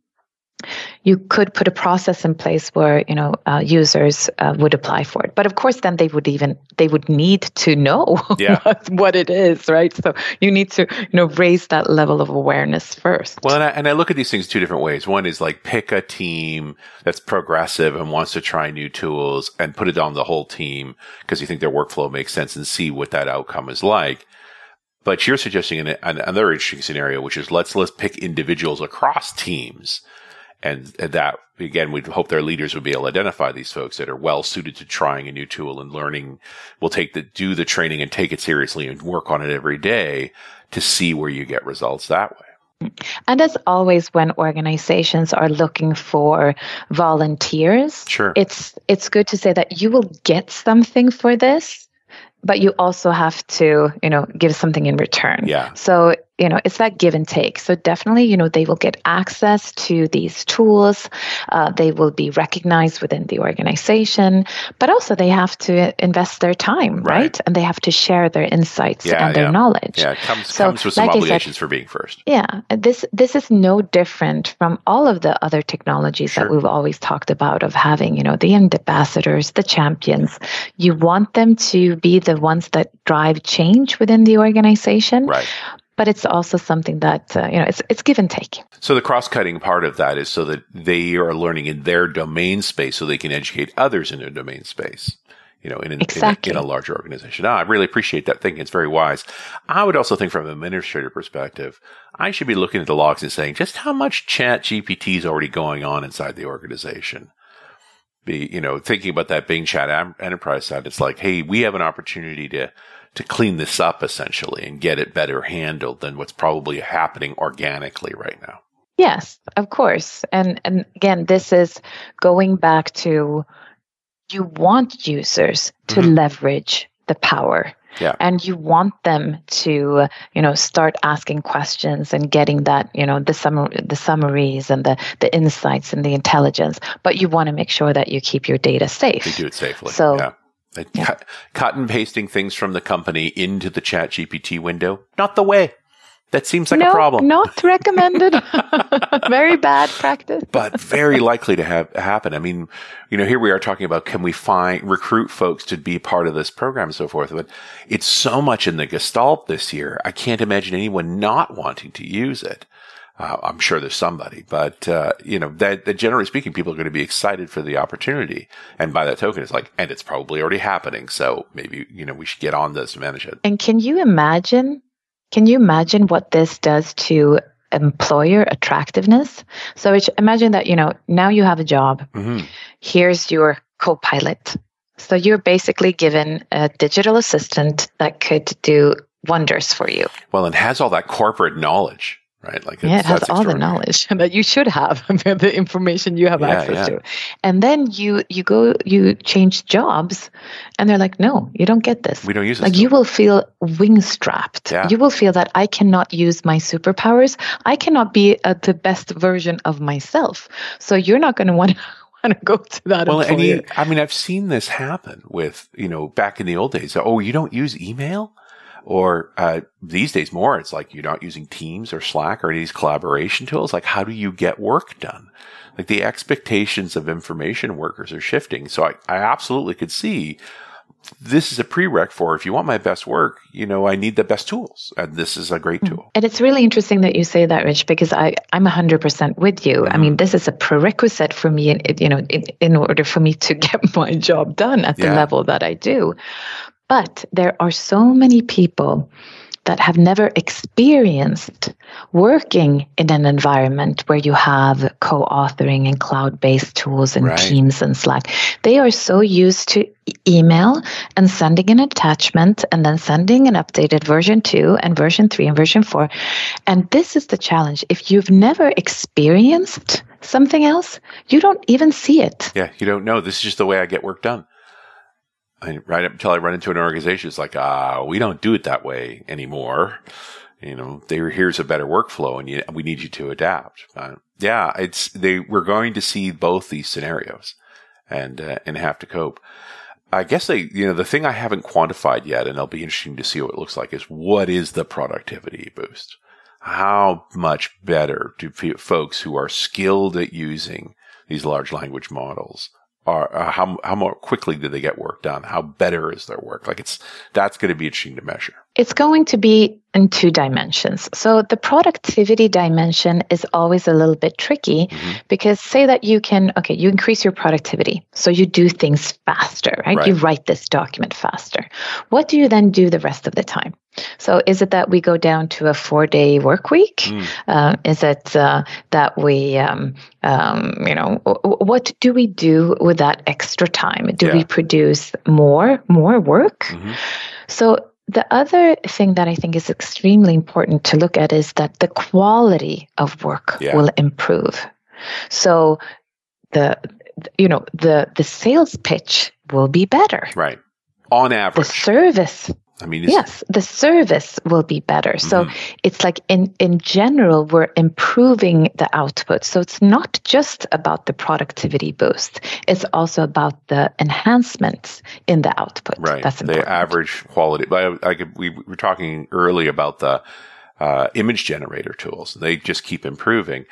you 1.03 1.17
could 1.17 1.53
put 1.53 1.67
a 1.67 1.71
process 1.71 2.25
in 2.25 2.33
place 2.33 2.69
where 2.69 3.03
you 3.07 3.15
know 3.15 3.33
uh, 3.45 3.61
users 3.63 4.29
uh, 4.39 4.55
would 4.57 4.73
apply 4.73 5.03
for 5.03 5.23
it. 5.23 5.35
But 5.35 5.45
of 5.45 5.55
course 5.55 5.81
then 5.81 5.97
they 5.97 6.07
would 6.07 6.27
even 6.27 6.57
they 6.77 6.87
would 6.87 7.07
need 7.07 7.43
to 7.55 7.75
know 7.75 8.19
yeah. 8.37 8.59
what, 8.89 9.15
it 9.15 9.29
is 9.29 9.67
right? 9.67 9.93
So 9.93 10.13
you 10.41 10.51
need 10.51 10.71
to 10.71 10.87
you 10.91 11.07
know 11.13 11.25
raise 11.25 11.67
that 11.67 11.89
level 11.89 12.21
of 12.21 12.29
awareness 12.29 12.95
first. 12.95 13.39
Well 13.43 13.55
and 13.55 13.63
I, 13.63 13.69
and 13.69 13.87
I 13.87 13.93
look 13.93 14.09
at 14.09 14.17
these 14.17 14.31
things 14.31 14.47
two 14.47 14.59
different 14.59 14.83
ways. 14.83 15.07
One 15.07 15.25
is 15.25 15.39
like 15.39 15.63
pick 15.63 15.91
a 15.91 16.01
team 16.01 16.75
that's 17.03 17.19
progressive 17.19 17.95
and 17.95 18.11
wants 18.11 18.33
to 18.33 18.41
try 18.41 18.71
new 18.71 18.89
tools 18.89 19.51
and 19.59 19.75
put 19.75 19.87
it 19.87 19.97
on 19.97 20.13
the 20.13 20.23
whole 20.23 20.45
team 20.45 20.95
because 21.21 21.41
you 21.41 21.47
think 21.47 21.59
their 21.59 21.71
workflow 21.71 22.11
makes 22.11 22.33
sense 22.33 22.55
and 22.55 22.65
see 22.65 22.89
what 22.89 23.11
that 23.11 23.27
outcome 23.27 23.69
is 23.69 23.83
like. 23.83 24.25
But 25.03 25.27
you're 25.27 25.37
suggesting 25.37 25.79
an, 25.79 25.97
another 26.01 26.51
interesting 26.51 26.81
scenario, 26.81 27.21
which 27.21 27.37
is 27.37 27.51
let's 27.51 27.75
let's 27.75 27.91
pick 27.91 28.17
individuals 28.17 28.81
across 28.81 29.31
teams 29.33 30.01
and 30.65 30.85
that 30.97 31.35
again, 31.59 31.91
we'd 31.91 32.07
hope 32.07 32.27
their 32.27 32.41
leaders 32.41 32.73
would 32.73 32.83
be 32.83 32.91
able 32.91 33.03
to 33.03 33.09
identify 33.09 33.51
these 33.51 33.71
folks 33.71 33.97
that 33.97 34.09
are 34.09 34.15
well 34.15 34.43
suited 34.43 34.75
to 34.77 34.85
trying 34.85 35.27
a 35.27 35.31
new 35.31 35.45
tool 35.45 35.79
and 35.79 35.91
learning. 35.91 36.39
Will 36.81 36.89
take 36.89 37.13
the 37.13 37.21
do 37.21 37.55
the 37.55 37.65
training 37.65 38.01
and 38.01 38.11
take 38.11 38.31
it 38.31 38.41
seriously 38.41 38.87
and 38.87 39.01
work 39.01 39.29
on 39.29 39.41
it 39.41 39.51
every 39.51 39.77
day 39.77 40.31
to 40.71 40.81
see 40.81 41.13
where 41.13 41.29
you 41.29 41.45
get 41.45 41.65
results 41.65 42.07
that 42.07 42.31
way. 42.31 42.91
And 43.27 43.39
as 43.39 43.57
always, 43.65 44.09
when 44.09 44.31
organizations 44.33 45.33
are 45.33 45.49
looking 45.49 45.95
for 45.95 46.55
volunteers, 46.89 48.05
sure. 48.07 48.33
it's 48.35 48.75
it's 48.87 49.07
good 49.09 49.27
to 49.27 49.37
say 49.37 49.53
that 49.53 49.81
you 49.81 49.91
will 49.91 50.11
get 50.23 50.51
something 50.51 51.09
for 51.09 51.37
this, 51.37 51.87
but 52.43 52.59
you 52.59 52.73
also 52.77 53.11
have 53.11 53.45
to, 53.47 53.91
you 54.03 54.09
know, 54.09 54.25
give 54.37 54.55
something 54.55 54.87
in 54.87 54.97
return. 54.97 55.45
Yeah. 55.45 55.73
So 55.73 56.15
you 56.37 56.49
know 56.49 56.59
it's 56.63 56.77
that 56.77 56.97
give 56.97 57.15
and 57.15 57.27
take. 57.27 57.59
So 57.59 57.75
definitely 57.75 58.23
you 58.25 58.37
know 58.37 58.49
they 58.49 58.65
will 58.65 58.75
get 58.75 59.01
access 59.05 59.71
to 59.73 60.07
these 60.07 60.45
tools. 60.45 61.09
Uh, 61.49 61.71
they 61.71 61.91
will 61.91 62.11
be 62.11 62.29
recognized 62.31 63.01
within 63.01 63.25
the 63.27 63.39
organization 63.39 64.45
but 64.79 64.89
also 64.89 65.15
they 65.15 65.29
have 65.29 65.57
to 65.57 65.93
invest 66.03 66.41
their 66.41 66.53
time 66.53 67.03
right, 67.03 67.21
right? 67.21 67.41
and 67.45 67.55
they 67.55 67.61
have 67.61 67.79
to 67.81 67.91
share 67.91 68.29
their 68.29 68.43
insights 68.43 69.05
yeah, 69.05 69.27
and 69.27 69.35
their 69.35 69.45
yeah. 69.45 69.51
knowledge. 69.51 69.97
Yeah 69.97 70.11
it 70.11 70.17
comes, 70.19 70.47
so, 70.47 70.65
comes 70.65 70.85
with 70.85 70.93
some 70.93 71.07
like 71.07 71.15
obligations 71.15 71.55
said, 71.55 71.59
for 71.59 71.67
being 71.67 71.87
first. 71.87 72.21
yeah 72.25 72.61
this 72.69 73.05
this 73.13 73.35
is 73.35 73.49
no 73.49 73.81
different 73.81 74.55
from 74.57 74.79
all 74.87 75.07
of 75.07 75.21
the 75.21 75.43
other 75.43 75.61
technologies 75.61 76.31
sure. 76.31 76.45
that 76.45 76.51
we've 76.51 76.65
always 76.65 76.99
talked 76.99 77.29
about 77.29 77.63
of 77.63 77.73
having 77.73 78.17
you 78.17 78.23
know 78.23 78.35
the 78.35 78.55
ambassadors 78.55 79.51
the 79.51 79.63
champions. 79.63 80.39
You 80.77 80.93
want 80.95 81.33
them 81.33 81.55
to 81.55 81.95
be 81.97 82.19
the 82.19 82.37
ones 82.37 82.69
that 82.69 82.91
drive 83.05 83.43
change 83.43 83.99
within 83.99 84.23
the 84.23 84.37
organization. 84.37 85.27
Right 85.27 85.47
but 85.97 86.07
it's 86.07 86.25
also 86.25 86.57
something 86.57 86.99
that 86.99 87.35
uh, 87.35 87.47
you 87.47 87.57
know 87.57 87.65
it's 87.65 87.81
it's 87.89 88.01
give 88.01 88.19
and 88.19 88.29
take. 88.29 88.59
So 88.79 88.95
the 88.95 89.01
cross-cutting 89.01 89.59
part 89.59 89.83
of 89.83 89.97
that 89.97 90.17
is 90.17 90.29
so 90.29 90.45
that 90.45 90.63
they 90.73 91.15
are 91.15 91.33
learning 91.33 91.65
in 91.65 91.83
their 91.83 92.07
domain 92.07 92.61
space, 92.61 92.95
so 92.95 93.05
they 93.05 93.17
can 93.17 93.31
educate 93.31 93.73
others 93.77 94.11
in 94.11 94.19
their 94.19 94.29
domain 94.29 94.63
space. 94.63 95.17
You 95.61 95.71
know, 95.71 95.79
in, 95.79 95.91
an, 95.91 96.01
exactly. 96.01 96.51
in, 96.51 96.57
a, 96.57 96.59
in, 96.59 96.63
a, 96.63 96.67
larger 96.67 96.95
organization. 96.95 97.43
Ah, 97.43 97.57
I 97.57 97.61
really 97.63 97.85
appreciate 97.85 98.27
that 98.27 98.39
thinking. 98.39 98.61
It's 98.61 98.69
very 98.69 98.87
wise. 98.87 99.23
I 99.67 99.83
would 99.83 99.95
also 99.95 100.15
think 100.15 100.31
from 100.31 100.45
an 100.45 100.51
administrator 100.51 101.09
perspective, 101.09 101.79
I 102.19 102.29
should 102.29 102.45
be 102.45 102.53
looking 102.53 102.81
at 102.81 102.87
the 102.87 102.93
logs 102.93 103.23
and 103.23 103.31
saying 103.31 103.55
just 103.55 103.77
how 103.77 103.91
much 103.91 104.27
ChatGPT 104.27 105.17
is 105.17 105.25
already 105.25 105.47
going 105.47 105.83
on 105.83 106.03
inside 106.03 106.35
the 106.35 106.45
organization 106.45 107.31
be, 108.25 108.49
you 108.51 108.59
know, 108.59 108.79
thinking 108.79 109.11
about 109.11 109.27
that 109.29 109.47
Bing 109.47 109.65
Chat 109.65 110.15
Enterprise 110.19 110.65
side, 110.65 110.85
it's 110.87 110.99
like, 110.99 111.19
hey, 111.19 111.41
we 111.43 111.61
have 111.61 111.75
an 111.75 111.81
opportunity 111.81 112.49
to 112.49 112.71
to 113.15 113.23
clean 113.23 113.57
this 113.57 113.79
up 113.79 114.03
essentially 114.03 114.63
and 114.65 114.81
get 114.81 114.99
it 114.99 115.13
better 115.13 115.41
handled 115.41 116.01
than 116.01 116.17
what's 116.17 116.31
probably 116.31 116.79
happening 116.79 117.33
organically 117.37 118.13
right 118.15 118.39
now. 118.41 118.59
Yes, 118.97 119.39
of 119.57 119.69
course. 119.69 120.23
And 120.31 120.61
and 120.63 120.85
again, 120.95 121.25
this 121.25 121.51
is 121.51 121.81
going 122.21 122.55
back 122.55 122.91
to 122.93 123.45
you 124.31 124.43
want 124.43 125.07
users 125.07 125.73
to 125.87 126.01
mm-hmm. 126.01 126.13
leverage 126.13 126.89
the 127.07 127.15
power. 127.15 127.73
Yeah. 127.99 128.15
And 128.19 128.43
you 128.43 128.57
want 128.57 128.93
them 129.03 129.37
to, 129.47 130.07
you 130.33 130.41
know, 130.41 130.53
start 130.53 130.95
asking 131.03 131.43
questions 131.43 132.13
and 132.13 132.29
getting 132.29 132.65
that, 132.65 132.89
you 132.93 133.05
know, 133.05 133.21
the 133.21 133.33
summary, 133.33 133.77
the 133.85 133.95
summaries 133.95 134.69
and 134.69 134.83
the 134.83 134.97
the 135.21 135.33
insights 135.33 135.93
and 135.93 136.03
the 136.03 136.13
intelligence. 136.13 136.79
But 137.03 137.21
you 137.21 137.29
want 137.29 137.47
to 137.47 137.53
make 137.53 137.69
sure 137.69 137.93
that 137.93 138.09
you 138.09 138.19
keep 138.19 138.49
your 138.49 138.57
data 138.57 138.89
safe. 138.89 139.25
You 139.25 139.31
do 139.31 139.45
it 139.47 139.53
safely. 139.53 139.93
So 139.93 140.17
yeah. 140.17 140.33
Yeah. 140.93 141.05
Cut, 141.05 141.25
cut 141.53 141.75
and 141.75 141.89
pasting 141.89 142.27
things 142.27 142.53
from 142.53 142.73
the 142.73 142.81
company 142.81 143.27
into 143.27 143.69
the 143.69 143.81
ChatGPT 143.81 144.59
window, 144.59 145.01
not 145.17 145.35
the 145.35 145.43
way. 145.43 145.73
That 146.31 146.45
seems 146.45 146.69
like 146.69 146.81
no, 146.81 146.89
a 146.89 146.91
problem. 146.91 147.27
Not 147.27 147.63
recommended. 147.63 148.35
very 149.29 149.55
bad 149.55 149.89
practice. 149.89 150.43
but 150.51 150.79
very 150.81 151.19
likely 151.19 151.55
to 151.55 151.63
have 151.63 151.93
happen. 151.93 152.33
I 152.33 152.39
mean, 152.39 152.67
you 153.09 153.17
know, 153.17 153.25
here 153.25 153.39
we 153.39 153.51
are 153.51 153.59
talking 153.59 153.85
about 153.85 154.03
can 154.05 154.21
we 154.21 154.33
find 154.33 154.83
recruit 154.83 155.29
folks 155.29 155.63
to 155.65 155.77
be 155.77 155.97
part 155.97 156.27
of 156.27 156.33
this 156.33 156.49
program 156.49 156.89
and 156.89 156.95
so 156.95 157.07
forth. 157.07 157.31
But 157.31 157.47
it's 157.87 158.05
so 158.05 158.41
much 158.41 158.67
in 158.67 158.75
the 158.75 158.85
gestalt 158.85 159.47
this 159.47 159.71
year. 159.71 160.01
I 160.03 160.11
can't 160.11 160.41
imagine 160.41 160.73
anyone 160.73 161.19
not 161.19 161.55
wanting 161.55 161.91
to 161.91 162.05
use 162.05 162.43
it. 162.43 162.65
Uh, 163.17 163.37
I'm 163.43 163.59
sure 163.59 163.79
there's 163.79 163.95
somebody, 163.95 164.43
but 164.49 164.89
uh, 164.89 165.13
you 165.23 165.39
know 165.39 165.49
that, 165.57 165.85
that, 165.85 165.93
generally 165.93 166.25
speaking, 166.25 166.51
people 166.51 166.73
are 166.73 166.75
going 166.75 166.83
to 166.83 166.91
be 166.91 167.01
excited 167.01 167.49
for 167.49 167.61
the 167.61 167.77
opportunity, 167.77 168.49
and 168.77 168.93
by 168.93 169.05
that 169.05 169.17
token, 169.17 169.41
it's 169.41 169.53
like, 169.53 169.71
and 169.77 169.89
it's 169.89 170.03
probably 170.03 170.41
already 170.41 170.57
happening. 170.57 171.07
So 171.07 171.45
maybe 171.53 171.87
you 171.89 172.05
know 172.05 172.13
we 172.13 172.25
should 172.25 172.41
get 172.41 172.53
on 172.53 172.73
this 172.73 172.93
and 172.93 173.01
manage 173.01 173.25
it. 173.25 173.39
And 173.45 173.57
can 173.57 173.79
you 173.79 174.01
imagine? 174.01 174.81
Can 175.31 175.47
you 175.47 175.55
imagine 175.55 176.07
what 176.07 176.31
this 176.31 176.57
does 176.57 176.93
to 176.95 177.39
employer 177.71 178.43
attractiveness? 178.43 179.45
So 179.75 179.97
imagine 180.17 180.51
that 180.51 180.67
you 180.67 180.75
know 180.75 180.91
now 181.07 181.29
you 181.29 181.43
have 181.43 181.61
a 181.61 181.65
job. 181.65 182.05
Mm-hmm. 182.13 182.45
Here's 182.81 183.31
your 183.31 183.57
Copilot. 183.79 184.57
So 184.97 185.15
you're 185.15 185.37
basically 185.37 185.93
given 185.93 186.43
a 186.51 186.69
digital 186.69 187.15
assistant 187.15 187.89
that 187.99 188.19
could 188.19 188.51
do 188.61 188.95
wonders 189.27 189.73
for 189.73 189.89
you. 189.89 190.07
Well, 190.31 190.45
and 190.45 190.55
has 190.55 190.81
all 190.81 190.89
that 190.91 191.07
corporate 191.07 191.57
knowledge 191.57 192.19
right? 192.45 192.65
Like 192.65 192.81
yeah, 192.83 192.99
it 192.99 193.05
has 193.05 193.29
all 193.29 193.43
the 193.43 193.55
knowledge 193.55 194.07
that 194.09 194.31
you 194.31 194.43
should 194.43 194.67
have, 194.67 195.05
the 195.07 195.51
information 195.53 196.17
you 196.17 196.27
have 196.27 196.41
yeah, 196.41 196.49
access 196.49 196.75
yeah. 196.75 196.97
to, 196.97 197.01
and 197.43 197.61
then 197.61 197.87
you 197.91 198.23
you 198.29 198.43
go 198.43 198.73
you 198.85 199.15
change 199.15 199.65
jobs, 199.65 200.29
and 200.79 200.89
they're 200.89 200.97
like, 200.97 201.19
no, 201.19 201.49
you 201.53 201.65
don't 201.65 201.83
get 201.83 202.03
this. 202.03 202.23
We 202.23 202.33
don't 202.33 202.47
use 202.47 202.59
it. 202.59 202.63
Like 202.63 202.77
you 202.77 202.89
will 202.89 203.03
feel 203.03 203.43
wing 203.59 204.01
strapped. 204.01 204.71
Yeah. 204.71 204.87
You 204.89 204.97
will 204.97 205.09
feel 205.09 205.33
that 205.33 205.51
I 205.55 205.67
cannot 205.67 206.13
use 206.13 206.45
my 206.45 206.57
superpowers. 206.57 207.37
I 207.65 207.75
cannot 207.75 208.13
be 208.13 208.37
uh, 208.43 208.55
the 208.61 208.73
best 208.73 209.11
version 209.11 209.59
of 209.65 209.81
myself. 209.81 210.47
So 210.79 210.95
you're 210.95 211.19
not 211.19 211.35
going 211.35 211.47
to 211.47 211.53
want. 211.53 211.77
to 212.25 212.39
go 212.43 212.57
to 212.57 212.81
that. 212.85 213.07
Well, 213.07 213.21
and 213.21 213.39
you, 213.39 213.63
I 213.77 213.83
mean, 213.83 213.99
I've 213.99 214.11
seen 214.11 214.47
this 214.47 214.67
happen 214.67 215.21
with, 215.27 215.69
you 215.75 215.87
know, 215.87 216.07
back 216.07 216.39
in 216.39 216.47
the 216.47 216.57
old 216.57 216.71
days. 216.71 216.97
Oh, 216.97 217.19
you 217.19 217.31
don't 217.31 217.53
use 217.53 217.79
email? 217.79 218.33
Or 218.85 219.31
uh, 219.35 219.61
these 219.81 220.11
days, 220.11 220.31
more, 220.31 220.59
it's 220.59 220.71
like 220.71 220.93
you're 220.93 221.03
not 221.03 221.23
using 221.23 221.47
Teams 221.47 221.91
or 221.91 222.01
Slack 222.01 222.43
or 222.43 222.51
any 222.51 222.59
of 222.59 222.61
these 222.61 222.71
collaboration 222.71 223.47
tools. 223.47 223.73
Like, 223.73 223.83
how 223.83 224.03
do 224.03 224.13
you 224.13 224.31
get 224.31 224.59
work 224.59 224.99
done? 224.99 225.31
Like, 225.75 225.87
the 225.87 226.03
expectations 226.03 226.95
of 226.95 227.09
information 227.09 227.77
workers 227.77 228.13
are 228.13 228.21
shifting. 228.21 228.67
So 228.67 228.85
I, 228.85 228.93
I 229.09 229.17
absolutely 229.17 229.73
could 229.73 229.91
see 229.91 230.37
this 231.21 231.51
is 231.51 231.59
a 231.59 231.63
prereq 231.63 232.11
for 232.11 232.35
if 232.35 232.45
you 232.45 232.53
want 232.53 232.67
my 232.67 232.77
best 232.77 233.07
work, 233.07 233.39
you 233.51 233.65
know, 233.65 233.87
I 233.87 233.95
need 233.95 234.15
the 234.15 234.23
best 234.23 234.47
tools. 234.47 234.93
And 234.97 235.15
this 235.15 235.37
is 235.37 235.51
a 235.51 235.59
great 235.59 235.81
mm. 235.81 235.89
tool. 235.89 236.11
And 236.15 236.23
it's 236.23 236.41
really 236.41 236.63
interesting 236.63 237.01
that 237.01 237.15
you 237.15 237.23
say 237.23 237.45
that, 237.45 237.65
Rich, 237.65 237.85
because 237.85 238.13
I, 238.13 238.35
I'm 238.53 238.65
100% 238.65 239.37
with 239.37 239.65
you. 239.65 239.81
Mm-hmm. 239.81 239.93
I 239.93 239.97
mean, 239.97 240.11
mm-hmm. 240.11 240.15
this 240.17 240.33
is 240.33 240.47
a 240.47 240.51
prerequisite 240.51 241.33
for 241.33 241.49
me, 241.49 241.69
in, 241.69 241.81
you 241.99 242.09
know, 242.09 242.19
in, 242.29 242.43
in 242.59 242.75
order 242.75 243.03
for 243.03 243.19
me 243.19 243.33
to 243.33 243.53
get 243.53 243.95
my 243.95 244.13
job 244.15 244.55
done 244.55 244.85
at 244.85 244.97
the 244.97 245.03
yeah. 245.03 245.15
level 245.15 245.43
that 245.43 245.63
I 245.63 245.73
do. 245.73 246.13
But 246.87 247.25
there 247.33 247.55
are 247.59 247.71
so 247.71 248.13
many 248.13 248.41
people 248.41 249.09
that 249.65 249.79
have 249.79 249.97
never 249.97 250.31
experienced 250.35 251.73
working 252.11 252.85
in 252.97 253.11
an 253.11 253.25
environment 253.25 254.03
where 254.07 254.19
you 254.19 254.31
have 254.33 254.93
co-authoring 254.99 255.87
and 255.87 255.99
cloud-based 255.99 256.75
tools 256.75 257.15
and 257.15 257.25
right. 257.25 257.37
Teams 257.37 257.81
and 257.81 257.97
Slack. 257.97 258.27
They 258.61 258.77
are 258.77 258.91
so 258.91 259.21
used 259.21 259.69
to 259.69 259.89
email 260.27 260.83
and 261.17 261.29
sending 261.29 261.71
an 261.71 261.79
attachment 261.79 262.63
and 262.71 262.85
then 262.85 262.99
sending 262.99 263.47
an 263.47 263.55
updated 263.55 264.03
version 264.03 264.39
2 264.41 264.77
and 264.81 264.95
version 264.95 265.29
3 265.29 265.47
and 265.47 265.57
version 265.57 265.81
4. 265.81 266.09
And 266.67 266.87
this 266.91 267.15
is 267.15 267.27
the 267.27 267.37
challenge. 267.37 267.83
If 267.89 268.11
you've 268.11 268.29
never 268.29 268.71
experienced 268.77 270.03
something 270.21 270.63
else, 270.63 270.99
you 271.29 271.41
don't 271.41 271.63
even 271.67 271.91
see 271.91 272.21
it. 272.21 272.51
Yeah, 272.53 272.69
you 272.77 272.85
don't 272.85 273.03
know. 273.03 273.19
This 273.19 273.37
is 273.37 273.41
just 273.41 273.57
the 273.57 273.65
way 273.65 273.79
I 273.79 273.87
get 273.87 274.03
work 274.03 274.21
done. 274.21 274.45
I, 275.61 275.77
right 275.85 276.05
up 276.05 276.13
until 276.13 276.31
I 276.31 276.37
run 276.37 276.53
into 276.53 276.71
an 276.71 276.77
organization, 276.77 277.27
it's 277.27 277.37
like, 277.37 277.55
ah, 277.55 278.03
we 278.03 278.19
don't 278.19 278.41
do 278.41 278.53
it 278.53 278.63
that 278.63 278.85
way 278.85 279.23
anymore. 279.27 279.99
You 280.61 280.75
know, 280.75 281.03
there, 281.07 281.29
here's 281.29 281.59
a 281.59 281.63
better 281.63 281.85
workflow 281.85 282.39
and 282.39 282.49
you, 282.49 282.63
we 282.71 282.83
need 282.83 283.01
you 283.01 283.09
to 283.09 283.31
adapt. 283.31 283.85
Uh, 283.95 284.15
yeah, 284.39 284.73
it's, 284.77 285.09
they, 285.09 285.39
we're 285.39 285.61
going 285.61 285.93
to 285.93 286.01
see 286.01 286.31
both 286.31 286.69
these 286.69 286.89
scenarios 286.89 287.55
and, 288.09 288.41
uh, 288.41 288.59
and 288.65 288.77
have 288.77 288.99
to 288.99 289.05
cope. 289.05 289.39
I 290.11 290.23
guess 290.23 290.47
they, 290.47 290.69
you 290.73 290.87
know, 290.87 290.93
the 290.93 291.03
thing 291.03 291.25
I 291.25 291.31
haven't 291.31 291.65
quantified 291.65 292.25
yet, 292.25 292.47
and 292.47 292.55
it'll 292.55 292.67
be 292.67 292.83
interesting 292.83 293.17
to 293.17 293.23
see 293.23 293.41
what 293.41 293.53
it 293.53 293.59
looks 293.59 293.75
like, 293.75 293.93
is 293.93 294.03
what 294.03 294.49
is 294.49 294.71
the 294.71 294.85
productivity 294.85 295.71
boost? 295.75 296.17
How 296.61 297.25
much 297.35 297.71
better 297.83 298.33
do 298.39 298.49
folks 298.49 299.21
who 299.21 299.35
are 299.35 299.49
skilled 299.49 300.15
at 300.17 300.33
using 300.33 300.95
these 301.27 301.45
large 301.45 301.71
language 301.71 302.09
models 302.11 302.69
are 303.05 303.33
uh, 303.35 303.51
how 303.51 303.77
how 303.83 303.95
more 303.95 304.15
quickly 304.15 304.55
do 304.55 304.67
they 304.67 304.81
get 304.81 304.97
work 304.97 305.21
done? 305.21 305.43
How 305.43 305.61
better 305.61 306.11
is 306.11 306.25
their 306.25 306.39
work? 306.39 306.67
Like 306.67 306.79
it's 306.79 306.99
that's 307.33 307.57
going 307.57 307.69
to 307.69 307.75
be 307.75 307.85
interesting 307.85 308.15
to 308.15 308.23
measure. 308.23 308.55
It's 308.75 308.93
going 308.93 309.25
to 309.25 309.37
be 309.37 309.79
in 309.93 310.09
two 310.09 310.31
dimensions. 310.31 311.09
So 311.13 311.41
the 311.41 311.55
productivity 311.55 312.49
dimension 312.49 313.23
is 313.29 313.45
always 313.53 313.87
a 313.87 313.93
little 313.93 314.15
bit 314.15 314.37
tricky 314.37 314.87
mm-hmm. 314.87 315.11
because 315.27 315.59
say 315.59 315.85
that 315.85 316.03
you 316.03 316.19
can 316.19 316.51
okay, 316.57 316.73
you 316.73 316.89
increase 316.89 317.23
your 317.23 317.31
productivity. 317.31 318.05
So 318.13 318.31
you 318.31 318.45
do 318.45 318.69
things 318.69 319.11
faster, 319.25 319.83
right? 319.85 319.97
right? 319.97 320.07
You 320.07 320.15
write 320.15 320.45
this 320.45 320.67
document 320.67 321.13
faster. 321.13 321.69
What 322.09 322.27
do 322.27 322.37
you 322.37 322.49
then 322.49 322.71
do 322.71 322.89
the 322.89 322.99
rest 322.99 323.27
of 323.27 323.35
the 323.35 323.43
time? 323.43 323.75
So 324.17 324.41
is 324.45 324.61
it 324.61 324.71
that 324.71 324.89
we 324.89 325.01
go 325.01 325.17
down 325.17 325.47
to 325.49 325.67
a 325.67 325.73
four-day 325.73 326.39
work 326.39 326.71
week? 326.71 326.97
Mm. 327.05 327.27
Uh, 327.47 327.75
is 327.83 328.03
it 328.03 328.35
uh, 328.35 328.63
that 328.91 329.17
we, 329.17 329.57
um, 329.57 329.95
um, 330.23 330.75
you 330.85 330.95
know, 330.95 331.21
what 331.43 331.93
do 331.99 332.13
we 332.13 332.27
do 332.27 332.75
with 332.79 332.97
that 332.97 333.23
extra 333.27 333.67
time? 333.67 334.09
Do 334.15 334.27
yeah. 334.27 334.33
we 334.33 334.43
produce 334.43 335.13
more 335.27 335.83
more 335.87 336.19
work? 336.19 336.65
Mm-hmm. 336.65 336.93
So 337.47 337.77
the 338.07 338.25
other 338.31 338.75
thing 338.87 339.15
that 339.15 339.27
I 339.27 339.35
think 339.35 339.55
is 339.55 339.69
extremely 339.69 340.33
important 340.33 340.83
to 340.85 340.97
look 340.97 341.17
at 341.17 341.33
is 341.33 341.53
that 341.53 341.79
the 341.79 341.87
quality 341.87 342.87
of 342.97 343.23
work 343.23 343.57
yeah. 343.59 343.75
will 343.75 343.89
improve. 343.97 344.65
So 345.29 345.79
the 346.51 346.77
you 347.37 347.47
know 347.47 347.65
the 347.73 348.11
the 348.15 348.23
sales 348.23 348.75
pitch 348.75 349.31
will 349.51 349.67
be 349.67 349.85
better. 349.85 350.27
Right. 350.35 350.59
On 351.11 351.31
average. 351.31 351.67
The 351.67 351.73
service 351.73 352.51
I 352.81 352.87
mean, 352.87 353.03
yes, 353.03 353.41
the 353.47 353.61
service 353.61 354.37
will 354.43 354.63
be 354.63 354.81
better. 354.81 355.13
Mm-hmm. 355.13 355.29
So 355.29 355.47
it's 355.83 356.03
like 356.03 356.19
in, 356.27 356.53
in 356.59 356.79
general, 356.79 357.45
we're 357.45 357.69
improving 357.77 358.69
the 358.75 358.89
output. 358.91 359.45
So 359.45 359.61
it's 359.61 359.81
not 359.81 360.19
just 360.25 360.67
about 360.73 361.05
the 361.05 361.13
productivity 361.13 361.93
boost. 361.93 362.41
It's 362.67 362.83
also 362.91 363.23
about 363.23 363.67
the 363.67 363.93
enhancements 363.99 365.01
in 365.25 365.41
the 365.41 365.57
output. 365.59 365.95
Right. 365.99 366.21
That's 366.21 366.41
important. 366.41 366.65
The 366.65 366.71
average 366.71 367.23
quality. 367.29 367.65
I, 367.71 367.97
I 368.03 368.13
could, 368.13 368.37
we 368.37 368.49
were 368.49 368.75
talking 368.75 369.29
early 369.31 369.67
about 369.67 369.99
the 369.99 370.21
uh, 370.81 371.07
image 371.13 371.45
generator 371.45 371.93
tools. 371.93 372.33
They 372.33 372.57
just 372.57 372.83
keep 372.83 373.05
improving 373.05 373.65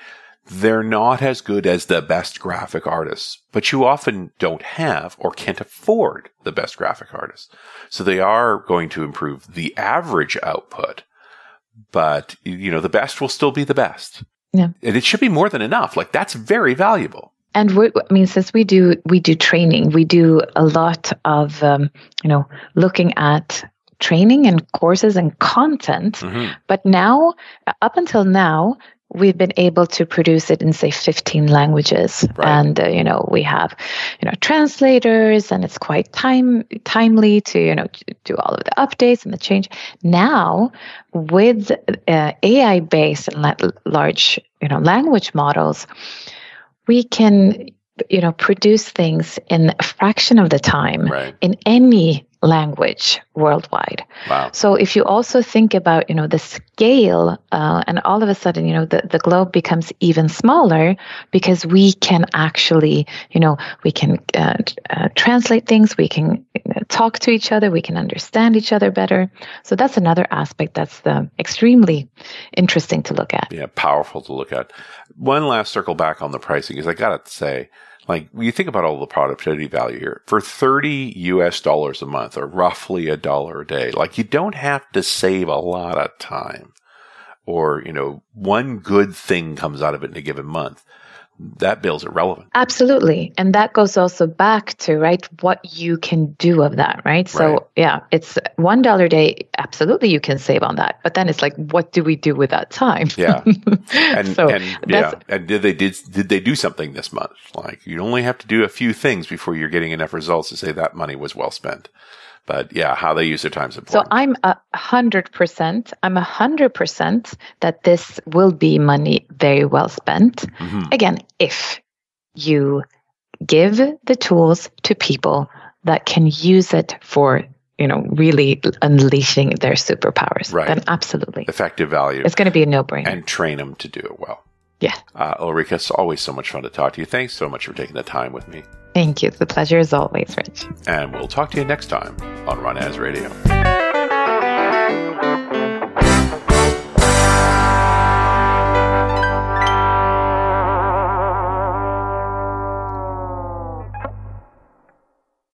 they're 0.50 0.84
not 0.84 1.22
as 1.22 1.42
good 1.42 1.66
as 1.66 1.86
the 1.86 2.02
best 2.02 2.40
graphic 2.40 2.86
artists, 2.86 3.40
but 3.52 3.72
you 3.72 3.86
often 3.86 4.32
don't 4.40 4.62
have 4.62 5.16
or 5.18 5.32
can't 5.32 5.62
afford 5.62 6.30
the 6.44 6.52
best 6.52 6.78
graphic 6.78 7.14
artists. 7.14 7.50
So 7.90 8.04
they 8.04 8.20
are 8.20 8.58
going 8.58 8.90
to 8.90 9.04
improve 9.04 9.54
the 9.54 9.76
average 9.78 10.38
output, 10.44 11.04
but 11.92 12.36
you 12.44 12.72
know, 12.72 12.82
the 12.82 12.90
best 12.90 13.22
will 13.22 13.30
still 13.30 13.52
be 13.52 13.64
the 13.64 13.74
best. 13.74 14.24
Yeah. 14.52 14.70
And 14.82 14.96
it 14.96 15.04
should 15.04 15.20
be 15.20 15.30
more 15.30 15.50
than 15.50 15.62
enough. 15.62 15.96
Like 15.96 16.12
that's 16.12 16.34
very 16.34 16.74
valuable. 16.74 17.32
And 17.56 17.72
we, 17.72 17.88
I 17.88 18.14
mean, 18.14 18.28
since 18.28 18.52
we 18.52 18.64
do 18.64 18.96
we 19.06 19.20
do 19.20 19.36
training, 19.36 19.92
we 19.92 20.06
do 20.06 20.42
a 20.56 20.66
lot 20.66 21.14
of 21.24 21.62
um, 21.64 21.90
you 22.24 22.30
know 22.30 22.48
looking 22.76 23.14
at 23.16 23.64
training 24.00 24.48
and 24.48 24.70
courses 24.74 25.16
and 25.16 25.38
content. 25.40 26.18
Mm-hmm. 26.18 26.52
But 26.68 26.86
now, 26.86 27.34
up 27.82 27.96
until 27.96 28.26
now, 28.26 28.78
we've 29.14 29.38
been 29.38 29.54
able 29.58 29.86
to 29.86 30.06
produce 30.06 30.50
it 30.50 30.62
in 30.62 30.74
say 30.74 30.92
15 30.92 31.48
languages 31.48 32.26
right. 32.36 32.48
and 32.48 32.80
uh, 32.80 32.88
you 32.88 33.04
know 33.04 33.28
we 33.32 33.44
have 33.44 33.76
you 34.22 34.26
know 34.26 34.36
translators 34.42 35.52
and 35.52 35.64
it's 35.64 35.78
quite 35.78 36.12
time 36.12 36.64
timely 36.84 37.42
to 37.42 37.60
you 37.60 37.76
know 37.76 37.88
do 38.24 38.36
all 38.38 38.56
of 38.56 38.64
the 38.64 38.72
updates 38.78 39.26
and 39.26 39.34
the 39.34 39.38
change 39.38 39.70
now 40.04 40.72
with 41.14 41.72
uh, 42.08 42.32
ai 42.44 42.80
based 42.80 43.28
and 43.28 43.42
la- 43.42 43.70
large 43.86 44.40
you 44.62 44.68
know 44.68 44.80
language 44.80 45.34
models 45.34 45.88
we 46.88 47.04
can 47.04 47.70
you 48.10 48.22
know 48.22 48.32
produce 48.32 48.90
things 48.90 49.40
in 49.50 49.74
a 49.80 49.84
fraction 49.84 50.40
of 50.40 50.50
the 50.50 50.60
time 50.60 51.06
right. 51.08 51.36
in 51.42 51.56
any 51.66 52.26
language 52.44 53.20
worldwide. 53.36 54.04
Wow. 54.30 54.52
So 54.52 54.76
if 54.76 54.96
you 54.96 55.04
also 55.04 55.42
think 55.42 55.74
about, 55.74 56.10
you 56.10 56.16
know, 56.16 56.28
the 56.28 56.40
scale, 56.40 57.42
uh, 57.52 57.84
and 57.88 58.00
all 58.00 58.22
of 58.22 58.30
a 58.30 58.36
sudden, 58.36 58.68
you 58.68 58.74
know, 58.74 58.86
the, 58.86 59.02
the 59.10 59.18
globe 59.18 59.52
becomes 59.52 59.92
even 60.02 60.30
smaller 60.30 60.96
because 61.32 61.66
we 61.66 61.94
can 61.94 62.26
actually, 62.34 63.08
you 63.32 63.40
know, 63.40 63.58
we 63.84 63.92
can 63.92 64.20
uh, 64.36 64.58
uh, 64.90 65.10
translate 65.16 65.66
things, 65.66 65.98
we 65.98 66.08
can 66.10 66.46
talk 66.90 67.20
to 67.20 67.32
each 67.32 67.52
other, 67.52 67.72
we 67.72 67.82
can 67.82 67.98
understand 67.98 68.56
each 68.56 68.74
other 68.74 68.92
better. 68.92 69.32
So 69.64 69.76
that's 69.76 69.98
another 69.98 70.28
aspect 70.30 70.74
that's 70.74 71.02
uh, 71.06 71.26
extremely 71.40 72.10
interesting 72.56 73.04
to 73.04 73.14
look 73.14 73.34
at. 73.34 73.48
Yeah, 73.52 73.68
powerful 73.74 74.22
to 74.22 74.34
look 74.34 74.52
at. 74.52 74.72
One 75.16 75.48
last 75.48 75.72
circle 75.72 75.96
back 75.96 76.22
on 76.22 76.32
the 76.32 76.40
pricing 76.40 76.78
is 76.78 76.88
I 76.88 76.94
got 76.94 77.26
to 77.26 77.32
say, 77.32 77.70
like 78.08 78.28
you 78.38 78.52
think 78.52 78.70
about 78.70 78.84
all 78.84 79.00
the 79.00 79.08
productivity 79.08 79.68
value 79.68 80.00
here. 80.00 80.22
For 80.28 80.42
30 80.42 81.14
US 81.16 81.62
dollars 81.62 82.02
a 82.02 82.06
month 82.06 82.38
or 82.38 82.46
roughly 82.46 83.08
a 83.08 83.18
dollar 83.18 83.62
a 83.62 83.68
day, 83.68 83.92
like 83.92 84.18
you 84.18 84.24
don't 84.24 84.56
have 84.56 84.90
to 84.92 85.04
save 85.04 85.48
a 85.48 85.56
lot 85.56 85.98
of 85.98 86.18
time. 86.20 86.74
Or, 87.46 87.84
you 87.86 87.92
know, 87.92 88.24
one 88.34 88.80
good 88.80 89.14
thing 89.16 89.56
comes 89.58 89.82
out 89.82 89.96
of 89.96 90.04
it 90.04 90.12
in 90.12 90.18
a 90.18 90.22
given 90.22 90.46
month 90.46 90.86
that 91.58 91.82
bill's 91.82 92.04
irrelevant. 92.04 92.48
Absolutely. 92.54 93.34
And 93.38 93.56
that 93.56 93.74
goes 93.74 93.98
also 93.98 94.28
back 94.28 94.78
to, 94.80 94.98
right, 94.98 95.28
what 95.42 95.60
you 95.76 95.98
can 95.98 96.34
do 96.34 96.62
of 96.62 96.76
that, 96.76 97.02
right? 97.06 97.28
So, 97.28 97.54
right. 97.54 97.62
yeah, 97.76 98.00
it's 98.12 98.38
$1 98.58 99.04
a 99.04 99.10
day. 99.10 99.48
Absolutely, 99.58 100.10
you 100.10 100.20
can 100.20 100.38
save 100.38 100.64
on 100.64 100.76
that. 100.76 101.00
But 101.04 101.16
then 101.16 101.30
it's 101.30 101.42
like, 101.42 101.56
what 101.56 101.92
do 101.92 102.04
we 102.04 102.16
do 102.16 102.36
with 102.36 102.52
that 102.52 102.70
time? 102.70 103.10
Yeah. 103.18 103.44
And, 103.94 104.36
so 104.36 104.50
and 104.50 104.64
yeah. 104.88 105.14
And 105.28 105.48
did 105.48 105.62
they, 105.62 105.74
did, 105.74 105.96
did 106.10 106.30
they 106.30 106.40
do 106.40 106.56
something 106.56 106.94
this 106.94 107.12
month? 107.12 107.34
Like, 107.56 107.86
you 107.86 108.00
only 108.00 108.24
have 108.24 108.38
to 108.40 108.48
do 108.48 108.64
a 108.64 108.70
few 108.70 108.94
things 108.94 109.28
before 109.28 109.56
you're 109.56 109.70
getting 109.70 109.92
enough 109.92 110.14
results 110.14 110.50
to 110.50 110.58
say 110.58 110.72
that 110.72 110.96
money 110.96 111.16
was 111.16 111.36
well 111.36 111.52
spent. 111.52 111.90
But 112.46 112.76
yeah, 112.76 112.94
how 112.96 113.14
they 113.14 113.26
use 113.26 113.44
their 113.44 113.52
time 113.52 113.70
is 113.70 113.78
important. 113.78 114.06
So 114.06 114.08
I'm 114.12 114.36
a 114.44 114.58
hundred 114.74 115.32
percent. 115.32 115.94
I'm 116.04 116.18
a 116.18 116.22
hundred 116.22 116.74
percent 116.74 117.34
that 117.62 117.84
this 117.84 118.20
will 118.26 118.52
be 118.52 118.80
money 118.80 119.26
very 119.30 119.66
well 119.66 119.88
spent. 119.88 120.38
Mm-hmm. 120.60 120.92
Again, 120.92 121.20
if 121.40 121.80
you 122.36 122.84
give 123.46 123.78
the 123.78 124.16
tools 124.16 124.70
to 124.84 124.96
people 124.96 125.50
that 125.84 126.06
can 126.06 126.28
use 126.28 126.74
it 126.74 126.98
for 127.02 127.44
you 127.78 127.88
know 127.88 128.02
really 128.10 128.62
unleashing 128.82 129.50
their 129.62 129.74
superpowers 129.74 130.54
right. 130.54 130.68
then 130.68 130.84
absolutely 130.88 131.44
effective 131.48 131.90
value 131.90 132.22
it's 132.24 132.36
going 132.36 132.46
to 132.46 132.52
be 132.52 132.64
a 132.64 132.66
no-brainer 132.66 133.08
and 133.08 133.26
train 133.26 133.58
them 133.58 133.76
to 133.76 133.88
do 133.88 134.00
it 134.00 134.20
well 134.20 134.43
yeah 134.84 134.96
uh, 135.16 135.34
ulrika 135.40 135.76
it's 135.76 135.90
always 135.92 136.20
so 136.20 136.34
much 136.34 136.52
fun 136.52 136.62
to 136.62 136.70
talk 136.70 136.94
to 136.94 137.02
you 137.02 137.06
thanks 137.06 137.34
so 137.34 137.48
much 137.48 137.66
for 137.66 137.74
taking 137.74 137.96
the 137.96 138.04
time 138.04 138.34
with 138.34 138.48
me 138.48 138.64
Thank 138.94 139.24
you. 139.24 139.32
The 139.32 139.48
pleasure 139.48 139.80
is 139.80 139.92
always, 139.92 140.36
Rich. 140.38 140.66
And 140.86 141.12
we'll 141.14 141.28
talk 141.28 141.50
to 141.52 141.58
you 141.58 141.66
next 141.66 141.88
time 141.88 142.16
on 142.48 142.60
RunAs 142.60 143.00
Radio. 143.00 143.92